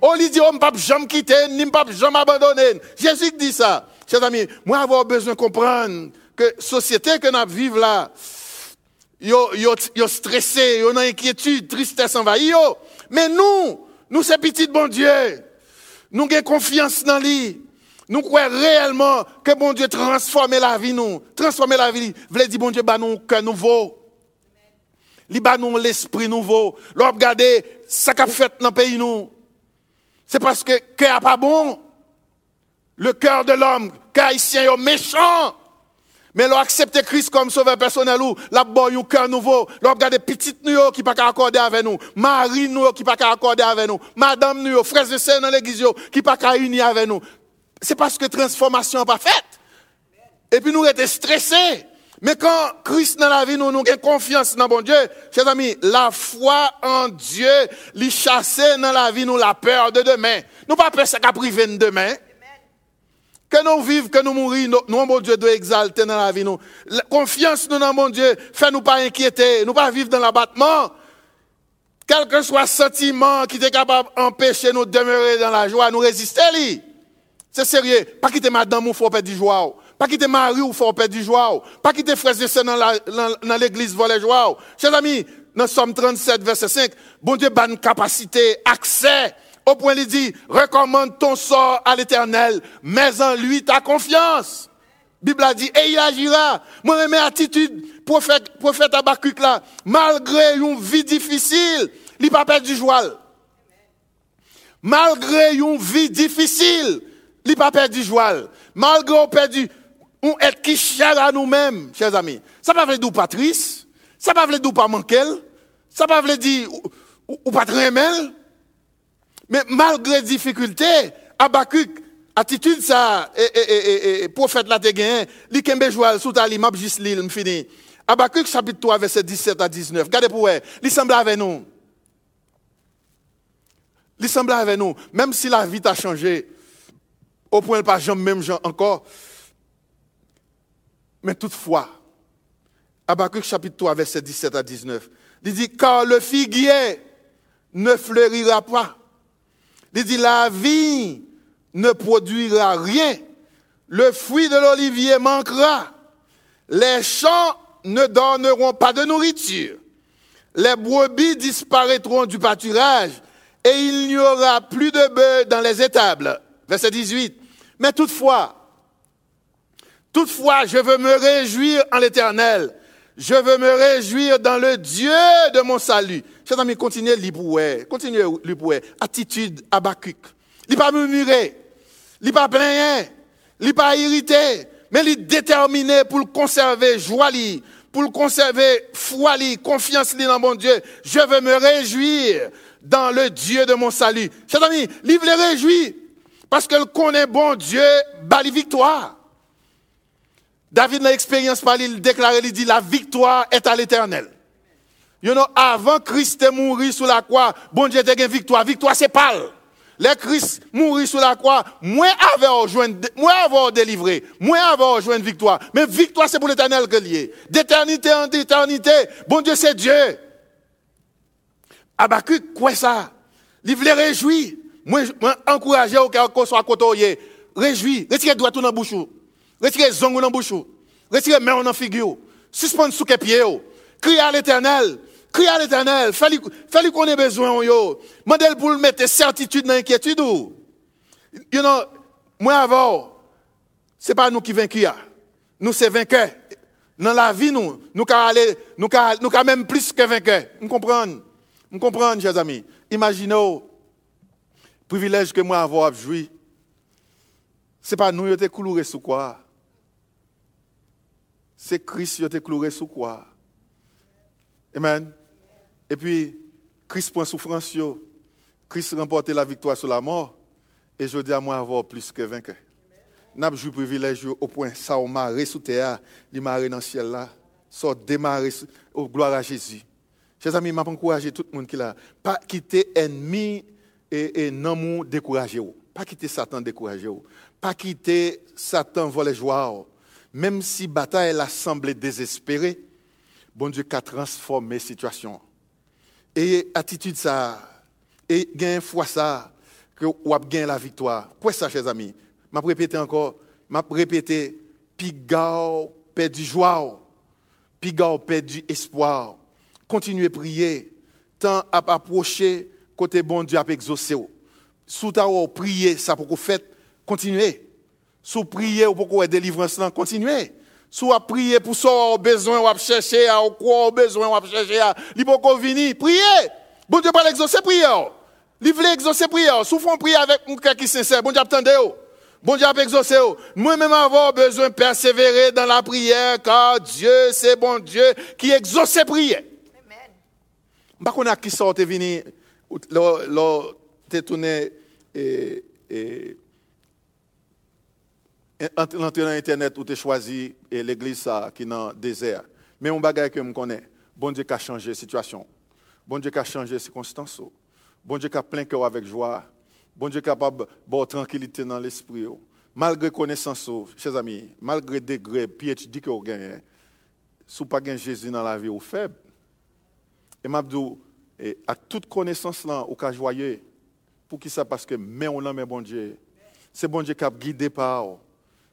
On 0.00 0.14
lui 0.14 0.30
dit, 0.30 0.40
on 0.40 0.52
ne 0.52 0.58
peut 0.58 0.78
jamais 0.78 1.06
quitter, 1.06 1.48
ni 1.50 1.66
pas 1.66 1.84
jamais 1.90 2.20
abandonner. 2.20 2.80
Jésus 2.96 3.32
dit 3.36 3.52
ça. 3.52 3.86
Chers 4.08 4.22
amis, 4.22 4.46
moi, 4.64 4.78
avoir 4.78 5.04
besoin 5.04 5.34
de 5.34 5.38
comprendre 5.38 6.10
que 6.36 6.44
la 6.44 6.50
société 6.60 7.18
que 7.18 7.28
nous 7.28 7.52
vivons 7.52 7.76
là, 7.76 8.10
yo, 9.20 9.54
yo, 9.56 9.74
yo 9.96 10.06
stressé, 10.06 10.78
yo 10.78 10.96
inquiétude, 10.96 11.66
tristesse 11.66 12.14
envahie, 12.14 12.50
yo. 12.50 12.78
Mais 13.10 13.28
nous, 13.28 13.86
nous, 14.08 14.22
c'est 14.22 14.38
petit 14.38 14.68
bon 14.68 14.86
Dieu. 14.86 15.10
Nous 16.12 16.28
avons 16.30 16.42
confiance 16.42 17.02
dans 17.02 17.18
lui. 17.18 17.60
Nous 18.08 18.22
croyons 18.22 18.56
réellement 18.56 19.24
que 19.44 19.54
bon 19.54 19.72
Dieu 19.72 19.88
transforme 19.88 20.52
la 20.52 20.78
vie 20.78 20.94
nous. 20.94 21.20
Transformer 21.34 21.76
la 21.76 21.90
vie. 21.90 22.14
Vous 22.30 22.38
dire 22.38 22.58
bon 22.58 22.70
Dieu, 22.70 22.82
bah 22.82 22.96
nous, 22.96 23.18
cœur 23.18 23.42
nouveau 23.42 23.98
l'esprit 25.76 26.28
nouveau. 26.28 26.76
L'on 26.94 27.12
fait 28.26 28.52
le. 28.60 29.30
C'est 30.26 30.38
parce 30.38 30.64
que 30.64 30.78
cœur 30.96 31.20
pas 31.20 31.36
bon. 31.36 31.78
Le 32.96 33.12
cœur 33.12 33.44
de 33.44 33.52
l'homme, 33.52 33.92
haïtien 34.16 34.74
est 34.74 34.76
méchant. 34.76 35.54
Mais 36.34 36.46
leur 36.46 36.58
accepter 36.58 37.02
Christ 37.02 37.30
comme 37.30 37.50
sauveur 37.50 37.76
personnel 37.76 38.20
ou 38.20 38.34
la 38.50 38.62
boy 38.62 38.96
un 38.96 39.02
cœur 39.02 39.28
nouveau, 39.28 39.68
leur 39.80 39.94
regarder 39.94 40.18
petite 40.18 40.58
nous 40.64 40.90
qui 40.92 41.02
pas 41.02 41.14
accorder 41.16 41.58
avec 41.58 41.82
nous, 41.82 41.98
Marie 42.14 42.68
nous 42.68 42.92
qui 42.92 43.02
pas 43.02 43.16
accorder 43.18 43.62
avec 43.62 43.88
nous, 43.88 43.98
madame 44.14 44.62
nous, 44.62 44.84
frères 44.84 45.10
et 45.10 45.18
sœurs 45.18 45.40
dans 45.40 45.50
l'église 45.50 45.84
qui 46.12 46.22
pas 46.22 46.36
unir 46.56 46.86
avec 46.86 47.08
nous. 47.08 47.20
C'est 47.80 47.96
parce 47.96 48.18
que 48.18 48.26
transformation 48.26 49.04
pas 49.04 49.18
faite. 49.18 49.44
Et 50.52 50.60
puis 50.60 50.72
nous 50.72 50.84
étions 50.84 51.06
stressés. 51.06 51.86
Mais 52.20 52.34
quand 52.34 52.72
Christ 52.84 53.18
dans 53.18 53.28
la 53.28 53.44
vie, 53.44 53.56
nous, 53.56 53.70
nous 53.70 53.84
confiance 54.02 54.56
dans 54.56 54.66
bon 54.66 54.82
Dieu, 54.82 54.96
chers 55.32 55.46
amis, 55.46 55.76
la 55.82 56.10
foi 56.10 56.70
en 56.82 57.08
Dieu, 57.08 57.48
lui 57.94 58.10
chasser 58.10 58.76
dans 58.78 58.92
la 58.92 59.10
vie, 59.12 59.24
nous 59.24 59.36
la 59.36 59.54
peur 59.54 59.92
de 59.92 60.02
demain. 60.02 60.40
Nous 60.68 60.74
pas 60.74 60.90
peur 60.90 61.06
ça 61.06 61.18
privé 61.20 61.66
de 61.66 61.76
demain. 61.76 62.14
Que 63.48 63.64
nous 63.64 63.82
vivons, 63.82 64.08
que 64.08 64.22
nous 64.22 64.34
mourons, 64.34 64.82
nous, 64.88 65.06
mon 65.06 65.20
Dieu, 65.20 65.36
doit 65.36 65.52
exalter 65.52 66.04
dans 66.04 66.16
la 66.16 66.32
vie. 66.32 66.44
Nous. 66.44 66.58
La 66.86 67.02
confiance 67.02 67.68
nous 67.70 67.78
dans 67.78 67.94
mon 67.94 68.10
Dieu, 68.10 68.36
fait 68.52 68.70
nous 68.70 68.82
pas 68.82 68.96
inquiéter, 68.96 69.64
nous 69.64 69.72
pas 69.72 69.90
vivre 69.90 70.08
dans 70.08 70.18
l'abattement. 70.18 70.90
Quel 72.06 72.26
que 72.26 72.42
soit 72.42 72.62
le 72.62 72.66
sentiment 72.66 73.44
qui 73.44 73.56
est 73.56 73.70
capable 73.70 74.08
d'empêcher 74.16 74.72
nous 74.72 74.84
de 74.84 74.90
demeurer 74.90 75.38
dans 75.38 75.50
la 75.50 75.68
joie, 75.68 75.90
nous 75.90 75.98
résister. 75.98 76.82
C'est 77.52 77.64
sérieux. 77.64 78.04
Pas 78.20 78.30
quitter 78.30 78.50
madame 78.50 78.86
ou 78.88 78.92
faut 78.92 79.08
perdre 79.08 79.28
du 79.28 79.36
joie. 79.36 79.74
Pas 79.98 80.06
quitter 80.06 80.28
mari 80.28 80.60
ou 80.60 80.72
faut 80.72 80.92
perdre 80.92 81.14
du 81.14 81.22
joie. 81.24 81.62
Pas 81.82 81.92
quitter 81.92 82.14
frères 82.14 82.40
et 82.40 82.48
sœurs 82.48 82.64
dans 82.64 83.56
l'église 83.56 83.94
voler 83.94 84.20
joie. 84.20 84.56
Chers 84.80 84.94
amis, 84.94 85.26
dans 85.56 85.66
Somme 85.66 85.92
37, 85.92 86.42
verset 86.42 86.68
5, 86.68 86.92
bon 87.20 87.36
Dieu 87.36 87.48
une 87.68 87.78
capacité, 87.78 88.58
accès, 88.64 89.34
au 89.66 89.74
point 89.74 89.94
il 89.94 90.06
dit, 90.06 90.32
recommande 90.48 91.18
ton 91.18 91.34
sort 91.34 91.82
à 91.84 91.96
l'éternel, 91.96 92.60
mais 92.82 93.20
en 93.20 93.34
lui 93.34 93.64
ta 93.64 93.80
confiance. 93.80 94.70
Bible 95.20 95.42
a 95.42 95.52
dit, 95.52 95.70
et 95.74 95.90
il 95.90 95.98
agira. 95.98 96.62
Moi, 96.84 97.08
mes 97.08 97.16
attitude, 97.16 98.04
prophète, 98.04 98.56
prophète 98.60 98.94
Abacuc 98.94 99.40
là, 99.40 99.62
malgré 99.84 100.56
une 100.56 100.78
vie 100.78 101.02
difficile, 101.02 101.90
il 102.20 102.30
pas 102.30 102.44
perdu 102.44 102.76
joie. 102.76 103.02
Malgré 104.80 105.56
une 105.56 105.76
vie 105.76 106.08
difficile, 106.08 107.00
il 107.44 107.56
pas 107.56 107.72
perdu 107.72 108.04
joie. 108.04 108.48
Malgré 108.76 109.18
on 109.18 109.26
perdu, 109.26 109.68
on 110.22 110.36
est 110.38 110.62
qui 110.62 110.76
cher 110.76 111.18
à 111.18 111.30
nous-mêmes, 111.32 111.90
chers 111.94 112.14
amis. 112.14 112.40
Ça 112.62 112.74
pas 112.74 112.86
veut 112.86 112.98
dire 112.98 113.12
pas 113.12 113.26
triste, 113.26 113.86
ça 114.18 114.34
pas 114.34 114.46
veut 114.46 114.58
dire 114.58 114.72
pas 114.72 114.88
ça 115.90 116.06
pas 116.06 116.20
veut 116.20 116.36
dire 116.36 116.68
ou, 117.26 117.50
pas. 117.50 117.64
Mais 119.50 119.62
malgré 119.68 120.22
difficulté, 120.22 120.84
Abacuc, 121.38 122.04
attitude 122.36 122.82
ça, 122.82 123.32
et, 123.36 123.58
et, 123.58 123.72
et, 123.72 124.22
et 124.24 124.28
prophète 124.28 124.68
là 124.68 124.78
te 124.78 124.90
gagné, 124.90 125.26
li 125.50 125.62
kembe 125.62 125.88
joual 125.90 126.20
sous 126.20 126.32
tali, 126.32 126.58
map 126.58 126.74
juste 126.74 127.00
li, 127.00 127.16
m'fini. 127.16 127.66
Abacuc 128.06 128.46
chapitre 128.46 128.80
3 128.80 128.98
verset 128.98 129.22
17 129.22 129.60
à 129.60 129.68
19. 129.68 130.04
Regardez 130.04 130.28
pour 130.28 130.46
vous, 130.46 130.54
il 130.82 130.90
semble 130.90 131.12
avec 131.12 131.38
nous. 131.38 131.64
Il 134.20 134.28
semble 134.28 134.52
avec 134.52 134.78
nous, 134.78 134.94
même 135.12 135.32
si 135.32 135.48
la 135.48 135.64
vie 135.64 135.80
a 135.84 135.94
changé, 135.94 136.48
au 137.50 137.60
point 137.60 137.82
pas 137.82 137.98
jamais 137.98 138.34
même 138.34 138.42
encore. 138.64 139.04
Mais 141.22 141.34
toutefois, 141.34 141.88
Abacuc 143.06 143.44
chapitre 143.44 143.76
3 143.76 143.94
verset 143.94 144.22
17 144.22 144.54
à 144.54 144.62
19. 144.62 145.08
Il 145.44 145.54
dit, 145.54 145.68
car 145.70 146.04
le 146.04 146.20
figuier 146.20 147.00
ne 147.72 147.96
fleurira 147.96 148.62
pas 148.62 148.98
il 149.98 150.04
dit, 150.04 150.16
la 150.16 150.48
vie 150.48 151.22
ne 151.74 151.90
produira 151.90 152.80
rien. 152.80 153.16
Le 153.88 154.12
fruit 154.12 154.48
de 154.48 154.54
l'olivier 154.54 155.18
manquera. 155.18 155.92
Les 156.68 157.02
champs 157.02 157.56
ne 157.84 158.06
donneront 158.06 158.74
pas 158.74 158.92
de 158.92 159.02
nourriture. 159.04 159.76
Les 160.54 160.76
brebis 160.76 161.36
disparaîtront 161.36 162.26
du 162.26 162.38
pâturage 162.38 163.10
et 163.64 163.70
il 163.70 164.06
n'y 164.06 164.18
aura 164.18 164.60
plus 164.60 164.92
de 164.92 165.14
bœufs 165.14 165.44
dans 165.46 165.60
les 165.60 165.82
étables. 165.82 166.40
Verset 166.68 166.92
18. 166.92 167.34
Mais 167.80 167.92
toutefois, 167.92 168.57
toutefois, 170.12 170.66
je 170.66 170.78
veux 170.78 170.98
me 170.98 171.14
réjouir 171.16 171.84
en 171.92 171.98
l'éternel. 171.98 172.74
Je 173.16 173.34
veux 173.34 173.58
me 173.58 173.74
réjouir 173.74 174.38
dans 174.38 174.58
le 174.58 174.76
Dieu 174.76 175.10
de 175.52 175.60
mon 175.62 175.78
salut. 175.78 176.22
Chers 176.46 176.60
amis, 176.60 176.76
continuez 176.76 177.16
l'iboué. 177.16 177.84
Continuez 177.90 178.24
l'iboué. 178.44 178.80
Attitude 179.00 179.60
abacuc. 179.70 180.16
Il 180.68 180.76
pas 180.76 180.92
murmurer. 180.92 181.56
Il 182.22 182.32
pas 182.32 182.48
plaigner. 182.48 183.08
Il 183.60 183.74
pas 183.74 183.96
irrité. 183.96 184.68
Mais 184.92 185.02
il 185.04 185.26
déterminé 185.26 186.04
pour 186.08 186.20
le 186.20 186.26
conserver 186.26 186.98
joie 186.98 187.30
pour 187.90 188.02
le 188.02 188.10
conserver 188.10 188.84
foi 188.92 189.34
confiance 189.62 190.14
dans 190.14 190.38
mon 190.38 190.54
Dieu. 190.54 190.80
Je 191.04 191.18
veux 191.18 191.40
me 191.40 191.56
réjouir 191.56 192.50
dans 192.82 193.10
le 193.10 193.30
Dieu 193.30 193.66
de 193.66 193.74
mon 193.74 193.90
salut. 193.90 194.30
Chers 194.46 194.62
amis, 194.62 194.86
il 195.04 195.18
veut 195.18 195.48
réjouir 195.48 195.92
parce 196.48 196.66
qu'il 196.66 196.84
connaît 196.94 197.26
bon 197.26 197.54
Dieu, 197.56 197.82
bali 198.22 198.50
victoire. 198.50 199.17
David, 200.70 201.02
dans 201.02 201.08
l'expérience 201.08 201.60
par 201.60 201.80
il 201.80 202.00
déclare, 202.00 202.34
il 202.42 202.52
dit, 202.52 202.64
la 202.64 202.80
victoire 202.80 203.46
est 203.50 203.66
à 203.66 203.74
l'éternel. 203.74 204.30
Avant 205.54 205.98
Christ 205.98 206.42
est 206.42 206.50
mourir 206.50 206.92
sur 206.92 207.06
la 207.06 207.22
croix, 207.22 207.54
bon 207.72 207.88
Dieu 207.88 208.00
a 208.00 208.12
une 208.12 208.26
victoire. 208.30 208.64
Victoire, 208.64 208.94
c'est 208.94 209.08
pas. 209.08 209.32
Les 209.98 210.14
Christ 210.14 210.62
mourir 210.72 211.08
sur 211.08 211.18
la 211.18 211.34
croix, 211.34 211.64
moins 211.82 212.12
avoir 212.34 212.66
moins 213.16 213.34
avoir 213.44 213.72
délivré, 213.72 214.22
moins 214.38 214.60
avoir 214.72 214.94
rejoint 214.94 215.16
une 215.16 215.24
victoire. 215.24 215.58
Mais 215.74 215.86
victoire, 215.86 216.28
c'est 216.28 216.38
pour 216.38 216.48
l'éternel 216.48 216.86
que 216.86 216.96
lié. 216.96 217.32
D'éternité 217.50 218.12
en 218.14 218.30
éternité, 218.30 218.92
bon 219.26 219.40
Dieu, 219.40 219.56
c'est 219.56 219.74
Dieu. 219.74 220.18
Abacuc, 221.96 222.54
quoi 222.54 222.76
ça? 222.76 223.10
Il 223.64 223.74
voulait 223.74 223.92
réjouir. 223.92 224.52
Moi, 224.84 225.02
encourager 225.48 225.98
au 225.98 226.08
cas 226.08 226.28
qu'on 226.28 226.46
soit 226.46 226.62
côtoyé. 226.62 227.18
Réjouir. 227.56 228.06
Retirez 228.08 228.36
doigt 228.36 228.52
tout 228.52 228.60
dans 228.60 228.68
la 228.68 228.72
bouche. 228.72 228.94
Retirez 229.60 229.92
zong 229.92 230.20
dans 230.20 230.30
bouche. 230.30 230.52
Retirez 231.10 231.40
main 231.40 231.62
dans 231.62 231.72
figure. 231.72 232.16
Suspendre 232.50 232.92
sous 232.92 233.04
les 233.08 233.18
pieds. 233.18 233.42
Criez 234.00 234.20
à 234.20 234.32
l'éternel. 234.32 234.98
Criez 235.32 235.48
à 235.48 235.58
l'éternel. 235.58 236.12
Fallait 236.12 236.90
qu'on 236.92 237.04
ait 237.04 237.16
besoin, 237.16 237.64
yo. 237.64 238.00
Mandel 238.24 238.56
pour 238.56 238.70
mettre 238.78 239.06
certitude 239.08 239.66
dans 239.66 239.74
l'inquiétude. 239.74 240.20
You 240.20 241.60
know, 241.60 241.82
moi 242.40 242.54
avant, 242.58 243.16
c'est 243.98 244.14
pas 244.14 244.30
nous 244.30 244.40
qui 244.40 244.52
vainquons. 244.52 244.94
Nous, 245.60 245.72
c'est 245.72 245.88
vainqueurs. 245.88 246.30
Dans 246.98 247.12
la 247.12 247.32
vie, 247.32 247.52
nous, 247.52 247.82
nous 247.94 248.04
aller, 248.08 248.56
nous 248.76 248.88
nous 249.20 249.44
même 249.44 249.66
plus 249.66 249.92
que 249.92 250.02
vainqueurs. 250.02 250.44
Vous 250.60 250.68
comprenez? 250.68 251.18
Vous 251.70 251.78
comprenez, 251.78 252.20
chers 252.20 252.36
amis? 252.38 252.64
Imaginez, 252.90 253.34
le 253.34 253.60
privilège 254.88 255.32
que 255.32 255.40
moi 255.40 255.60
avoir 255.60 255.92
joui. 255.92 256.30
C'est 257.82 257.96
pas 257.96 258.10
nous, 258.10 258.26
qui 258.26 258.32
été 258.32 258.48
coulé 258.48 258.82
sous 258.84 259.00
quoi? 259.00 259.38
C'est 261.60 261.84
Christ 261.84 262.18
qui 262.18 262.24
été 262.24 262.40
coulé 262.40 262.70
sous 262.70 262.86
quoi? 262.86 263.26
Amen. 264.72 265.12
Et 265.90 265.96
puis, 265.96 266.38
Christ 266.86 267.10
prend 267.10 267.24
souffrance, 267.24 267.76
Christ 268.68 268.94
remporte 268.94 269.28
la 269.30 269.44
victoire 269.44 269.76
sur 269.76 269.88
la 269.88 270.00
mort, 270.00 270.38
et 270.96 271.08
je 271.08 271.18
dis 271.18 271.32
à 271.32 271.40
moi 271.40 271.58
avoir 271.58 271.84
plus 271.84 272.12
que 272.12 272.22
vainqueur. 272.22 272.54
N'a 273.34 273.52
joué 273.54 273.72
privilège 273.72 274.24
au 274.24 274.46
point 274.46 274.72
ça 274.72 274.96
au 274.96 275.08
maré 275.08 275.44
sous 275.44 275.58
terre, 275.58 275.98
il 276.32 276.40
maré 276.40 276.68
dans 276.68 276.76
le 276.76 276.82
ciel 276.82 277.10
là, 277.10 277.28
ça 277.68 277.92
démarrer 277.92 278.50
au 278.94 279.08
gloire 279.08 279.32
à 279.32 279.42
Jésus. 279.42 279.82
Chers 280.38 280.54
amis, 280.54 280.70
je 280.70 280.78
encourager 280.78 281.32
tout 281.32 281.44
le 281.50 281.58
monde 281.58 281.66
qui 281.66 281.76
là, 281.76 281.96
pas 282.22 282.36
quitter 282.36 282.88
ennemi 282.94 283.64
et, 284.12 284.52
non 284.52 285.02
décourager 285.02 285.60
Pas 285.92 286.04
quitter 286.04 286.28
Satan 286.28 286.60
décourager 286.60 287.08
Pas 287.60 287.74
quitter 287.74 288.44
Satan 288.54 289.08
voler 289.08 289.34
joie. 289.34 289.84
Même 290.32 290.62
si 290.62 290.86
la 290.86 290.92
bataille 290.92 291.40
a 291.40 291.48
semblé 291.48 291.94
désespérée, 291.94 292.78
bon 293.54 293.70
Dieu 293.70 293.84
a 293.90 294.00
transformé 294.00 294.76
la 294.76 294.80
situation. 294.80 295.40
Et 296.36 296.70
attitude 296.74 297.16
ça, 297.16 297.82
et 298.28 298.48
gain 298.54 298.80
foi 298.80 299.06
ça, 299.06 299.52
que 299.96 300.04
vous 300.04 300.34
avez 300.34 300.66
la 300.66 300.78
victoire. 300.78 301.30
Quoi 301.40 301.52
ça, 301.52 301.68
chers 301.68 301.88
amis? 301.88 302.14
Je 302.52 302.58
répéter 302.60 302.98
encore, 302.98 303.36
je 303.70 303.94
répéter, 303.94 304.58
pigao 304.96 305.92
perdu 306.14 306.44
joie, 306.44 307.00
pigao 307.80 308.18
perdu 308.18 308.64
espoir. 308.68 309.36
Continuez 309.86 310.26
à 310.26 310.30
prier, 310.30 310.92
tant 311.38 311.64
à 311.72 311.78
approcher 311.94 312.70
côté 312.96 313.22
bon 313.22 313.44
Dieu 313.44 313.58
à 313.58 313.64
exaucer. 313.68 314.16
Sous 314.86 315.12
ta 315.12 315.26
prier, 315.54 315.96
ça 315.96 316.14
pour 316.14 316.26
vous 316.26 316.36
faites, 316.36 316.64
continuez. 317.04 317.67
Sous 318.28 318.44
prier 318.44 318.84
pour 318.84 319.08
que 319.08 319.14
vous 319.14 319.26
délivrance, 319.26 319.80
continuez. 319.94 320.52
Soit 320.90 321.16
à 321.16 321.20
prier 321.20 321.60
pour 321.60 321.74
ça, 321.74 321.88
au 321.90 322.18
besoin, 322.18 322.60
ou 322.60 322.78
chercher, 322.78 323.26
au 323.30 323.52
quoi, 323.52 323.86
au 323.86 323.90
besoin, 323.90 324.28
ou 324.28 324.46
chercher, 324.46 324.82
il 325.16 325.24
faut 325.24 325.38
qu'on 325.38 325.56
vienne, 325.56 325.94
priez. 325.94 326.20
Bon 326.86 327.00
Dieu, 327.00 327.10
pas 327.10 327.24
l'exaucer, 327.24 327.62
prier. 327.62 327.86
Il 328.60 328.74
veut 328.74 328.84
exaucer, 328.92 329.28
prier. 329.28 329.48
Souffrons 329.64 329.96
prier 329.96 330.16
avec 330.16 330.42
un 330.46 330.56
cœur 330.56 330.76
qui 330.76 330.86
sincère. 330.86 331.22
Bon 331.22 331.32
Dieu, 331.32 331.40
attendez. 331.40 331.74
Bon 332.42 332.58
Dieu 332.58 332.66
exaucé. 332.82 333.16
Moi-même 333.56 333.94
avoir 333.94 334.34
besoin 334.34 334.68
de 334.68 334.74
persévérer 334.74 335.50
dans 335.52 335.64
la 335.64 335.82
prière 335.82 336.36
car 336.42 336.78
Dieu, 336.80 337.32
c'est 337.32 337.58
bon 337.58 337.78
Dieu 337.78 338.12
qui 338.36 338.50
exauce 338.50 338.94
les 338.94 339.06
prières. 339.06 339.38
Amen. 339.38 339.98
Je 341.00 341.02
ne 341.02 341.14
sais 341.14 341.24
pas 341.24 341.36
qui 341.36 341.50
sort 341.50 341.72
venu, 341.72 342.22
t'es 344.10 344.20
tourné 344.20 344.70
et, 345.14 345.20
et 345.20 345.64
l'entrée 348.76 349.22
dans 349.22 349.28
Internet 349.28 349.76
où 349.78 349.84
tu 349.84 349.94
choisi 349.94 350.54
l'église 350.70 351.28
qui 351.54 351.62
est 351.62 351.66
dans 351.66 351.88
le 351.88 351.94
désert. 351.94 352.44
Mais 352.80 352.90
un 352.90 353.00
bagage 353.00 353.30
que 353.30 353.44
je 353.44 353.52
connais, 353.52 353.82
bon 354.16 354.32
Dieu 354.32 354.44
qui 354.44 354.52
a 354.52 354.58
changé 354.58 354.90
la 354.90 354.94
situation. 354.94 355.46
Bon 356.06 356.18
Dieu 356.18 356.30
qui 356.30 356.38
a 356.38 356.44
changé 356.44 356.74
les 356.74 356.78
circonstances. 356.78 357.40
Bon 358.04 358.18
Dieu 358.18 358.28
qui 358.28 358.36
a 358.36 358.42
plein 358.42 358.64
cœur 358.64 358.84
avec 358.84 359.04
joie. 359.04 359.44
Bon 359.94 360.08
Dieu 360.08 360.20
capable 360.20 360.66
de 360.86 361.04
tranquillité 361.04 361.64
dans 361.64 361.78
l'esprit. 361.78 362.26
Malgré 362.74 363.10
connaissance, 363.10 363.68
chers 363.96 364.14
amis, 364.16 364.54
malgré 364.60 365.00
degré, 365.00 365.48
PhD 365.48 366.00
que 366.00 366.10
vous 366.10 366.20
gagnez, 366.20 366.58
si 367.46 367.58
vous 367.58 367.66
pas 367.66 367.82
Jésus 367.96 368.30
dans 368.30 368.42
la 368.42 368.56
vie, 368.56 368.68
vous 368.68 368.78
faible. 368.78 369.14
Et 370.44 370.48
m'a 370.48 370.62
dit, 370.62 370.76
à 371.66 371.74
toute 371.74 372.06
connaissance 372.06 372.64
là, 372.64 372.86
vous 372.88 373.06
êtes 373.06 373.14
joyeux. 373.14 373.60
Pour 374.28 374.38
qui 374.38 374.50
ça? 374.50 374.64
Parce 374.64 374.86
que 374.86 374.94
mais 374.94 375.26
on 375.26 375.44
a 375.44 375.66
bon 375.66 375.80
Dieu. 375.80 376.16
C'est 376.72 376.86
bon 376.86 377.02
Dieu 377.02 377.14
qui 377.14 377.24
a 377.24 377.30
guidé 377.30 377.68
par 377.70 378.18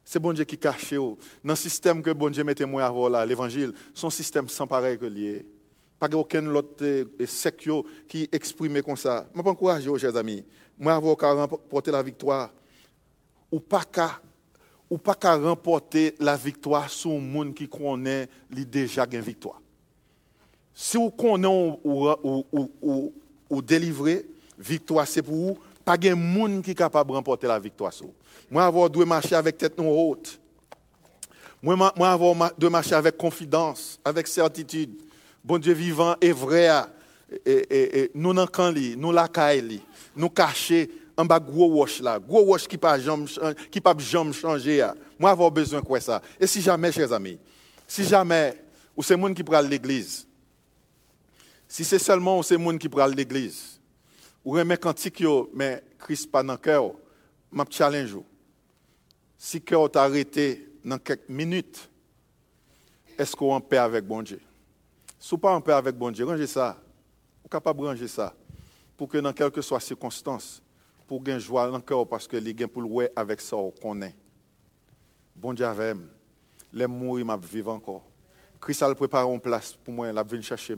C'est 0.06 0.20
bon 0.20 0.34
Dieu 0.34 0.46
qui 0.46 0.58
cache. 0.58 0.94
Dans 0.94 1.18
le 1.44 1.56
système 1.56 2.04
que 2.04 2.12
bon 2.12 2.30
Dieu 2.30 2.44
mettait 2.44 2.66
moi 2.66 2.86
avant 2.86 3.10
là, 3.10 3.26
l'évangile, 3.26 3.74
son 3.92 4.12
système 4.12 4.48
sans 4.48 4.68
pareil 4.68 5.00
que 5.00 5.06
lié. 5.06 5.44
Pas 5.98 6.08
aucun 6.14 6.46
autre 6.54 6.84
euh, 6.84 7.06
secte 7.26 7.68
qui 8.08 8.30
exprime 8.32 8.84
comme 8.84 8.98
ça. 8.98 9.28
Je 9.34 9.42
encourage 9.42 9.88
vous, 9.88 9.98
chers 9.98 10.16
amis. 10.16 10.44
Moi, 10.78 10.94
avoir 10.94 11.18
remporter 11.18 11.90
la 11.90 12.04
victoire. 12.04 12.54
Ou 13.52 13.60
pas 13.60 13.84
qu'à 13.84 14.22
ou 14.90 14.98
pas 14.98 15.16
qu'à 15.16 15.36
remporter 15.36 16.14
la 16.20 16.36
victoire 16.36 16.90
sur 16.90 17.12
un 17.12 17.20
monde 17.20 17.56
qui 17.56 17.68
connaît 17.68 18.30
déjà 18.50 19.08
une 19.12 19.22
victoire. 19.22 19.60
Si 20.74 20.98
vous 20.98 21.10
connaissez 21.10 21.80
ou, 21.84 22.10
ou, 22.24 22.46
ou, 22.82 23.14
ou, 23.50 23.62
délivrer, 23.62 24.26
victoire 24.60 25.08
c'est 25.08 25.24
pour 25.24 25.36
vous, 25.36 25.58
pas 25.86 25.96
de 25.98 26.14
monde 26.14 26.64
qui 26.64 26.72
est 26.72 26.76
capable 26.76 27.12
de 27.12 27.16
remporter 27.16 27.48
la 27.48 27.60
victoire. 27.60 27.94
Moi, 28.50 28.66
avoir 28.66 28.90
dû 28.90 29.06
marcher 29.06 29.36
avec 29.36 29.58
tête 29.58 29.80
haute. 29.80 30.40
Moi, 31.62 31.76
moi 31.96 32.12
avoir 32.12 32.36
marcher 32.70 32.96
avec 32.96 33.16
confidence, 33.16 34.00
avec 34.04 34.28
certitude 34.28 35.06
bon 35.46 35.60
Dieu 35.60 35.74
vivant 35.74 36.16
et 36.20 36.32
vrai, 36.32 36.70
nous 38.16 38.34
n'en 38.34 38.48
nous 38.98 39.12
la 39.12 39.28
caille, 39.28 39.82
nous 40.16 40.30
cacher 40.30 40.90
en 41.16 41.24
bas 41.24 41.40
gros 41.40 41.68
wash 41.68 42.02
là, 42.02 42.20
gros 42.20 42.44
wash 42.44 42.68
qui 42.68 42.78
pas 42.78 42.98
qui 43.72 43.80
pas 43.80 43.96
changer. 44.34 44.86
Moi 45.20 45.30
avoir 45.30 45.52
besoin 45.52 45.82
quoi 45.82 46.00
ça? 46.00 46.22
Et 46.40 46.48
si 46.48 46.62
jamais 46.62 46.92
chers 46.92 47.14
amis, 47.14 47.38
si 47.88 48.04
jamais 48.04 48.58
ou 48.98 49.04
c'est 49.04 49.16
monde 49.16 49.36
qui 49.36 49.44
prend 49.44 49.62
l'église. 49.62 50.28
Si 51.68 51.84
c'est 51.84 52.00
seulement 52.00 52.42
c'est 52.42 52.58
monde 52.58 52.80
qui 52.80 52.90
prend 52.90 53.06
l'église. 53.08 53.75
Ou 54.46 54.52
remet 54.52 54.78
cantique 54.78 55.22
yo 55.22 55.50
mais 55.54 55.84
Christ 55.98 56.32
pas 56.32 56.44
dans 56.44 56.56
cœur, 56.56 56.92
m'a 57.52 57.66
challenge. 57.68 58.20
Si 59.38 59.60
cœur 59.60 59.90
t'a 59.90 60.04
arrêté 60.04 60.70
dans 60.84 61.00
quelques 61.00 61.28
minutes, 61.28 61.90
est-ce 63.18 63.36
qu'on 63.36 63.56
en 63.56 63.62
paix 63.62 63.78
avec 63.78 64.06
bon 64.06 64.22
Dieu? 64.22 64.40
Si 65.20 65.32
vous 65.32 65.40
pas 65.40 65.56
en 65.56 65.62
paix 65.62 65.74
avec 65.74 65.96
bon 65.96 66.12
Dieu, 66.12 66.26
rangez 66.26 66.46
ça. 66.46 66.78
Êtes 67.44 67.52
capable 67.52 67.82
de 67.82 67.86
ranger 67.86 68.08
ça. 68.08 68.36
Pour 68.96 69.10
que 69.10 69.18
dans 69.18 69.34
quelle 69.34 69.50
que 69.50 69.62
soit 69.62 69.80
circonstance, 69.80 70.62
pour 71.08 71.24
gagner 71.24 71.40
joie 71.40 71.70
dans 71.70 71.82
cœur 71.82 72.08
parce 72.08 72.28
que 72.28 72.38
les 72.38 72.54
gains 72.54 72.68
pour 72.68 73.02
avec 73.16 73.42
ça 73.42 73.58
qu'on 73.82 74.00
est. 74.04 74.16
Bon 75.36 75.54
Dieu 75.54 75.66
avec 75.66 75.98
les 76.72 76.88
mourir 76.88 77.26
m'a 77.26 77.38
vivre 77.38 77.72
encore. 77.72 78.04
Christ 78.62 78.84
a 78.84 78.94
préparé 78.94 79.32
une 79.32 79.40
place 79.40 79.74
pour 79.74 79.94
moi, 79.94 80.12
la 80.12 80.22
venir 80.24 80.44
chercher. 80.44 80.76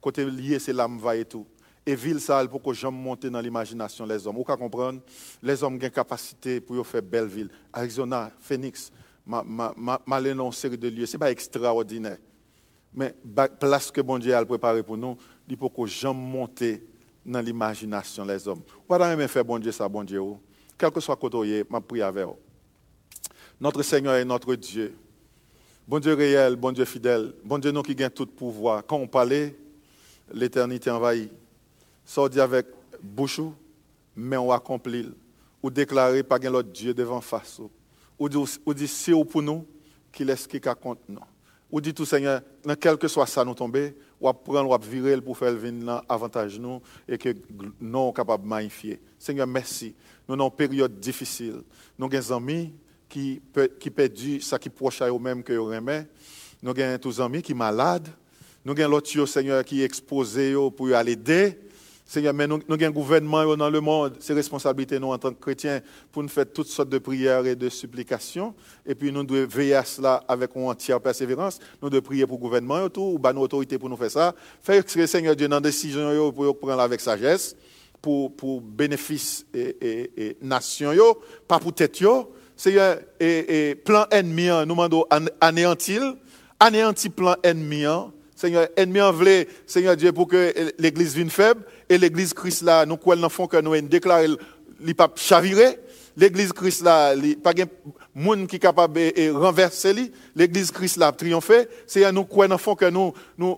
Côté 0.00 0.24
lié 0.24 0.58
c'est 0.58 0.72
là 0.72 0.88
va 0.88 1.16
et 1.16 1.24
tout. 1.24 1.46
Et 1.86 1.94
ville 1.94 2.20
ça 2.20 2.46
pour 2.46 2.62
que 2.62 2.72
j'aime 2.72 2.94
monter 2.94 3.28
dans 3.28 3.40
l'imagination 3.40 4.06
les 4.06 4.26
hommes. 4.26 4.36
Vous 4.36 4.44
comprendre? 4.44 5.00
Les 5.42 5.62
hommes 5.62 5.74
ont 5.74 5.78
une 5.78 5.90
capacité 5.90 6.60
pour 6.60 6.86
faire 6.86 7.02
belle 7.02 7.26
ville. 7.26 7.50
Arizona, 7.72 8.30
Phoenix, 8.40 8.90
ma 9.26 9.42
ma 9.44 10.00
ma, 10.06 10.20
une 10.20 10.52
série 10.52 10.78
de 10.78 10.88
lieux, 10.88 11.06
c'est 11.06 11.18
pas 11.18 11.30
extraordinaire. 11.30 12.18
Mais 12.94 13.14
la 13.36 13.48
place 13.48 13.90
que 13.90 14.00
bon 14.00 14.18
Dieu 14.18 14.34
a 14.34 14.44
préparée 14.44 14.82
pour 14.82 14.96
nous, 14.96 15.16
il 15.48 15.56
faut 15.56 15.68
que 15.68 15.84
jamais 15.84 16.18
monter 16.18 16.86
dans 17.24 17.40
l'imagination 17.40 18.24
des 18.24 18.48
hommes. 18.48 18.62
Pas 18.88 19.16
même 19.16 19.28
faire 19.28 19.44
bon 19.44 19.58
Dieu 19.58 19.72
ça, 19.72 19.88
bon 19.88 20.04
Dieu. 20.04 20.22
Quel 20.78 20.90
que 20.90 21.00
soit 21.00 21.16
côté, 21.16 21.64
je 21.70 21.78
prie 21.80 22.02
avec 22.02 22.24
vous. 22.24 22.36
Notre 23.60 23.82
Seigneur 23.82 24.14
est 24.14 24.24
notre 24.24 24.54
Dieu. 24.54 24.96
Bon 25.86 25.98
Dieu 25.98 26.14
réel, 26.14 26.56
bon 26.56 26.72
Dieu 26.72 26.84
fidèle, 26.86 27.34
bon 27.44 27.58
Dieu 27.58 27.70
nous 27.70 27.82
qui 27.82 27.94
gagne 27.94 28.10
tout 28.10 28.26
pouvoir. 28.26 28.84
Quand 28.86 28.96
on 28.96 29.06
parlait, 29.06 29.54
l'éternité 30.32 30.90
envahit. 30.90 31.30
Sorti 32.04 32.40
avec 32.40 32.66
bouche, 33.02 33.40
mais 34.14 34.36
on 34.36 34.50
accomplit. 34.50 35.10
Ou 35.62 35.70
déclarer 35.70 36.22
pas 36.22 36.38
l'autre 36.38 36.70
Dieu 36.70 36.92
devant 36.92 37.20
face. 37.20 37.60
Ou 38.18 38.28
dit, 38.28 38.88
c'est 38.88 39.24
pour 39.24 39.42
nous, 39.42 39.66
qu'il 40.12 40.30
est 40.30 40.36
ce 40.36 40.46
qui 40.46 40.60
compte 40.60 41.00
nous. 41.08 41.20
Ou 41.72 41.80
dit 41.80 41.92
tout 41.92 42.04
Seigneur, 42.04 42.40
dans 42.64 42.76
quel 42.76 42.96
que 42.96 43.08
soit 43.08 43.26
ça 43.26 43.44
nous 43.44 43.54
tomber, 43.54 43.96
ou 44.20 44.32
prendre, 44.32 44.70
ou 44.70 44.88
virer 44.88 45.20
pour 45.20 45.36
faire 45.36 45.52
venir 45.54 46.02
avantage 46.08 46.58
nous 46.60 46.80
et 47.08 47.18
que 47.18 47.34
nous 47.80 47.92
sommes 47.92 48.12
capables 48.12 48.44
de 48.44 48.48
magnifier. 48.48 49.00
Seigneur, 49.18 49.46
merci. 49.46 49.94
Nous 50.28 50.34
avons 50.34 50.50
une 50.50 50.54
période 50.54 51.00
difficile. 51.00 51.62
Nous 51.98 52.06
avons 52.06 52.08
des 52.08 52.32
amis 52.32 52.72
qui, 53.08 53.42
qui 53.80 53.90
perdent 53.90 54.40
ça 54.40 54.58
qui 54.58 54.68
proche 54.68 55.02
à 55.02 55.08
eux-mêmes 55.08 55.42
que 55.42 55.52
eux 55.52 55.72
aimés. 55.72 56.04
Nous 56.62 56.70
avons 56.70 56.96
des 56.96 57.20
amis 57.20 57.42
qui 57.42 57.52
sont 57.52 57.58
malades. 57.58 58.08
Nous 58.64 58.72
avons 58.78 58.90
l'autre, 58.90 59.26
Seigneur, 59.26 59.64
qui 59.64 59.82
est 59.82 59.84
exposé 59.84 60.54
pour 60.76 60.94
aller 60.94 61.12
aider. 61.12 61.58
Seigneur, 62.06 62.34
mais 62.34 62.46
nous, 62.46 62.60
avons 62.68 62.82
un 62.82 62.90
gouvernement 62.90 63.56
dans 63.56 63.70
le 63.70 63.80
monde, 63.80 64.16
c'est 64.20 64.34
responsabilité 64.34 64.98
nous 64.98 65.08
en 65.08 65.18
tant 65.18 65.30
que 65.32 65.40
chrétiens 65.40 65.80
pour 66.12 66.22
nous 66.22 66.28
faire 66.28 66.44
toutes 66.52 66.66
sortes 66.66 66.90
de 66.90 66.98
prières 66.98 67.46
et 67.46 67.56
de 67.56 67.70
supplications. 67.70 68.54
Et 68.84 68.94
puis 68.94 69.10
nous 69.10 69.24
devons 69.24 69.48
veiller 69.48 69.76
à 69.76 69.84
cela 69.84 70.22
avec 70.28 70.50
une 70.54 70.64
entière 70.64 71.00
persévérance. 71.00 71.58
Nous 71.80 71.88
devons 71.88 72.02
prier 72.02 72.26
pour 72.26 72.36
le 72.36 72.42
gouvernement 72.42 72.86
et 72.86 72.90
tout, 72.90 73.18
ou 73.18 73.32
nos 73.32 73.40
autorités 73.40 73.78
pour 73.78 73.88
nous 73.88 73.96
faire 73.96 74.10
ça. 74.10 74.34
Faire 74.62 74.84
que 74.84 74.98
le 74.98 75.06
Seigneur 75.06 75.34
Dieu 75.34 75.48
dans 75.48 75.62
décision 75.62 76.30
pour 76.32 76.58
prendre 76.58 76.80
avec 76.80 77.00
sagesse, 77.00 77.56
pour, 78.02 78.36
pour 78.36 78.60
bénéfice 78.60 79.46
et, 79.54 80.36
nation, 80.42 80.92
pas 81.48 81.58
pour 81.58 81.72
tête. 81.72 82.02
Seigneur, 82.54 82.98
et, 83.18 83.74
plan 83.82 84.04
ennemi, 84.10 84.48
nous 84.48 84.74
demandons 84.74 85.06
anéantir, 85.40 86.02
anéantir 86.60 87.12
plan 87.12 87.36
ennemi. 87.42 87.86
Seigneur, 88.34 88.68
ennemi 88.76 89.00
en 89.00 89.12
voulait, 89.12 89.48
Seigneur 89.66 89.96
Dieu, 89.96 90.12
pour 90.12 90.28
que 90.28 90.52
l'église 90.78 91.14
vienne 91.14 91.30
faible, 91.30 91.62
et 91.88 91.98
l'église 91.98 92.34
Christ 92.34 92.62
là, 92.62 92.84
nous 92.84 92.96
quoi 92.96 93.16
dans 93.16 93.28
fond 93.28 93.46
que 93.46 93.60
nous 93.60 93.80
déclaré 93.80 94.28
li 94.80 94.94
pas 94.94 95.08
chaviré, 95.14 95.78
l'église 96.16 96.52
Christ 96.52 96.82
là, 96.82 97.14
li 97.14 97.36
pas 97.36 97.54
de 97.54 97.64
monde 98.14 98.46
qui 98.46 98.58
capable 98.58 98.94
de 98.94 99.30
renverser 99.30 99.92
li, 99.92 100.12
l'église 100.34 100.70
Christ 100.72 100.96
là 100.96 101.12
triompher, 101.12 101.68
c'est 101.86 102.10
nous 102.10 102.24
quoi 102.24 102.48
dans 102.48 102.58
fond 102.58 102.74
que 102.74 102.90
nous 102.90 103.12
nous 103.38 103.56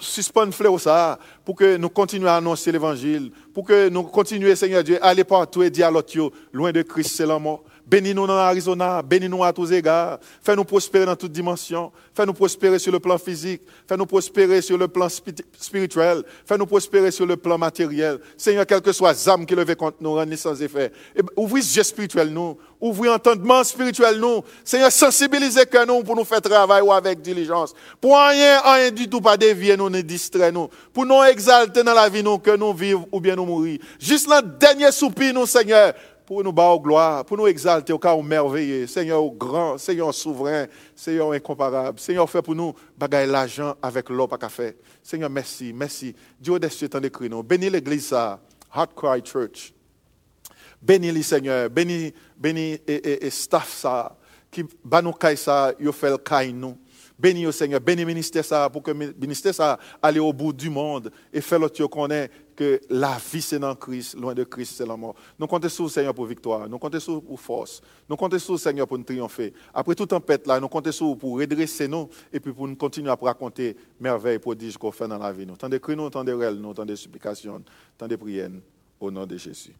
suspendre 0.00 0.54
fleur 0.54 0.80
ça 0.80 1.18
pour 1.44 1.54
que 1.54 1.76
nous 1.76 1.90
continuions 1.90 2.28
à 2.28 2.36
annoncer 2.36 2.72
l'évangile, 2.72 3.30
pour 3.52 3.66
que 3.66 3.88
nous 3.90 4.04
continuions 4.04 4.56
Seigneur 4.56 4.82
Dieu 4.82 4.98
aller 5.04 5.24
partout 5.24 5.62
et 5.62 5.70
dire 5.70 5.88
à 5.88 5.90
l'autre 5.90 6.32
loin 6.52 6.72
de 6.72 6.82
Christ 6.82 7.16
c'est 7.16 7.26
la 7.26 7.38
mort. 7.38 7.64
Bénis-nous 7.86 8.26
dans 8.26 8.34
l'Arizona, 8.34 9.00
bénis-nous 9.00 9.44
à 9.44 9.52
tous 9.52 9.70
égards. 9.70 10.18
Fais-nous 10.42 10.64
prospérer 10.64 11.06
dans 11.06 11.14
toutes 11.14 11.30
dimensions. 11.30 11.92
Fais-nous 12.12 12.32
prospérer 12.32 12.80
sur 12.80 12.90
le 12.90 12.98
plan 12.98 13.16
physique. 13.16 13.62
Fais-nous 13.88 14.06
prospérer 14.06 14.60
sur 14.60 14.76
le 14.76 14.88
plan 14.88 15.08
spirituel. 15.08 16.24
Fais-nous 16.44 16.66
prospérer 16.66 17.12
sur 17.12 17.26
le 17.26 17.36
plan 17.36 17.56
matériel. 17.56 18.18
Seigneur, 18.36 18.66
quel 18.66 18.80
que 18.80 18.90
soit 18.90 19.14
l'âme 19.24 19.46
qui 19.46 19.54
levait 19.54 19.76
contre 19.76 19.98
nous, 20.00 20.14
rends 20.14 20.26
sans 20.36 20.60
effet. 20.60 20.90
ouvrez 21.36 21.60
les 21.60 21.76
yeux 21.76 21.84
spirituels 21.84 22.30
nous. 22.30 22.58
Ouvrez 22.80 23.08
l'entendement 23.08 23.62
spirituel 23.62 24.18
nous. 24.18 24.42
Seigneur, 24.64 24.90
sensibilisez 24.90 25.64
que 25.66 25.86
nous 25.86 26.02
pour 26.02 26.16
nous 26.16 26.24
faire 26.24 26.42
travailler 26.42 26.90
avec 26.90 27.22
diligence. 27.22 27.72
Pour 28.00 28.16
rien, 28.16 28.60
rien 28.64 28.90
du 28.90 29.08
tout, 29.08 29.20
pas 29.20 29.36
dévier 29.36 29.76
nous, 29.76 29.88
ne 29.88 30.00
distraire 30.00 30.52
nous. 30.52 30.68
Pour 30.92 31.06
nous 31.06 31.22
exalter 31.22 31.84
dans 31.84 31.94
la 31.94 32.08
vie 32.08 32.24
nous, 32.24 32.38
que 32.38 32.56
nous 32.56 32.72
vivons 32.72 33.06
ou 33.12 33.20
bien 33.20 33.36
nous 33.36 33.46
mourir. 33.46 33.78
Juste 34.00 34.28
le 34.28 34.42
dernier 34.42 34.90
soupir 34.90 35.32
nous, 35.32 35.46
Seigneur 35.46 35.94
pour 36.26 36.42
nous 36.42 36.52
battre 36.52 36.82
gloire, 36.82 37.24
pour 37.24 37.36
nous 37.36 37.46
exalter 37.46 37.92
au 37.92 37.98
cas 37.98 38.14
où 38.14 38.20
merveilleux. 38.20 38.88
Seigneur 38.88 39.24
grand, 39.30 39.78
Seigneur 39.78 40.12
souverain, 40.12 40.66
Seigneur 40.94 41.30
incomparable. 41.30 42.00
Seigneur, 42.00 42.28
fait 42.28 42.42
pour 42.42 42.56
nous 42.56 42.74
bagaille 42.98 43.28
l'argent 43.28 43.76
avec 43.80 44.10
l'eau 44.10 44.26
pas 44.26 44.36
café. 44.36 44.76
Seigneur, 45.02 45.30
merci, 45.30 45.72
merci. 45.72 46.14
Dieu 46.40 46.58
des 46.58 46.68
cieux 46.68 46.88
t'en 46.88 47.00
décrit 47.00 47.30
nous. 47.30 47.44
Bénis 47.44 47.70
l'église 47.70 48.08
ça, 48.08 48.40
Heart 48.74 48.90
Cry 48.96 49.22
Church. 49.24 49.72
Bénis 50.82 51.12
les 51.12 51.22
Seigneur, 51.22 51.70
bénis, 51.70 52.12
bénis 52.36 52.80
et, 52.86 53.26
et, 53.26 53.30
staff 53.30 53.72
ça, 53.72 54.16
qui 54.50 54.64
bat 54.84 55.00
nous 55.00 55.14
ça, 55.36 55.72
yo 55.78 55.92
fait 55.92 56.10
le 56.10 56.52
nous. 56.52 56.76
Bénis 57.18 57.46
au 57.46 57.52
Seigneur, 57.52 57.80
bénis 57.80 58.02
le 58.02 58.08
ministère 58.08 58.44
ça, 58.44 58.68
pour 58.68 58.82
que 58.82 58.90
le 58.90 59.14
ministère 59.18 59.54
ça 59.54 59.78
aille 60.02 60.18
au 60.18 60.32
bout 60.32 60.52
du 60.52 60.68
monde 60.68 61.10
et 61.32 61.40
fait 61.40 61.58
l'autre 61.58 61.86
qu'on 61.86 62.10
est 62.10 62.30
que 62.56 62.80
la 62.90 63.18
vie 63.32 63.42
c'est 63.42 63.58
dans 63.58 63.74
Christ, 63.74 64.16
loin 64.18 64.34
de 64.34 64.42
Christ 64.44 64.76
c'est 64.76 64.86
la 64.86 64.96
mort. 64.96 65.14
Nous 65.38 65.46
comptons 65.46 65.68
sur 65.68 65.84
le 65.84 65.90
Seigneur 65.90 66.14
pour 66.14 66.26
victoire, 66.26 66.68
nous 66.68 66.78
comptons 66.78 66.98
sur 66.98 67.14
vous 67.14 67.20
pour 67.20 67.40
force, 67.40 67.82
nous 68.08 68.16
comptons 68.16 68.38
sur 68.38 68.54
le 68.54 68.58
Seigneur 68.58 68.88
pour 68.88 68.98
nous 68.98 69.04
triompher. 69.04 69.52
Après 69.72 69.94
toute 69.94 70.10
tempête 70.10 70.46
là, 70.46 70.58
nous 70.58 70.68
comptons 70.68 70.90
sur 70.90 71.06
vous 71.06 71.16
pour 71.16 71.38
redresser 71.38 71.86
nous 71.86 72.08
et 72.32 72.40
puis 72.40 72.52
pour 72.52 72.66
nous 72.66 72.76
continuer 72.76 73.10
à 73.10 73.18
raconter 73.20 73.76
merveilles, 74.00 74.38
prodiges 74.38 74.76
qu'on 74.76 74.90
fait 74.90 75.06
dans 75.06 75.18
la 75.18 75.32
vie. 75.32 75.46
Nous 75.46 75.56
tant 75.56 75.68
de 75.68 75.78
cris, 75.78 75.94
nous 75.94 76.10
tant 76.10 76.24
de 76.24 76.32
réels, 76.32 76.56
nous 76.56 76.74
tant 76.74 76.86
de 76.86 76.94
supplications, 76.94 77.62
tant 77.96 78.08
de 78.08 78.16
prières 78.16 78.50
au 78.98 79.10
nom 79.10 79.26
de 79.26 79.36
Jésus. 79.36 79.74